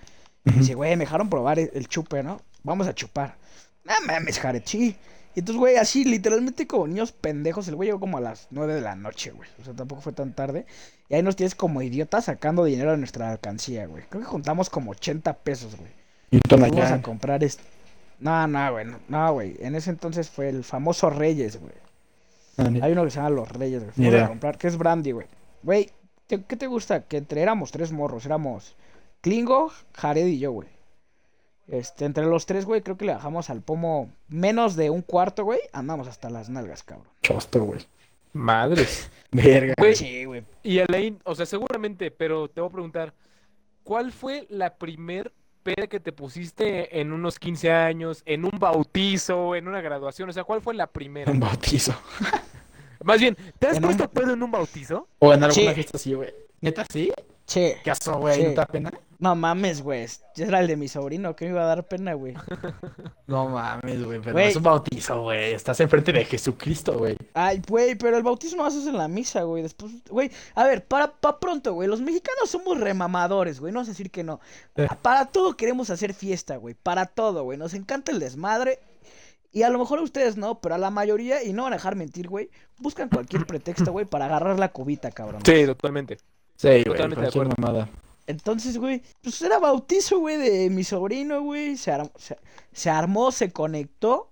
Y 0.43 0.49
me 0.49 0.57
dice, 0.57 0.73
güey, 0.73 0.95
me 0.95 1.05
dejaron 1.05 1.29
probar 1.29 1.59
el 1.59 1.87
chupe, 1.87 2.23
¿no? 2.23 2.41
Vamos 2.65 2.88
a 2.88 2.93
chupar. 2.95 3.36
No 3.84 3.93
mames, 4.08 4.39
Jared, 4.39 4.63
sí. 4.65 4.95
Y 5.36 5.39
entonces, 5.39 5.60
güey, 5.60 5.75
así, 5.78 6.04
literalmente 6.06 6.65
como 6.65 6.88
niños 6.88 7.12
pendejos, 7.12 7.67
el 7.67 7.75
güey 7.75 7.88
llegó 7.89 7.99
como 7.99 8.17
a 8.17 8.21
las 8.21 8.47
9 8.51 8.73
de 8.75 8.82
la 8.82 8.95
noche, 8.95 9.32
güey. 9.32 9.49
O 9.62 9.65
sea, 9.65 9.73
tampoco 9.73 10.01
fue 10.01 10.13
tan 10.13 10.34
tarde. 10.34 10.65
Y 11.10 11.15
ahí 11.15 11.21
nos 11.23 11.36
tienes 11.36 11.56
como 11.56 11.82
idiotas 11.82 12.25
sacando 12.25 12.63
dinero 12.63 12.91
de 12.91 12.97
nuestra 12.97 13.30
alcancía, 13.32 13.86
güey. 13.86 14.04
Creo 14.10 14.21
que 14.23 14.28
juntamos 14.28 14.69
como 14.69 14.91
80 14.91 15.34
pesos, 15.39 15.75
güey. 15.75 15.91
Y 16.32 16.39
Fuimos 16.49 16.67
a 16.67 16.71
Tonayán. 16.71 17.01
comprar 17.01 17.43
este. 17.43 17.63
No, 18.19 18.47
no, 18.47 18.71
güey. 18.71 18.86
no, 19.10 19.34
güey. 19.34 19.56
En 19.60 19.75
ese 19.75 19.89
entonces 19.89 20.30
fue 20.30 20.49
el 20.49 20.63
famoso 20.63 21.10
Reyes, 21.10 21.60
güey. 21.60 21.73
Ah, 22.58 22.69
Hay 22.82 22.93
uno 22.93 23.04
que 23.04 23.12
se 23.12 23.17
llama 23.17 23.30
Los 23.32 23.49
Reyes, 23.49 23.82
güey. 23.84 23.91
Fuimos 23.93 24.15
a 24.21 24.28
comprar, 24.30 24.58
que 24.58 24.67
es 24.67 24.78
brandy, 24.78 25.12
güey. 25.12 25.28
Güey, 25.62 25.89
¿te- 26.28 26.41
¿qué 26.43 26.56
te 26.56 26.67
gusta? 26.67 27.01
Que 27.04 27.17
entre 27.17 27.41
éramos 27.41 27.71
tres 27.71 27.91
morros. 27.91 28.25
Éramos 28.25 28.75
Klingo, 29.21 29.71
Jared 29.93 30.25
y 30.28 30.39
yo, 30.39 30.54
güey. 30.54 30.69
Este, 31.67 32.06
entre 32.06 32.25
los 32.25 32.45
tres, 32.45 32.65
güey, 32.65 32.82
creo 32.82 32.95
que 32.97 33.06
le 33.06 33.13
bajamos 33.13 33.49
al 33.49 33.62
pomo 33.62 34.12
menos 34.28 34.75
de 34.75 34.89
un 34.91 35.01
cuarto, 35.01 35.43
güey. 35.43 35.60
Andamos 35.73 36.08
hasta 36.08 36.30
las 36.30 36.49
nalgas, 36.49 36.84
cabrón. 36.84 37.08
Chosto, 37.23 37.63
güey. 37.63 37.82
Madres. 38.34 39.10
Verga. 39.32 39.73
Güey, 39.78 39.95
Sí, 39.95 40.25
güey. 40.25 40.43
Y 40.63 40.80
Elaine, 40.80 41.17
o 41.23 41.34
sea, 41.36 41.45
seguramente, 41.45 42.12
pero 42.12 42.47
te 42.49 42.62
voy 42.62 42.69
a 42.69 42.73
preguntar, 42.73 43.13
¿cuál 43.84 44.12
fue 44.12 44.45
la 44.49 44.75
primer 44.75 45.34
peda 45.63 45.88
que 45.88 45.99
te 45.99 46.12
pusiste 46.12 46.99
en 47.01 47.12
unos 47.12 47.39
15 47.39 47.71
años, 47.71 48.21
en 48.25 48.45
un 48.45 48.51
bautizo, 48.60 49.56
en 49.56 49.67
una 49.67 49.82
graduación? 49.82 50.30
O 50.30 50.34
sea, 50.34 50.43
¿cuál 50.43 50.62
fue 50.62 50.75
la 50.75 50.88
primera? 50.88 51.32
Un 51.32 51.39
bautizo. 51.39 51.93
Más 53.04 53.19
bien, 53.19 53.36
¿te 53.60 53.67
has 53.67 53.78
En 53.78 53.84
un- 53.86 53.89
puesto 53.95 54.10
pedo 54.10 54.34
en 54.34 54.41
un 54.43 54.51
bautizo? 54.51 55.08
O 55.19 55.34
en 55.34 55.43
alguna 55.43 55.69
Sí. 55.69 55.73
fiesta 55.75 55.97
así, 55.97 56.13
güey. 56.13 56.34
¿Neta 56.62 56.86
sí? 56.91 57.12
Che, 57.45 57.78
¿Qué 57.84 57.91
güey? 58.17 58.39
¿No 58.43 58.49
te 58.49 58.56
da 58.56 58.65
pena? 58.65 58.91
No 59.19 59.36
mames, 59.36 59.82
güey. 59.82 60.06
Ya 60.36 60.45
era 60.45 60.60
el 60.60 60.67
de 60.67 60.75
mi 60.78 60.88
sobrino, 60.88 61.36
que 61.36 61.45
me 61.45 61.51
iba 61.51 61.63
a 61.63 61.65
dar 61.67 61.88
pena, 61.88 62.13
güey. 62.13 62.34
No 63.28 63.49
mames, 63.49 64.04
güey, 64.04 64.19
pero 64.19 64.34
Güey. 64.34 64.49
es 64.49 64.56
un 64.56 64.63
bautizo, 64.63 65.21
güey. 65.23 65.54
Estás 65.54 65.80
enfrente 65.80 66.12
de 66.13 66.25
Jesucristo, 66.25 66.97
güey. 66.97 67.17
Ay, 67.34 67.62
güey, 67.67 67.95
pero 67.95 68.17
el 68.17 68.23
bautismo 68.23 68.62
lo 68.62 68.67
haces 68.67 68.86
en 68.86 68.97
la 68.97 69.08
misa, 69.08 69.41
güey. 69.43 69.63
Después, 69.63 69.91
güey, 70.10 70.30
a 70.54 70.63
ver, 70.63 70.86
para, 70.86 71.12
pa 71.12 71.39
pronto, 71.39 71.73
güey. 71.73 71.89
Los 71.89 72.01
mexicanos 72.01 72.49
somos 72.51 72.80
remamadores, 72.80 73.60
güey. 73.60 73.73
No 73.73 73.80
vas 73.80 73.88
a 73.88 73.91
decir 73.91 74.12
que 74.12 74.23
no. 74.23 74.39
Eh. 74.75 74.88
Para 75.01 75.25
todo 75.25 75.58
queremos 75.58 75.89
hacer 75.89 76.13
fiesta, 76.13 76.58
güey. 76.58 76.75
Para 76.75 77.08
todo, 77.08 77.43
güey. 77.43 77.58
Nos 77.58 77.73
encanta 77.73 78.12
el 78.12 78.19
desmadre. 78.19 78.80
Y 79.51 79.63
a 79.63 79.69
lo 79.69 79.80
mejor 79.80 79.99
a 79.99 80.01
ustedes 80.04 80.36
no, 80.38 80.60
pero 80.60 80.75
a 80.75 80.78
la 80.78 80.89
mayoría, 80.89 81.41
y 81.41 81.54
no 81.54 81.63
van 81.63 81.71
a 81.71 81.78
dejar 81.78 81.95
mentir, 81.95 82.28
güey, 82.28 82.49
buscan 82.78 83.08
cualquier 83.08 83.45
pretexto, 83.47 83.89
güey, 83.93 84.06
para 84.06 84.25
agarrar 84.25 84.60
la 84.60 84.67
cubita, 84.69 85.12
cabrón. 85.12 85.41
Sí, 85.45 85.65
totalmente. 85.65 86.17
Sí, 86.58 86.67
güey. 86.67 86.84
Totalmente 86.84 87.21
de 87.21 87.32
cualquier 87.32 87.45
acuerdo. 87.47 87.56
mamada. 87.58 87.89
Entonces, 88.27 88.77
güey, 88.77 89.01
pues 89.21 89.41
era 89.41 89.59
bautizo, 89.59 90.19
güey, 90.19 90.38
de 90.38 90.69
mi 90.69 90.83
sobrino, 90.83 91.41
güey. 91.43 91.77
Se, 91.77 91.91
arm- 91.91 92.11
se, 92.17 92.38
se 92.73 92.89
armó, 92.89 93.31
se 93.31 93.51
conectó. 93.51 94.31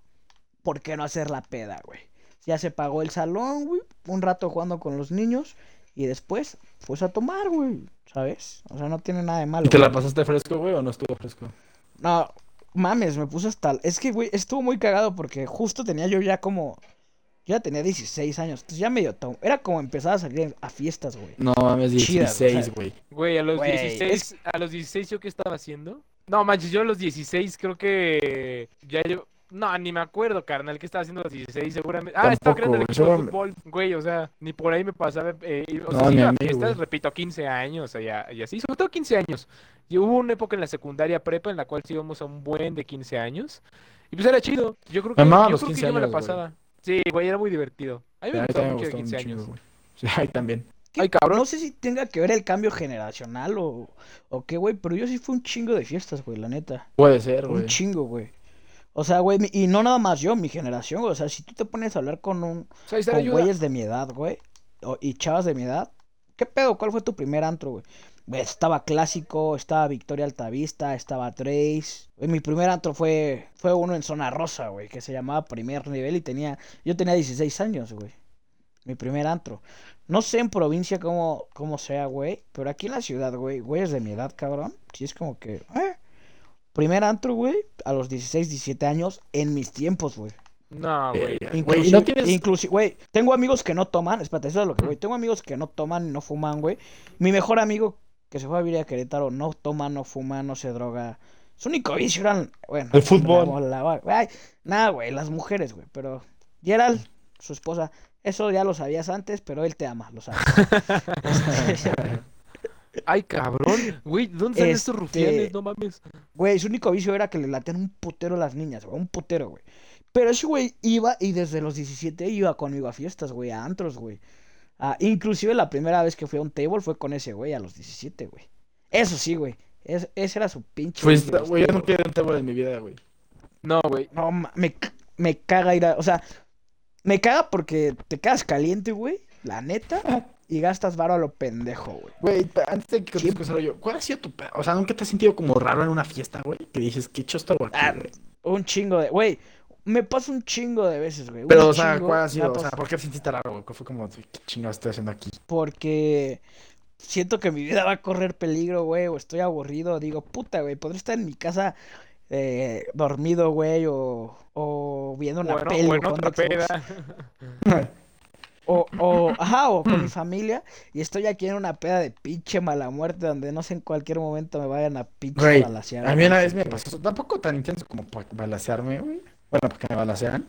¿Por 0.63 0.81
qué 0.81 0.95
no 0.97 1.03
hacer 1.03 1.29
la 1.29 1.41
peda, 1.41 1.81
güey? 1.85 1.99
Ya 2.45 2.57
se 2.57 2.71
pagó 2.71 3.01
el 3.01 3.09
salón, 3.09 3.65
güey. 3.65 3.81
Un 4.07 4.21
rato 4.21 4.49
jugando 4.49 4.79
con 4.79 4.97
los 4.97 5.11
niños. 5.11 5.55
Y 5.95 6.05
después, 6.07 6.57
pues 6.87 7.03
a 7.03 7.09
tomar, 7.09 7.49
güey. 7.49 7.81
¿Sabes? 8.11 8.63
O 8.69 8.77
sea, 8.77 8.89
no 8.89 8.99
tiene 8.99 9.23
nada 9.23 9.39
de 9.39 9.45
malo. 9.45 9.65
¿Y 9.65 9.69
te 9.69 9.77
la 9.79 9.91
pasaste 9.91 10.23
fresco, 10.25 10.57
güey, 10.57 10.73
o 10.73 10.81
no 10.81 10.89
estuvo 10.91 11.15
fresco? 11.15 11.47
No, 11.99 12.29
mames, 12.73 13.17
me 13.17 13.27
puse 13.27 13.47
hasta. 13.47 13.77
Es 13.83 13.99
que, 13.99 14.11
güey, 14.11 14.29
estuvo 14.33 14.61
muy 14.61 14.77
cagado 14.79 15.15
porque 15.15 15.45
justo 15.45 15.83
tenía 15.83 16.07
yo 16.07 16.19
ya 16.21 16.39
como. 16.39 16.77
Yo 17.45 17.55
ya 17.55 17.59
tenía 17.59 17.83
16 17.83 18.39
años. 18.39 18.61
Entonces 18.61 18.79
ya 18.79 18.89
medio. 18.89 19.13
tom- 19.13 19.35
Era 19.41 19.57
como 19.57 19.79
empezar 19.79 20.13
a 20.13 20.17
salir 20.19 20.55
a 20.61 20.69
fiestas, 20.69 21.17
güey. 21.17 21.33
No 21.37 21.53
mames, 21.59 21.91
Chida, 21.91 22.21
16, 22.25 22.55
o 22.57 22.63
sea, 22.63 22.73
güey. 22.73 22.93
Güey, 23.11 23.37
a 23.37 23.43
los 23.43 23.57
Güey, 23.57 23.71
16, 23.71 24.35
a 24.45 24.57
los 24.57 24.71
16 24.71 25.09
yo 25.09 25.19
qué 25.19 25.27
estaba 25.27 25.55
haciendo? 25.55 26.01
No, 26.27 26.45
manches, 26.45 26.71
yo 26.71 26.81
a 26.81 26.83
los 26.85 26.97
16 26.97 27.57
creo 27.57 27.77
que 27.77 28.69
ya 28.87 29.01
yo 29.03 29.27
no, 29.51 29.77
ni 29.77 29.91
me 29.91 29.99
acuerdo, 29.99 30.43
carnal, 30.45 30.79
qué 30.79 30.85
estaba 30.87 31.01
haciendo 31.03 31.21
a 31.21 31.25
los 31.25 31.33
16 31.33 31.73
seguramente. 31.73 32.17
Ah, 32.19 32.31
estaba 32.33 32.55
creando 32.55 32.77
el 32.77 32.83
equipo 32.83 33.05
de 33.05 33.17
fútbol, 33.17 33.53
güey, 33.65 33.93
o 33.93 34.01
sea, 34.01 34.31
ni 34.39 34.51
por 34.53 34.73
ahí 34.73 34.83
me 34.83 34.93
pasaba 34.93 35.35
eh, 35.41 35.65
ir- 35.67 35.83
o 35.85 35.91
No, 35.91 35.99
sea, 35.99 36.09
ni 36.09 36.15
iba 36.21 36.29
a 36.29 36.33
fiestas, 36.33 36.59
güey. 36.59 36.73
repito, 36.75 37.11
15 37.13 37.45
años, 37.47 37.83
o 37.83 37.87
sea, 37.99 38.31
y 38.31 38.41
así, 38.41 38.59
sobre 38.61 38.77
todo 38.77 38.89
15 38.89 39.17
años. 39.17 39.47
Y 39.89 39.97
hubo 39.97 40.15
una 40.17 40.33
época 40.33 40.55
en 40.55 40.61
la 40.61 40.67
secundaria 40.67 41.21
prepa 41.23 41.51
en 41.51 41.57
la 41.57 41.65
cual 41.65 41.83
sí 41.85 41.93
íbamos 41.93 42.19
a 42.21 42.25
un 42.25 42.41
buen 42.43 42.73
de 42.73 42.85
15 42.85 43.19
años. 43.19 43.61
Y 44.09 44.15
pues 44.15 44.25
era 44.27 44.39
chido. 44.41 44.77
Yo 44.89 45.03
creo 45.03 45.13
que, 45.13 45.21
yo 45.23 45.49
los 45.51 45.59
creo 45.61 45.67
que 45.69 45.73
15 45.75 45.81
yo 45.87 45.93
me 45.93 45.99
la 45.99 46.05
años, 46.07 46.11
güey. 46.25 46.37
Sí, 46.83 47.01
güey, 47.11 47.27
era 47.27 47.37
muy 47.37 47.49
divertido. 47.49 48.03
A 48.21 48.25
mí 48.25 48.31
Sí, 48.31 48.37
me 48.37 48.39
a 48.39 48.41
mí 48.43 48.47
gustaba 48.47 48.67
mucho 48.73 48.77
de 48.85 48.91
gustó 48.91 48.97
15 48.97 49.15
un 49.15 49.21
chingo, 49.21 49.33
años. 49.35 49.47
güey. 49.47 49.59
Sí, 49.95 50.07
a 50.15 50.21
mí 50.21 50.27
también. 50.27 50.65
¿Qué? 50.91 51.01
Ay, 51.01 51.09
cabrón. 51.09 51.39
No 51.39 51.45
sé 51.45 51.57
si 51.57 51.71
tenga 51.71 52.05
que 52.05 52.19
ver 52.19 52.29
el 52.31 52.43
cambio 52.43 52.69
generacional 52.69 53.57
o, 53.57 53.89
o 54.29 54.45
qué, 54.45 54.57
güey, 54.57 54.75
pero 54.75 54.95
yo 54.95 55.07
sí 55.07 55.17
fui 55.17 55.35
un 55.35 55.41
chingo 55.43 55.73
de 55.73 55.85
fiestas, 55.85 56.23
güey, 56.23 56.37
la 56.37 56.49
neta. 56.49 56.87
Puede 56.95 57.19
ser, 57.19 57.47
güey. 57.47 57.61
Un 57.63 57.67
chingo, 57.67 58.03
güey. 58.03 58.29
O 58.93 59.03
sea, 59.03 59.19
güey, 59.21 59.39
y 59.53 59.65
no 59.65 59.81
nada 59.81 59.97
más 59.97 60.19
yo, 60.19 60.35
mi 60.35 60.49
generación, 60.49 61.01
güey. 61.01 61.13
O 61.13 61.15
sea, 61.15 61.29
si 61.29 61.41
tú 61.41 61.55
te 61.55 61.65
pones 61.65 61.95
a 61.95 61.99
hablar 61.99 62.21
con 62.21 62.43
un 62.43 62.67
O 62.85 62.87
sea, 63.01 63.15
ahí 63.15 63.23
con 63.25 63.31
güeyes 63.31 63.59
de 63.59 63.69
mi 63.69 63.81
edad, 63.81 64.09
güey, 64.13 64.37
o- 64.83 64.97
y 65.01 65.15
chavas 65.15 65.45
de 65.45 65.55
mi 65.55 65.63
edad, 65.63 65.91
¿qué 66.35 66.45
pedo? 66.45 66.77
¿Cuál 66.77 66.91
fue 66.91 67.01
tu 67.01 67.15
primer 67.15 67.43
antro, 67.43 67.71
güey? 67.71 67.83
Güey, 68.25 68.41
Estaba 68.41 68.85
Clásico, 68.85 69.55
estaba 69.55 69.87
Victoria 69.87 70.25
Altavista, 70.25 70.95
estaba 70.95 71.31
Trace. 71.31 72.07
Güey, 72.17 72.29
mi 72.31 72.39
primer 72.39 72.69
antro 72.69 72.93
fue, 72.93 73.49
fue 73.55 73.73
uno 73.73 73.95
en 73.95 74.03
Zona 74.03 74.29
Rosa, 74.29 74.69
güey, 74.69 74.87
que 74.87 75.01
se 75.01 75.11
llamaba 75.11 75.43
Primer 75.45 75.87
Nivel 75.87 76.15
y 76.15 76.21
tenía, 76.21 76.57
yo 76.85 76.95
tenía 76.95 77.15
16 77.15 77.59
años, 77.61 77.91
güey. 77.93 78.11
Mi 78.85 78.95
primer 78.95 79.27
antro. 79.27 79.61
No 80.07 80.21
sé 80.21 80.39
en 80.39 80.49
provincia 80.49 80.99
cómo, 80.99 81.45
cómo 81.53 81.77
sea, 81.77 82.05
güey, 82.05 82.43
pero 82.51 82.69
aquí 82.69 82.85
en 82.87 82.93
la 82.93 83.01
ciudad, 83.01 83.33
güey, 83.35 83.59
güeyes 83.59 83.91
de 83.91 83.99
mi 83.99 84.11
edad, 84.11 84.33
cabrón, 84.35 84.73
sí 84.93 85.03
es 85.05 85.13
como 85.13 85.37
que, 85.39 85.55
eh. 85.55 85.95
Primer 86.73 87.03
antro, 87.03 87.33
güey, 87.35 87.55
a 87.85 87.93
los 87.93 88.09
16, 88.09 88.49
17 88.49 88.85
años, 88.85 89.21
en 89.31 89.53
mis 89.53 89.71
tiempos, 89.71 90.17
güey. 90.17 90.31
No, 90.69 91.11
güey. 91.11 91.35
Eh, 91.39 91.61
Güey, 91.61 91.81
Inclusive, 91.81 91.87
¿y 91.87 91.91
no 91.91 92.03
tienes- 92.03 92.27
inclusi- 92.29 92.67
güey, 92.69 92.97
tengo 93.11 93.33
amigos 93.33 93.63
que 93.63 93.73
no 93.75 93.85
toman, 93.87 94.21
espérate, 94.21 94.47
eso 94.47 94.61
es 94.61 94.67
lo 94.67 94.75
que, 94.75 94.85
güey, 94.85 94.97
tengo 94.97 95.13
amigos 95.13 95.41
que 95.43 95.55
no 95.55 95.67
toman, 95.67 96.11
no 96.11 96.19
fuman, 96.21 96.61
güey. 96.61 96.77
Mi 97.19 97.31
mejor 97.31 97.59
amigo 97.59 97.97
que 98.33 98.39
se 98.39 98.47
fue 98.47 98.57
a 98.57 98.61
vivir 98.63 98.79
a 98.79 98.83
Querétaro 98.83 99.29
no 99.29 99.53
toma, 99.53 99.89
no 99.89 100.03
fuma, 100.03 100.41
no 100.41 100.55
se 100.55 100.69
droga. 100.69 101.19
Su 101.55 101.69
único 101.69 101.93
vicio 101.93 102.21
eran, 102.21 102.51
bueno, 102.67 102.89
El 102.91 103.03
fútbol. 103.03 103.47
nada, 104.63 104.89
güey, 104.89 105.11
las 105.11 105.29
mujeres, 105.29 105.73
güey, 105.73 105.85
pero 105.91 106.23
Gerald, 106.63 107.05
su 107.37 107.53
esposa, 107.53 107.91
eso 108.23 108.49
ya 108.49 108.63
lo 108.63 108.73
sabías 108.73 109.09
antes, 109.09 109.41
pero 109.41 109.65
él 109.65 109.75
te 109.75 109.85
ama, 109.85 110.09
lo 110.09 110.21
sabes. 110.21 110.41
Ay, 113.05 113.21
cabrón. 113.21 114.01
Güey, 114.03 114.25
¿dónde 114.25 114.59
salen 114.61 114.75
estos 114.75 114.95
Este- 114.95 114.99
rufianes? 114.99 115.53
No 115.53 115.61
mames. 115.61 116.01
Güey, 116.33 116.57
su 116.57 116.65
único 116.67 116.89
vicio 116.89 117.13
era 117.13 117.29
que 117.29 117.37
le 117.37 117.47
latían 117.47 117.77
un 117.77 117.89
putero 117.89 118.33
a 118.33 118.39
las 118.39 118.55
niñas, 118.55 118.83
güey, 118.85 118.99
un 118.99 119.07
putero, 119.07 119.49
güey. 119.49 119.61
Pero 120.11 120.31
ese 120.31 120.47
güey 120.47 120.75
iba 120.81 121.17
y 121.19 121.33
desde 121.33 121.61
los 121.61 121.75
17 121.75 122.27
iba 122.29 122.57
conmigo 122.57 122.87
a 122.87 122.93
fiestas, 122.93 123.31
güey, 123.31 123.51
a 123.51 123.63
antros, 123.63 123.95
güey. 123.97 124.19
Ah, 124.79 124.97
inclusive 124.99 125.53
la 125.53 125.69
primera 125.69 126.03
vez 126.03 126.15
que 126.15 126.27
fui 126.27 126.39
a 126.39 126.41
un 126.41 126.51
table 126.51 126.81
fue 126.81 126.97
con 126.97 127.13
ese 127.13 127.33
güey 127.33 127.53
a 127.53 127.59
los 127.59 127.75
17, 127.75 128.27
güey. 128.27 128.49
Eso 128.89 129.17
sí, 129.17 129.35
güey. 129.35 129.55
Es- 129.83 130.09
ese 130.15 130.39
era 130.39 130.49
su 130.49 130.61
pinche. 130.61 131.03
Pues, 131.03 131.29
güey, 131.29 131.61
yo 131.65 131.67
no 131.67 131.81
tables. 131.81 131.85
quiero 131.85 132.03
un 132.07 132.13
table 132.13 132.39
en 132.39 132.45
mi 132.45 132.53
vida, 132.53 132.77
güey. 132.79 132.95
No, 133.61 133.81
güey. 133.81 134.09
No, 134.11 134.31
me, 134.55 134.75
me 135.17 135.37
caga 135.37 135.75
ir 135.75 135.85
a... 135.85 135.93
O 135.97 136.03
sea, 136.03 136.21
me 137.03 137.21
caga 137.21 137.49
porque 137.49 137.95
te 138.07 138.19
quedas 138.19 138.43
caliente, 138.43 138.91
güey, 138.91 139.21
la 139.43 139.61
neta, 139.61 140.27
y 140.47 140.59
gastas 140.59 140.95
varo 140.95 141.13
a 141.13 141.17
lo 141.17 141.33
pendejo, 141.33 141.91
güey. 141.93 142.13
Güey, 142.21 142.49
antes 142.67 142.87
de 142.89 143.03
que 143.05 143.19
Sí. 143.19 143.27
conozcas 143.27 143.49
el 143.49 143.55
rollo, 143.55 143.75
¿cuál 143.79 143.95
ha 143.97 144.01
sido 144.01 144.19
tu 144.19 144.33
O 144.55 144.63
sea, 144.63 144.75
¿nunca 144.75 144.93
te 144.93 145.03
has 145.03 145.09
sentido 145.09 145.35
como 145.35 145.53
raro 145.55 145.83
en 145.83 145.89
una 145.89 146.03
fiesta, 146.05 146.41
güey? 146.43 146.57
Que 146.71 146.79
dices, 146.79 147.07
qué 147.09 147.25
chosto 147.25 147.55
Ah, 147.73 147.93
güey? 147.95 148.09
Un 148.43 148.65
chingo 148.65 148.99
de... 148.99 149.09
Güey, 149.09 149.39
me 149.85 150.03
pasa 150.03 150.31
un 150.31 150.43
chingo 150.43 150.87
de 150.87 150.99
veces, 150.99 151.29
güey. 151.29 151.43
un 151.43 151.47
Pero, 151.47 151.69
o 151.69 151.73
sea, 151.73 151.99
chingo 151.99 152.07
¿cuál 152.07 152.21
ha 152.23 152.29
sido? 152.29 152.51
O 152.53 152.59
sea, 152.59 152.69
¿por 152.71 152.87
qué 152.87 152.95
te 152.95 153.01
sentiste 153.03 153.31
raro, 153.31 153.51
güey? 153.51 153.63
¿Cuál 153.63 153.75
fue 153.75 153.85
como, 153.85 154.09
qué 154.09 154.23
chingados 154.45 154.77
estoy 154.77 154.91
haciendo 154.91 155.11
aquí? 155.11 155.29
porque 155.45 156.41
siento 156.97 157.39
que 157.39 157.51
mi 157.51 157.63
vida 157.65 157.85
va 157.85 157.93
a 157.93 158.01
correr 158.01 158.37
peligro, 158.37 158.83
güey, 158.85 159.07
o 159.07 159.17
estoy 159.17 159.41
aburrido, 159.41 159.99
digo, 159.99 160.21
puta, 160.23 160.61
güey, 160.61 160.75
podría 160.77 160.97
estar 160.97 161.17
en 161.19 161.25
mi 161.25 161.35
casa 161.35 161.75
eh, 162.29 162.87
dormido, 162.95 163.51
güey, 163.51 163.85
o, 163.87 164.37
o 164.53 165.17
viendo 165.19 165.41
una 165.41 165.55
Bueno, 165.55 165.67
peli, 165.67 165.97
o 165.99 166.01
bueno, 166.01 166.09
otra 166.09 166.31
peda. 166.31 166.67
o, 168.65 168.91
o, 168.97 169.35
ajá, 169.39 169.69
o 169.69 169.85
con 169.85 170.01
mi 170.01 170.07
familia, 170.09 170.63
y 170.93 171.01
estoy 171.01 171.27
aquí 171.27 171.47
en 171.47 171.55
una 171.55 171.79
peda 171.79 171.99
de 171.99 172.11
pinche 172.11 172.61
mala 172.61 172.89
muerte, 172.89 173.27
donde 173.27 173.51
no 173.51 173.61
sé 173.63 173.73
en 173.75 173.81
cualquier 173.81 174.19
momento 174.19 174.59
me 174.59 174.67
vayan 174.67 174.97
a 174.97 175.05
pinche 175.05 175.41
Güey, 175.41 175.57
balasear. 175.57 176.07
a 176.07 176.15
mí 176.15 176.25
una 176.25 176.37
vez 176.39 176.53
me 176.53 176.65
pasó, 176.65 176.99
tampoco 176.99 177.39
tan 177.39 177.55
intenso 177.55 177.85
como 177.87 178.05
para 178.05 178.27
balasearme, 178.31 178.99
güey. 178.99 179.21
Bueno, 179.53 179.69
para 179.69 179.77
que 179.77 179.87
me 179.87 179.95
balacearan. 179.95 180.47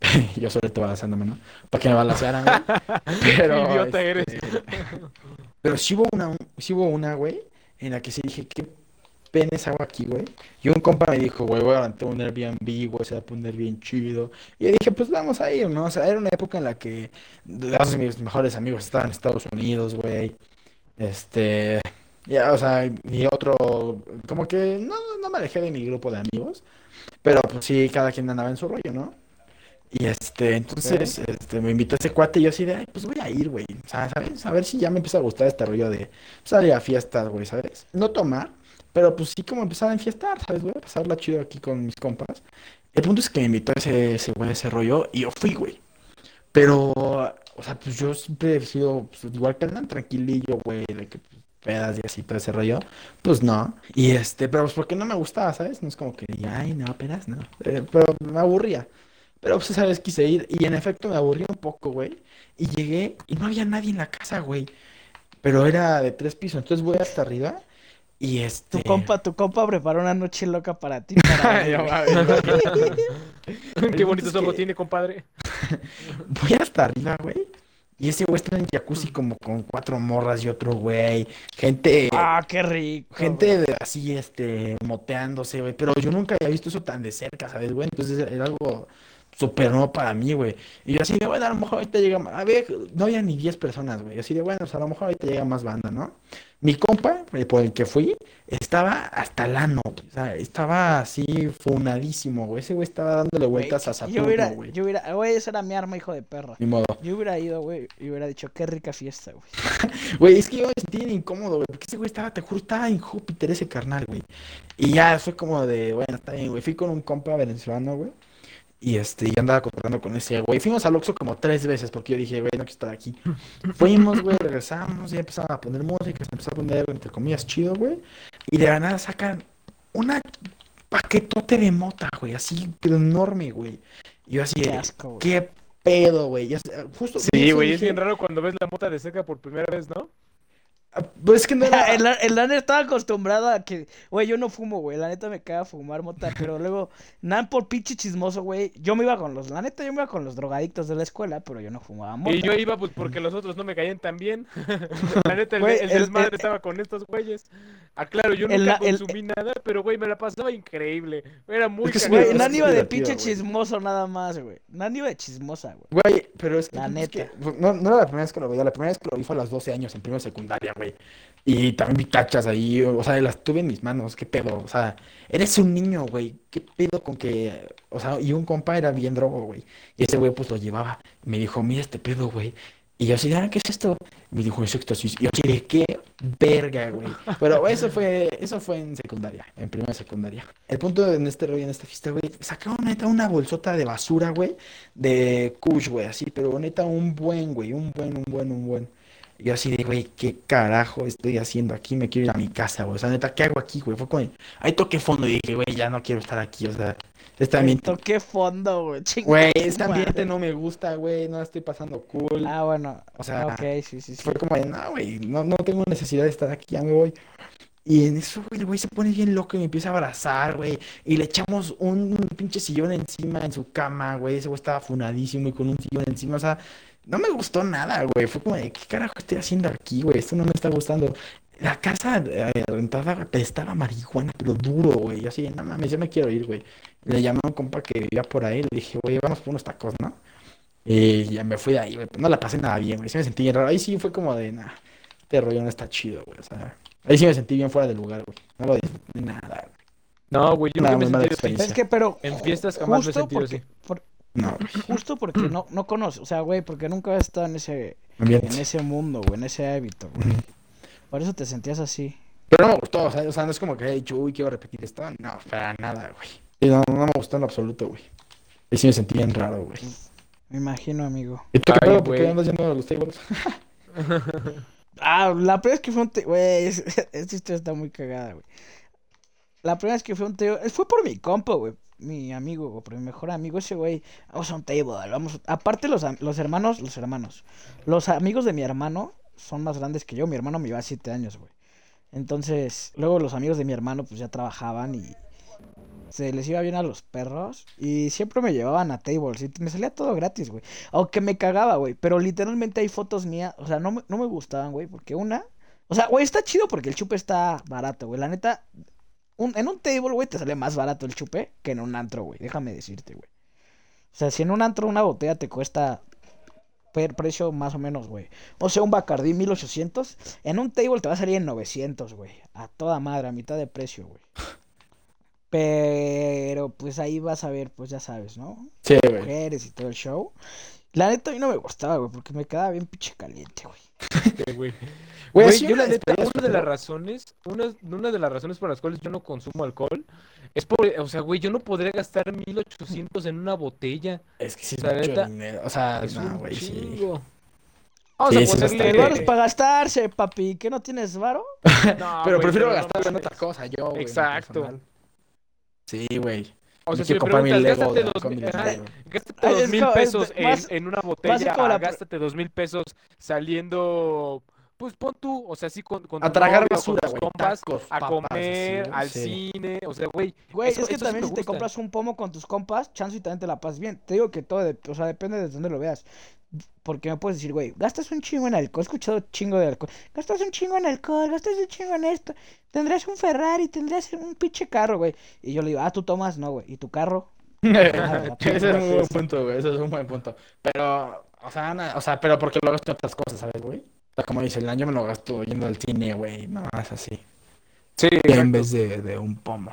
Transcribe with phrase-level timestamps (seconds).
[0.36, 1.38] Yo solo estoy balaseándome, ¿no?
[1.70, 2.80] Para que me balacearan, güey.
[3.36, 4.24] Pero, Idiota este, eres.
[5.60, 7.40] Pero sí hubo una, sí hubo una, güey,
[7.78, 8.66] en la que sí dije, ¿qué
[9.30, 10.24] penes hago aquí, güey?
[10.60, 13.24] Y un compa me dijo, güey, voy a levantar un Airbnb, güey, se va a
[13.24, 14.32] poner bien chido.
[14.58, 15.84] Y yo dije, pues vamos a ir, ¿no?
[15.84, 17.12] O sea, era una época en la que
[17.44, 20.34] dos de mis mejores amigos estaban en Estados Unidos, güey.
[20.96, 21.80] Este,
[22.26, 26.18] ya, o sea, mi otro, como que no, no me alejé de mi grupo de
[26.18, 26.64] amigos,
[27.22, 29.14] pero pues sí, cada quien andaba en su rollo, ¿no?
[29.90, 33.18] Y este, entonces, este, me invitó ese cuate y yo así de, ay, pues voy
[33.20, 33.66] a ir, güey.
[33.84, 34.46] O sea, ¿sabes?
[34.46, 36.10] A ver si ya me empieza a gustar este rollo de
[36.44, 37.86] salir a fiestas, güey, ¿sabes?
[37.92, 38.50] No tomar,
[38.92, 40.74] pero pues sí como empezar a enfiestar, ¿sabes, güey?
[40.74, 42.42] Pasarla chido aquí con mis compas.
[42.94, 45.80] El punto es que me invitó ese, ese güey, ese rollo, y yo fui, güey.
[46.52, 51.08] Pero, o sea, pues yo siempre he sido pues, igual que Alan, tranquilillo, güey, de
[51.08, 52.80] que pues, pedas y así, todo ese rollo.
[53.22, 53.74] Pues no.
[53.94, 55.82] Y este, pero pues porque no me gustaba, ¿sabes?
[55.82, 57.38] No es como que diga, ay, no, pedas, no.
[57.64, 58.88] Eh, pero me aburría.
[59.40, 62.18] Pero pues esa vez quise ir y en efecto me aburría un poco, güey.
[62.56, 64.66] Y llegué y no había nadie en la casa, güey.
[65.40, 67.60] Pero era de tres pisos, entonces voy hasta arriba
[68.18, 68.78] y este...
[68.78, 71.16] Tu compa, tu compa preparó una noche loca para ti.
[71.16, 71.64] Para.
[73.74, 75.24] Qué que- ojos tiene, compadre.
[76.28, 77.48] Voy hasta arriba, güey.
[78.02, 81.24] Y ese güey está en jacuzzi como con cuatro morras y otro güey.
[81.56, 83.14] Gente, ah, qué rico.
[83.14, 85.72] gente así, este, moteándose, güey.
[85.76, 87.88] Pero yo nunca había visto eso tan de cerca, ¿sabes, güey?
[87.92, 88.88] Entonces era algo
[89.36, 90.56] súper nuevo para mí, güey.
[90.84, 92.34] Y yo así de, bueno, a lo mejor ahorita llega más.
[92.34, 94.18] A ver, no había ni 10 personas, güey.
[94.18, 96.16] Así de, bueno, pues a lo mejor ahorita llega más banda, ¿no?
[96.62, 99.96] Mi compa, eh, por el que fui, estaba hasta el ano, güey.
[100.06, 101.24] O sea, estaba así
[101.58, 102.60] funadísimo, güey.
[102.60, 104.70] Ese güey estaba dándole Güey, vueltas a yo Saturno, hubiera, güey.
[104.70, 106.54] yo hubiera, güey, esa era mi arma, hijo de perra.
[106.60, 106.84] Ni modo.
[107.02, 109.44] Yo hubiera ido, güey, y hubiera dicho, qué rica fiesta, güey.
[110.20, 112.88] Güey, es que yo me sentí incómodo, güey, porque ese güey estaba, te juro, estaba
[112.88, 114.22] en Júpiter ese carnal, güey.
[114.76, 116.62] Y ya fue como de, bueno, está bien, güey.
[116.62, 118.12] Fui con un compa venezolano, güey.
[118.84, 120.58] Y este, y andaba cotorreando con ese güey.
[120.58, 123.14] Fuimos al Oxxo como tres veces porque yo dije, güey, no quiero estar aquí.
[123.74, 127.76] Fuimos, güey, regresamos, y empezaron a poner música, se empezó a poner, entre comillas, chido,
[127.76, 128.00] güey.
[128.50, 129.44] Y de la nada sacan
[129.92, 130.20] una
[130.88, 133.78] paquetote de mota, güey, así, pero enorme, güey.
[134.26, 135.18] Y yo así Qué de, asco, güey.
[135.20, 135.48] ¿qué
[135.84, 136.56] pedo, güey?
[136.98, 139.66] Justo Sí, güey, es dije, bien raro cuando ves la mota de cerca por primera
[139.70, 140.10] vez, ¿no?
[140.94, 141.94] "Ah, Pues es que no era...
[141.94, 145.40] El, el Nan estaba acostumbrado a que, güey, yo no fumo, güey, la neta me
[145.42, 146.90] caga fumar mota, pero luego,
[147.20, 150.06] Nan por pinche chismoso, güey, yo me iba con los, la neta yo me iba
[150.06, 152.34] con los drogadictos de la escuela, pero yo no fumaba mota.
[152.36, 154.46] Y yo iba pues porque los otros no me caían tan bien.
[155.24, 157.44] La neta, el, Güey, el el- desmadre el- estaba con estos güeyes.
[157.96, 161.22] Ah, claro, yo nunca el- consumí nada, pero güey, me la pasaba increíble.
[161.48, 161.90] Era muy.
[162.08, 164.58] Güey, Nan iba de pinche chismoso nada más, güey.
[164.68, 166.02] Nan iba de chismosa, güey.
[166.02, 167.32] Güey, pero es que, La es que, neta.
[167.60, 169.24] no, no era la primera vez que lo veía, la primera vez que lo vi
[169.24, 170.81] fue a los 12 años en primera secundaria, güey.
[171.44, 174.94] Y también cachas ahí, o sea, las tuve en mis manos, qué pedo, o sea,
[175.28, 179.14] eres un niño, güey, qué pedo con que, o sea, y un compa era bien
[179.14, 179.64] drogo, güey.
[179.96, 182.54] Y ese güey pues lo llevaba, me dijo, mira este pedo, güey.
[182.98, 183.96] Y yo así, ah, ¿qué es esto?
[184.30, 185.16] Me dijo, es éxtasis.
[185.18, 185.84] Y yo así de, qué
[186.38, 187.08] verga, güey.
[187.40, 190.46] Pero eso fue, eso fue en secundaria, en primera secundaria.
[190.68, 194.30] El punto en este rollo, en esta fiesta, güey, sacaron neta una bolsota de basura,
[194.30, 194.56] güey,
[194.94, 198.88] de Kush, güey, así, pero neta un buen, güey, un buen, un buen, un buen.
[199.42, 201.96] Yo así de, güey, ¿qué carajo estoy haciendo aquí?
[201.96, 202.96] Me quiero ir a mi casa, güey.
[202.96, 203.96] O sea, neta, ¿qué hago aquí, güey?
[203.96, 204.28] Fue como,
[204.60, 206.96] ahí toqué fondo y dije, güey, ya no quiero estar aquí, o sea,
[207.38, 209.02] este ambiente, Toqué fondo, güey.
[209.24, 212.46] güey, este ambiente no me gusta, güey, no la estoy pasando cool.
[212.46, 213.02] Ah, bueno.
[213.16, 214.22] O sea, ok, sí, sí, sí.
[214.22, 217.12] Fue como de, no, güey, no, no tengo necesidad de estar aquí, ya me voy.
[217.84, 220.56] Y en eso, güey, el güey se pone bien loco y me empieza a abrazar,
[220.56, 220.78] güey.
[221.04, 224.36] Y le echamos un pinche sillón encima en su cama, güey.
[224.36, 226.36] Ese güey estaba funadísimo y con un sillón encima.
[226.36, 226.58] O sea,
[227.06, 228.26] no me gustó nada, güey.
[228.26, 230.18] Fue como de, ¿qué carajo estoy haciendo aquí, güey?
[230.18, 231.12] Esto no me está gustando.
[231.60, 235.20] La casa eh, rentada apestaba a marihuana, pero duro, güey.
[235.20, 236.64] Yo así, no mames, yo me quiero ir, güey.
[237.04, 238.62] Le llamé a un compa que vivía por ahí.
[238.62, 240.14] Le dije, güey, vamos por unos tacos, ¿no?
[240.84, 242.06] Y ya me fui de ahí, güey.
[242.18, 243.08] No la pasé nada bien, güey.
[243.08, 243.68] Sí me sentí bien raro.
[243.68, 244.72] Ahí sí fue como de, nah,
[245.20, 246.38] este rollo no está chido, güey.
[246.40, 248.36] O sea, ahí sí me sentí bien fuera del lugar, güey.
[248.58, 249.82] No lo disfruté nada, güey.
[250.30, 251.54] No, güey, yo Nada, nunca me he así.
[251.62, 252.18] Es que, pero.
[252.22, 253.64] En fiestas jamás me he justo sentido porque, así.
[253.86, 254.02] por-
[254.34, 254.84] No, güey.
[254.86, 256.22] justo porque no, no conoces.
[256.22, 259.68] O sea, güey, porque nunca has estado en ese, en ese mundo, güey, en ese
[259.70, 260.34] hábito, güey.
[261.10, 262.16] Por eso te sentías así.
[262.48, 264.32] Pero no me gustó, o sea, o sea, no es como que haya dicho, uy,
[264.32, 265.02] quiero repetir esto.
[265.18, 266.28] No, para nada, güey.
[266.60, 268.02] Sí, no, no me gustó en lo absoluto, güey.
[268.70, 269.78] Ahí sí me sentí bien raro, güey.
[270.48, 271.42] Me imagino, amigo.
[271.52, 272.04] ¿Y tú qué Ay, pedo?
[272.04, 273.18] ¿Por qué andas yendo a los tables?
[275.00, 276.24] Ah, la primera vez que fue un te...
[276.24, 278.44] Güey, es- esta historia está muy cagada, güey.
[279.62, 280.58] La primera vez que fue un teo...
[280.70, 281.74] Fue por mi compa, güey.
[281.98, 284.02] Mi amigo, güey, por mi mejor amigo, ese güey.
[284.32, 285.40] Vamos a un table, vamos...
[285.46, 287.44] Aparte los, los hermanos, los hermanos.
[287.86, 290.26] Los amigos de mi hermano son más grandes que yo.
[290.26, 291.50] Mi hermano me lleva siete años, güey.
[292.12, 295.16] Entonces, luego los amigos de mi hermano, pues ya trabajaban y...
[296.12, 299.70] Se les iba bien a los perros y siempre me llevaban a tables y me
[299.70, 300.62] salía todo gratis, güey.
[300.92, 301.94] Aunque me cagaba, güey.
[301.94, 303.54] Pero literalmente hay fotos mías.
[303.58, 304.86] O sea, no no me gustaban, güey.
[304.86, 305.44] Porque una.
[305.88, 308.20] O sea, güey, está chido porque el chupe está barato, güey.
[308.20, 308.64] La neta.
[309.36, 312.24] un- en un table, güey, te sale más barato el chupe que en un antro,
[312.24, 312.38] güey.
[312.40, 313.28] Déjame decirte, güey.
[314.12, 316.02] O sea, si en un antro una botella te cuesta.
[317.16, 318.28] precio más o menos, güey.
[318.58, 320.18] O sea, un Bacardí 1800.
[320.44, 322.32] En un table te va a salir en 900, güey.
[322.54, 324.20] A toda madre, a mitad de precio, güey.
[325.52, 328.56] Pero pues ahí vas a ver, pues ya sabes, ¿no?
[328.82, 329.20] Sí, güey.
[329.20, 330.32] mujeres y todo el show.
[330.94, 333.78] La neta a mí no me gustaba, güey, porque me quedaba bien pinche caliente, güey.
[334.46, 334.72] Sí, güey.
[335.34, 338.58] Güey, Güey, sí, yo la neta, una de las razones, una, una de las razones
[338.58, 340.04] por las cuales yo no consumo alcohol
[340.54, 344.20] es por, o sea, güey, yo no podría gastar 1800 en una botella.
[344.38, 345.62] Es que sí es La mucho neta, dinero.
[345.64, 346.70] O sea, Es no, un güey, sí.
[346.96, 347.22] chingo.
[348.18, 348.66] Vamos Sí, a sí, ponerle.
[348.76, 350.56] está El varo es para gastarse, papi.
[350.56, 351.44] ¿Qué no tienes varo?
[351.98, 354.80] No, pero güey, prefiero gastarlo en otra cosa, yo, Exacto.
[355.86, 356.52] Sí, güey.
[356.84, 360.66] O sea, si me preguntas, gástate dos mil, gástate dos es mil pesos en, más-
[360.70, 362.84] en una botella, como la a pro- gástate dos mil pesos
[363.18, 364.42] saliendo,
[364.82, 367.10] pues pon tú, o sea, sí con, con A tu tragar novio, con basura, tus
[367.10, 367.20] güey.
[367.20, 369.50] compas, Tacos, a papas, comer, así, al sí.
[369.54, 372.32] cine, o sea, güey, Güey, es que sí también si te compras un pomo con
[372.32, 374.00] tus compas, chance y también te la pasas bien.
[374.04, 376.04] Te digo que todo, de- o sea, depende de dónde lo veas.
[376.82, 379.88] Porque me puedes decir, güey, gastas un chingo en alcohol, he escuchado chingo de alcohol.
[380.14, 382.34] Gastas un chingo en alcohol, gastas un chingo en esto.
[382.70, 385.14] Tendrás un Ferrari, tendrás un pinche carro, güey.
[385.42, 386.66] Y yo le digo, ah, tú tomas, no, güey.
[386.70, 387.30] ¿Y tu carro?
[387.62, 389.08] Nada, Ese es un buen pues.
[389.08, 389.58] punto, güey.
[389.58, 390.34] Ese es un buen punto.
[390.60, 393.84] Pero, o sea, na- o sea, pero porque lo gasto en otras cosas, ¿sabes, güey?
[394.12, 396.46] O sea, como dice, el año me lo gasto yendo al cine, güey.
[396.46, 397.18] Nada más así.
[397.96, 399.72] Sí, En vez de, de un pomo.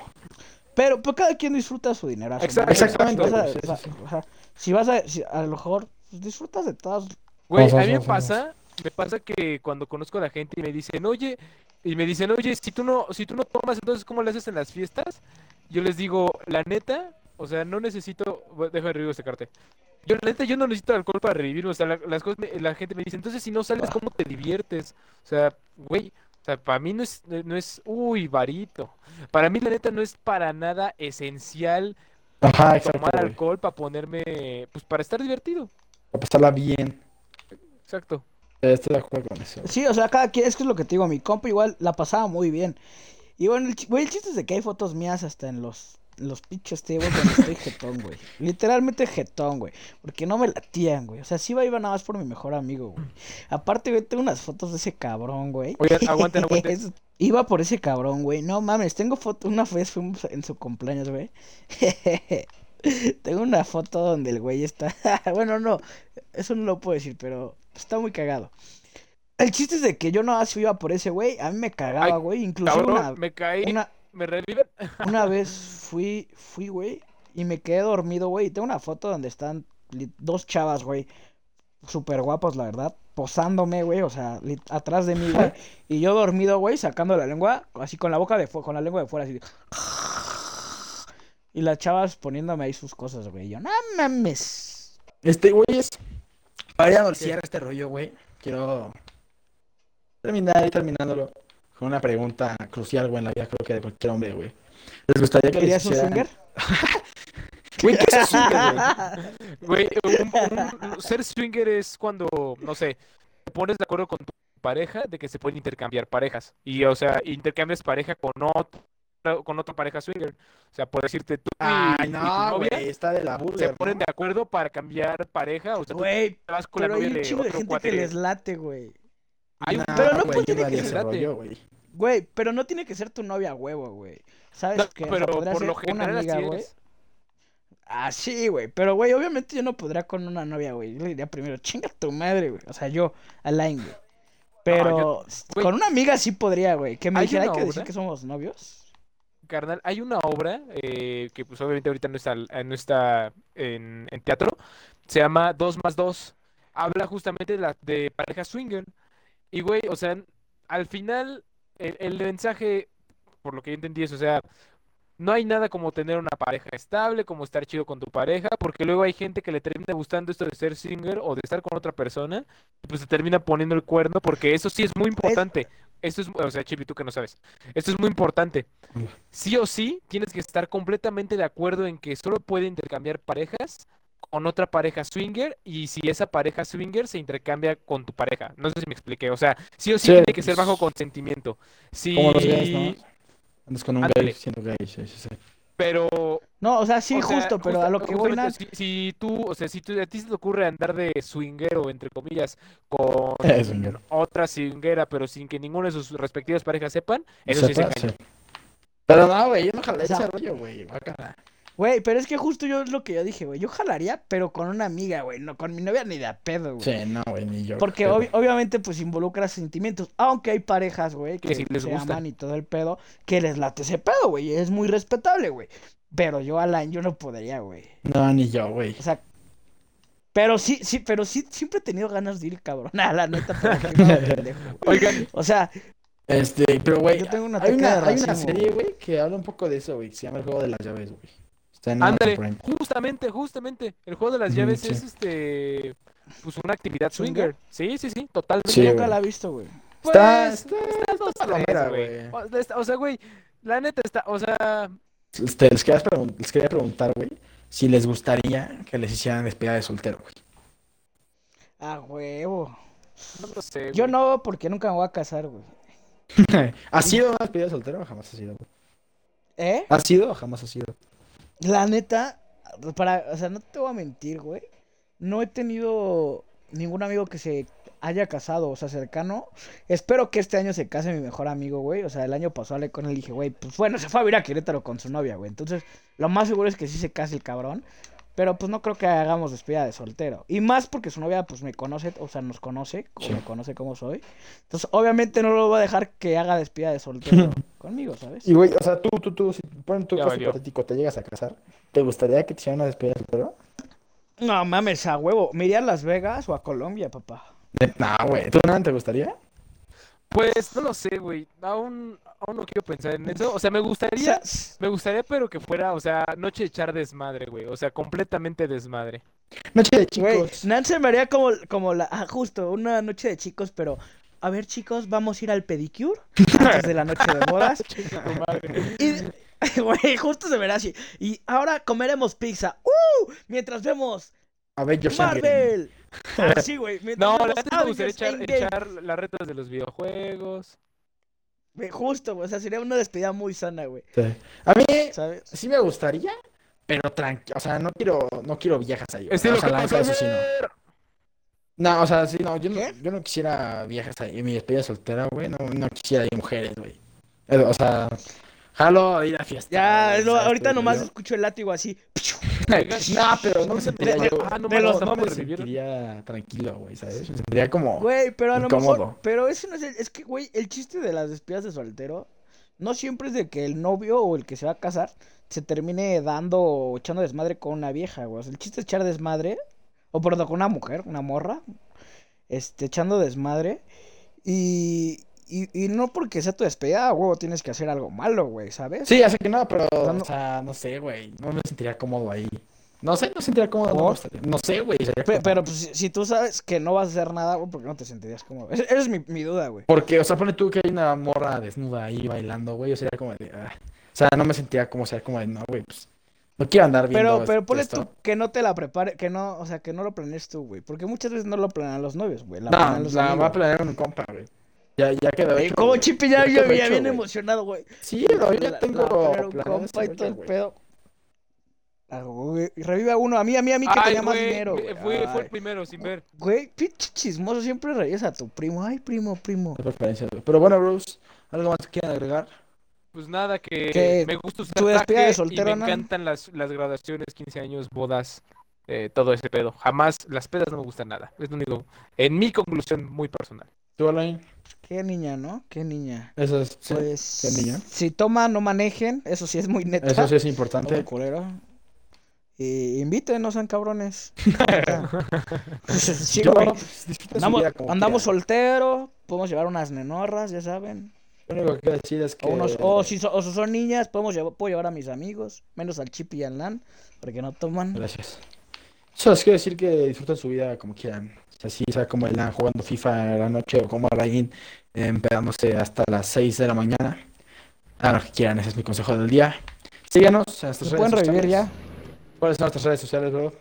[0.76, 2.38] Pero, pues cada quien disfruta su dinero.
[2.42, 4.04] Exacto, exactamente, Si vas a, güey, sí, o sea, sí, sí.
[4.06, 4.26] o sea,
[4.56, 7.06] si vas a, si a lo mejor pues, disfrutas de todas.
[7.50, 10.72] Güey, a mí me pasa, me pasa que cuando conozco a la gente y me
[10.72, 11.38] dicen, oye,
[11.84, 14.48] y me dicen, oye, si tú no, si tú no tomas, entonces ¿cómo le haces
[14.48, 15.22] en las fiestas?
[15.70, 19.50] Yo les digo, la neta, o sea, no necesito, bueno, déjame revivo este carte.
[20.06, 22.60] Yo, la neta, yo no necesito alcohol para revivir, o sea, la, las cosas, me-
[22.60, 24.96] la gente me dice, entonces si no sales, ¿cómo te diviertes?
[25.24, 28.90] O sea, güey, o sea, para mí no es, no es, uy, varito.
[29.32, 31.96] Para mí, la neta, no es para nada esencial
[32.42, 33.26] Ajá, exacto, tomar güey.
[33.26, 35.70] alcohol para ponerme, pues para estar divertido.
[36.12, 37.00] Para pasarla bien.
[37.84, 38.24] Exacto.
[38.62, 39.62] Estoy de acuerdo con eso.
[39.66, 41.76] Sí, o sea, cada quien, es que es lo que te digo, mi compa igual
[41.80, 42.76] la pasaba muy bien.
[43.38, 45.62] Y bueno, el, chi- güey, el chiste es de que hay fotos mías hasta en
[45.62, 48.18] los, los pinches tables donde estoy jetón, güey.
[48.40, 49.74] Literalmente jetón, güey.
[50.02, 51.22] Porque no me latían, güey.
[51.22, 53.06] O sea, sí iba, iba nada más por mi mejor amigo, güey.
[53.50, 55.76] Aparte, güey, tengo unas fotos de ese cabrón, güey.
[55.80, 56.94] Oigan, aguanten, aguanten.
[57.18, 58.42] Iba por ese cabrón, güey.
[58.42, 61.32] No mames, tengo foto, una vez fuimos en su cumpleaños, güey.
[63.22, 64.96] Tengo una foto donde el güey está.
[65.34, 65.82] bueno, no,
[66.34, 68.52] eso no lo puedo decir, pero está muy cagado.
[69.38, 72.06] El chiste es de que yo no iba por ese güey, a mí me cagaba,
[72.06, 72.44] Ay, güey.
[72.44, 74.68] Inclusive Cabrón, una, me caí, una, me reviven.
[75.08, 77.02] una vez fui, fui, güey,
[77.34, 78.48] y me quedé dormido, güey.
[78.48, 79.66] Y tengo una foto donde están
[80.18, 81.08] dos chavas, güey,
[81.88, 84.40] súper guapas, la verdad, posándome, güey, o sea,
[84.70, 85.52] atrás de mí, güey.
[85.88, 88.82] Y yo dormido, güey, sacando la lengua, así con la boca de fuera, con la
[88.82, 89.34] lengua de fuera, así.
[89.34, 89.42] de-
[91.54, 93.50] Y las chavas poniéndome ahí sus cosas, güey.
[93.50, 95.00] Yo, no mames.
[95.24, 95.90] Este, güey, es.
[96.76, 98.14] Para ya cierra este rollo, güey.
[98.38, 98.94] Quiero
[100.22, 101.32] terminar y terminándolo
[101.80, 104.52] con una pregunta crucial, güey, en la vida, creo que de cualquier hombre, güey.
[105.08, 106.14] ¿Les gustaría que les ¿Querías un hicieran...
[106.14, 106.30] swinger?
[107.82, 108.62] Güey, ¿qué es un swinger,
[109.62, 109.88] güey?
[109.88, 112.28] Güey, un- un- ser swinger es cuando,
[112.60, 112.98] no sé,
[113.46, 116.54] te pones de acuerdo con tu pareja de que se pueden intercambiar parejas.
[116.64, 118.82] Y, o sea, intercambias pareja con otra,
[119.46, 120.36] con otra pareja swinger.
[120.72, 123.76] O sea, por decirte tú y, Ay, y no, güey, está de la se burger,
[123.78, 124.00] ponen ¿no?
[124.00, 125.76] de acuerdo para cambiar pareja.
[125.78, 127.60] O sea, tú Güey, te vas con la pero hay novia un de de otro
[127.60, 127.90] gente cuate.
[127.90, 128.92] que les late, güey.
[129.60, 131.06] Hay un- Nah, pero no güey, puede yo que no haría se ese late.
[131.08, 131.58] rollo, güey.
[131.94, 134.22] Güey, pero no tiene que ser tu novia a huevo, güey.
[134.52, 135.04] ¿Sabes No, qué?
[135.04, 136.60] O sea, pero por ser lo una general así amiga, güey.
[136.60, 136.76] eres.
[137.92, 138.68] Ah, sí, güey.
[138.68, 140.94] Pero, güey, obviamente yo no podría con una novia, güey.
[140.94, 142.62] Yo le diría primero, chinga tu madre, güey.
[142.68, 143.96] O sea, yo, Alain, güey.
[144.64, 145.64] Pero yo- güey.
[145.64, 146.98] con una amiga sí podría, güey.
[146.98, 148.76] Que me dijera hay una que decir que somos novios.
[149.48, 154.22] Carnal, hay una obra eh, que pues obviamente ahorita no está, no está en, en
[154.22, 154.56] teatro,
[155.08, 156.36] se llama Dos más Dos.
[156.76, 158.86] Habla justamente de, la, de pareja swinger.
[159.52, 160.18] Y güey, o sea,
[160.68, 161.44] al final
[161.78, 162.90] el, el mensaje,
[163.42, 164.42] por lo que yo entendí es, o sea,
[165.18, 168.86] no hay nada como tener una pareja estable, como estar chido con tu pareja, porque
[168.86, 171.78] luego hay gente que le termina gustando esto de ser swinger o de estar con
[171.78, 172.46] otra persona,
[172.82, 175.68] y pues se termina poniendo el cuerno, porque eso sí es muy importante.
[176.02, 177.38] Esto es, o sea, Chipi, tú que no sabes,
[177.74, 178.66] esto es muy importante
[179.32, 183.88] sí o sí tienes que estar completamente de acuerdo en que solo puede intercambiar parejas
[184.30, 188.54] con otra pareja swinger y si esa pareja swinger se intercambia con tu pareja.
[188.58, 189.32] No sé si me expliqué.
[189.32, 191.58] O sea, sí o sí Sí, tiene que ser bajo consentimiento.
[191.92, 192.96] Sí, Como los gays, ¿no?
[193.68, 194.26] Andas con un Ándale.
[194.32, 195.30] gay siendo gay, sí, sí, sí.
[195.76, 196.10] pero
[196.60, 198.52] No, o sea, sí, o sea, justo, pero justa- a lo que voy, nada.
[198.52, 201.78] si, si tú, o sea, si tú, a ti se te ocurre andar de swinger
[201.78, 202.58] o entre comillas
[202.90, 203.98] con swinger.
[204.10, 207.92] otra swingera, pero sin que ninguna de sus respectivas parejas sepan, eso sí es ¿Sepa?
[208.00, 208.08] Sí.
[209.06, 210.84] Pero no, güey, yo no jalé O sea- ese rollo, güey.
[210.84, 211.36] guácala.
[211.80, 213.58] Güey, pero es que justo yo es lo que yo dije, güey.
[213.58, 215.40] Yo jalaría, pero con una amiga, güey.
[215.40, 216.84] No con mi novia ni de a pedo, güey.
[216.84, 217.78] Sí, no, güey, ni yo.
[217.78, 222.12] Porque obviamente pues involucra sentimientos, aunque hay parejas, güey, que, Que sí les se gusta.
[222.16, 225.48] aman y todo el pedo, que les late ese pedo, güey, y es muy respetable,
[225.48, 225.70] güey.
[226.14, 227.86] Pero yo, Alan, yo no podría, güey.
[228.04, 228.94] No, ni yo, güey.
[229.00, 229.22] O sea,
[230.34, 233.58] pero sí, sí, pero sí, siempre he tenido ganas de ir, cabrón, a la neta.
[234.86, 235.72] Oigan, O sea,
[236.28, 238.96] Este, pero, güey, Yo tengo una hay, una, hay una serie, güey.
[239.00, 240.12] que habla un poco de eso, güey.
[240.12, 241.39] Se llama El Juego de las Llaves, güey.
[241.82, 242.56] Está en Prime.
[242.78, 244.90] justamente, justamente, el juego de las llaves sí.
[244.90, 245.96] es este
[246.44, 247.56] pues una actividad ¿Swinger?
[247.70, 248.72] Sí, sí, sí, totalmente.
[248.72, 249.68] Sí, Nunca la he visto, güey.
[250.04, 252.30] Está, Pues, está, está palomera, güey.
[252.76, 253.20] O, sea, güey,
[253.64, 254.90] la neta está, o sea,
[255.34, 256.02] Este, les, quería
[256.38, 257.30] les quería preguntar, güey,
[257.70, 260.34] si les gustaría que les hicieran despedida de soltero, güey.
[261.80, 262.78] Ah, huevo.
[263.42, 263.92] no lo sé.
[263.94, 265.64] Yo no, porque nunca me voy a casar, güey.
[266.92, 268.56] ¿Ha sido una despedida de soltero o jamás ha sido?
[268.56, 268.70] güey?
[269.58, 269.86] ¿Eh?
[269.90, 270.86] ¿Ha sido o jamás ha sido?
[271.60, 272.40] La neta,
[272.96, 274.62] para, o sea, no te voy a mentir, güey.
[275.20, 277.66] No he tenido ningún amigo que se
[278.02, 279.48] haya casado, o sea, cercano.
[279.88, 282.04] Espero que este año se case mi mejor amigo, güey.
[282.04, 284.22] O sea, el año pasado hablé con él y dije, güey, pues bueno, se fue
[284.22, 285.50] a vivir a Querétaro con su novia, güey.
[285.50, 285.84] Entonces,
[286.18, 287.84] lo más seguro es que sí se case el cabrón.
[288.40, 290.46] Pero pues no creo que hagamos despedida de soltero.
[290.48, 293.34] Y más porque su novia, pues me conoce, o sea, nos conoce, o Sí.
[293.34, 294.22] me conoce como soy.
[294.62, 298.48] Entonces, obviamente no lo voy a dejar que haga despedida de soltero conmigo, ¿sabes?
[298.48, 301.18] Y, güey, o sea, tú, tú, tú, si ponen tu Ya caso hipotético, te llegas
[301.18, 301.54] a casar,
[301.92, 303.56] ¿te gustaría que te hicieran una despedida de soltero?
[304.40, 305.50] No mames, a huevo.
[305.52, 307.44] ¿Me iría a Las Vegas o a Colombia, papá?
[307.98, 309.36] No, güey, ¿tú nada te gustaría?
[310.30, 311.48] Pues no lo sé, güey.
[311.62, 313.54] Aún, aún no quiero pensar en eso.
[313.54, 316.68] O sea, me O gustaría, sea, me gustaría, pero que fuera, o sea, noche de
[316.68, 317.66] echar desmadre, güey.
[317.66, 319.24] O sea, completamente desmadre.
[319.74, 320.66] Noche de Güey, chicos.
[320.66, 322.08] Nancy me haría como, como la.
[322.12, 323.98] Ah, justo, una noche de chicos, pero.
[324.42, 326.22] A ver, chicos, vamos a ir al pedicure
[326.60, 327.84] antes de la noche de bodas.
[329.00, 330.94] Y, güey, justo se verá así.
[331.20, 332.78] Y ahora comeremos pizza.
[332.84, 333.32] ¡Uh!
[333.48, 334.34] Mientras vemos
[334.82, 335.92] Avengers Marvel.
[336.56, 337.00] Así, güey.
[337.18, 340.78] No, la neta me gustaría echar, las retas de los videojuegos.
[341.92, 342.46] Justo, güey.
[342.46, 344.04] O sea, sería una despedida muy sana, güey.
[344.14, 344.22] Sí.
[344.66, 345.44] A mí ¿Sabes?
[345.46, 346.32] sí me gustaría,
[346.86, 349.30] pero tranquilo, o sea, no quiero, no quiero viejas ahí.
[349.32, 350.68] Estilo o sea, que la neta, eso sí no.
[351.78, 354.40] No, o sea, sí, no, yo no, yo no quisiera viejas ahí.
[354.40, 357.00] En mi despedida soltera, güey, no, no quisiera ir mujeres, güey.
[357.48, 358.10] Eh, O sea,
[358.74, 359.70] jalo a ir a fiesta.
[359.72, 361.98] Ya, ahorita nomás yo- escucho el látigo así.
[363.16, 364.38] No, pero no me sentiría yo.
[364.50, 365.66] Ah, no mames, los- no me me revivieron.
[365.66, 367.30] sentiría tranquilo, güey, ¿sabes?
[367.30, 368.00] Me sentiría como.
[368.00, 368.98] Güey, pero a lo Incómodo.
[368.98, 369.16] mejor.
[369.22, 369.84] Pero eso no es.
[369.84, 372.28] el- es que, güey, el chiste de las despedidas de soltero.
[372.78, 375.12] No siempre es de que el novio o el que se va a casar
[375.50, 378.40] se termine dando o echando desmadre con una vieja, güey.
[378.40, 379.58] O sea, el chiste es echar desmadre.
[380.12, 381.62] O perdón, con una mujer, una morra.
[382.48, 383.82] Este, echando desmadre.
[384.46, 385.20] Y.
[385.50, 389.08] Y, y no porque sea tu despedida, güey, tienes que hacer algo malo, güey, ¿sabes?
[389.08, 391.34] Sí, ya sé que no, pero, sea, no- o sea, no sé, güey.
[391.40, 392.48] No me sentiría cómodo ahí.
[393.02, 393.94] No sé, no me sentiría cómodo.
[393.96, 394.14] No,
[394.48, 394.98] no sé, güey.
[395.00, 397.56] sería Pe- como- Pero, pues, si, si tú sabes que no vas a hacer nada,
[397.56, 398.70] güey, ¿por qué no te sentirías cómodo?
[398.72, 399.86] Esa es mi, mi duda, güey.
[399.88, 402.92] Porque, o sea, pone tú que hay una morra desnuda ahí bailando, güey.
[402.92, 403.52] Yo sería como de.
[403.56, 403.72] ah.
[404.12, 406.08] O sea, no me sentía como ser como de, no, güey, pues.
[406.58, 407.34] No quiero andar viendo.
[407.36, 408.04] Pero, pero ponle esto.
[408.04, 410.66] tú que no te la prepare, que no, o sea, que no lo planees tú,
[410.66, 410.82] güey.
[410.82, 412.60] Porque muchas veces no lo planean los novios, güey.
[412.60, 414.44] La No, planean los la va a planear un compa, güey.
[415.00, 416.02] Ya, ya quedó hecho, ¿Cómo güey.
[416.02, 417.86] Chipi ya, Ya hecho, bien emocionado, güey?
[418.02, 419.50] Sí, pero yo ya tengo.
[419.54, 420.76] la- compa y todo el pedo.
[422.76, 424.96] Revive a uno, a mí, a mí, a mí que Ay, tenía más dinero, güey.
[424.96, 426.24] fue, fue el primero sin ver.
[426.38, 428.84] Güey, pinche chismoso, siempre reías a tu primo.
[428.84, 429.78] Ay, primo, primo.
[430.44, 431.18] Pero bueno, Bruce,
[431.52, 432.48] ¿algo más que quieran agregar?
[433.12, 435.86] Pues nada, que me gusta usar tu despedida de traje soltero, y me ¿no?
[435.86, 438.44] encantan las, las graduaciones, 15 años, bodas,
[438.88, 439.72] eh, todo ese pedo.
[439.72, 441.32] Jamás, las pedas no me gustan nada.
[441.40, 441.86] Es lo único,
[442.18, 443.68] en mi conclusión muy personal.
[443.96, 444.40] ¿Tú, Alain?
[444.90, 445.64] Qué niña, ¿no?
[445.70, 446.34] Qué niña.
[446.36, 446.78] Eso es.
[446.80, 446.96] sí.
[446.96, 447.80] Pues, qué niña.
[447.88, 449.22] si toman, no manejen.
[449.24, 450.08] Eso sí es muy neta.
[450.08, 451.06] Eso sí es importante.
[452.58, 454.34] Y inviten, no sean cabrones.
[455.88, 461.14] sí, Yo, pues, Andamos, andamos solteros, podemos llevar unas nenorras, ya saben.
[461.48, 462.48] Lo único que quiero decir es que.
[462.48, 465.08] O, unos, o, si so- o si son niñas, podemos llevar, puedo llevar a mis
[465.08, 466.82] amigos, menos al Chip y al Nan,
[467.22, 467.94] porque no toman.
[467.94, 468.40] Gracias.
[469.20, 471.36] Solo les quiero decir que disfruten su vida como quieran.
[471.62, 474.50] Así sea como el Lan jugando FIFA en la noche o como Alain
[474.94, 477.20] empedándose hasta las 6 de la mañana.
[478.00, 479.54] Hagan lo que quieran, ese es mi consejo del día.
[480.10, 481.52] Síganos en nuestras ¿Se redes pueden revivir sociales.
[481.52, 482.40] ya?
[482.40, 483.54] ¿Cuáles son nuestras redes sociales, bro?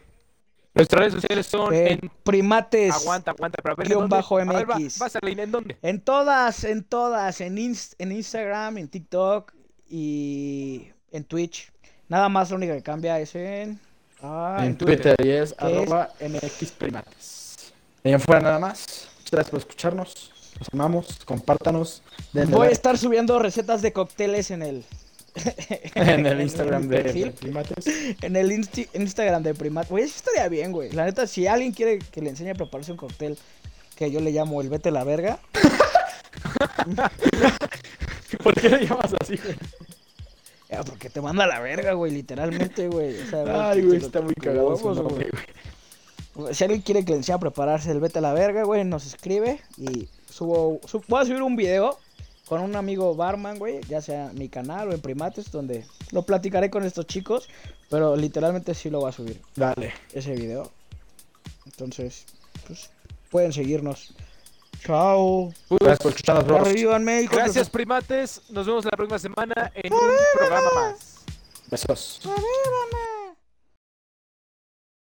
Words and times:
Nuestras 0.75 1.01
redes 1.01 1.15
sociales 1.15 1.47
son 1.47 1.75
Eh, 1.75 1.93
en... 1.95 2.11
primates. 2.23 2.95
Aguanta, 2.95 3.33
aguanta, 3.33 3.59
pero 3.61 4.01
a 4.03 4.07
bajo 4.07 4.39
A 4.39 4.45
ver, 4.45 4.71
va- 4.71 4.77
MX. 4.79 4.99
vas 5.01 5.17
a 5.17 5.19
leer, 5.23 5.41
¿en 5.41 5.51
dónde? 5.51 5.77
En 5.83 6.01
todas, 6.01 6.63
en 6.63 6.85
todas, 6.85 7.41
en, 7.41 7.57
Inst- 7.57 7.97
en 7.99 8.13
Instagram, 8.13 8.79
en 8.79 8.87
TikTok 8.87 9.53
y 9.91 10.87
en 11.11 11.25
Twitch. 11.25 11.73
Nada 12.09 12.29
más, 12.29 12.51
lo 12.51 12.57
único 12.59 12.75
que 12.75 12.83
cambia 12.83 13.19
es 13.19 13.35
en... 13.35 13.81
Ah, 14.21 14.57
en 14.61 14.67
en 14.67 14.79
Twitter, 14.79 15.15
y 15.23 15.31
es 15.31 15.55
arroba 15.59 16.11
mxprimates. 16.21 17.73
De 18.03 18.11
en 18.13 18.21
fuera 18.21 18.41
nada 18.41 18.59
más. 18.59 19.09
Muchas 19.19 19.31
gracias 19.31 19.51
por 19.51 19.61
escucharnos. 19.61 20.33
Los 20.59 20.69
amamos. 20.73 21.21
Compártanos. 21.25 22.03
denle 22.33 22.57
Voy 22.57 22.69
a 22.69 22.71
estar 22.71 22.99
subiendo 22.99 23.39
recetas 23.39 23.83
de 23.83 23.93
cócteles 23.93 24.51
en 24.51 24.63
el... 24.63 24.85
en 25.95 26.27
el 26.27 26.41
Instagram 26.41 26.89
de, 26.89 27.33
Primates. 27.39 27.87
En 28.23 28.35
el 28.35 28.51
insti- 28.51 28.89
Instagram 28.95 29.43
de 29.45 29.55
Primat. 29.55 29.89
Güey, 29.89 30.05
eso 30.05 30.17
estaría 30.17 30.49
bien, 30.49 30.73
güey. 30.73 30.91
La 30.91 31.05
neta, 31.05 31.29
si 31.29 31.47
alguien 31.47 31.71
quiere 31.73 32.01
que 32.01 32.21
le 32.21 32.31
enseñe 32.31 32.51
a 32.51 32.55
prepararse 32.55 32.91
un 32.91 32.99
cóctel 32.99 33.39
que 33.95 34.11
yo 34.11 34.21
le 34.21 34.33
llamo 34.33 34.61
el 34.61 34.69
vete 34.69 34.89
a 34.89 34.93
la 34.93 35.05
verga, 35.05 35.39
¿Por 38.43 38.55
qué 38.61 38.69
le 38.69 38.87
llamas 38.87 39.15
así, 39.21 39.37
güey? 39.37 39.57
Ya, 40.71 40.83
porque 40.85 41.09
te 41.11 41.21
manda 41.21 41.45
a 41.45 41.47
la 41.47 41.61
verga, 41.61 41.93
güey, 41.95 42.13
literalmente, 42.13 42.89
güey. 42.89 43.21
O 43.21 43.27
sea, 43.27 43.71
Ay, 43.71 43.83
güey, 43.83 43.99
está 43.99 44.21
muy 44.21 44.35
cagado 44.35 44.77
su 44.77 44.85
huevos, 44.87 45.03
nombre, 45.03 45.29
güey. 45.31 45.45
güey. 46.35 46.55
Si 46.55 46.65
alguien 46.65 46.83
quiere 46.83 47.05
que 47.05 47.13
le 47.13 47.19
enseñe 47.19 47.35
a 47.37 47.39
prepararse 47.39 47.91
el 47.91 48.01
vete 48.01 48.19
a 48.19 48.23
la 48.23 48.33
verga, 48.33 48.63
güey, 48.65 48.85
nos 48.85 49.07
escribe 49.07 49.61
y 49.77 50.09
subo, 50.31 50.81
sub- 50.87 51.05
voy 51.09 51.23
a 51.23 51.25
subir 51.25 51.43
un 51.43 51.57
video 51.57 51.99
con 52.47 52.61
un 52.63 52.77
amigo 52.77 53.15
barman, 53.15 53.59
güey, 53.59 53.81
ya 53.89 54.01
sea 54.01 54.31
en 54.31 54.39
mi 54.39 54.49
canal 54.49 54.89
o 54.89 54.93
en 54.93 55.01
Primates, 55.01 55.51
donde 55.51 55.85
lo 56.13 56.23
platicaré 56.23 56.71
con 56.71 56.85
estos 56.85 57.07
chicos, 57.07 57.49
pero 57.91 58.17
literalmente 58.17 58.75
sí 58.75 58.89
lo 58.89 59.01
voy 59.01 59.09
a 59.11 59.13
subir 59.13 59.41
Dale. 59.57 59.93
ese 60.13 60.33
video. 60.35 60.71
Entonces, 61.67 62.25
pues 62.67 62.91
pueden 63.31 63.53
seguirnos. 63.53 64.15
Chao. 64.85 65.53
Gracias 65.71 65.99
por 65.99 66.11
escucharnos, 66.11 66.47
Gracias, 67.31 67.71
primates. 67.71 68.43
Nos 68.51 68.67
vemos 68.67 68.85
la 68.85 68.91
próxima 68.93 69.19
semana 69.19 69.73
en 69.75 69.93
un 69.93 70.01
programa 70.37 70.71
más. 70.75 71.25
Besos. 71.71 72.21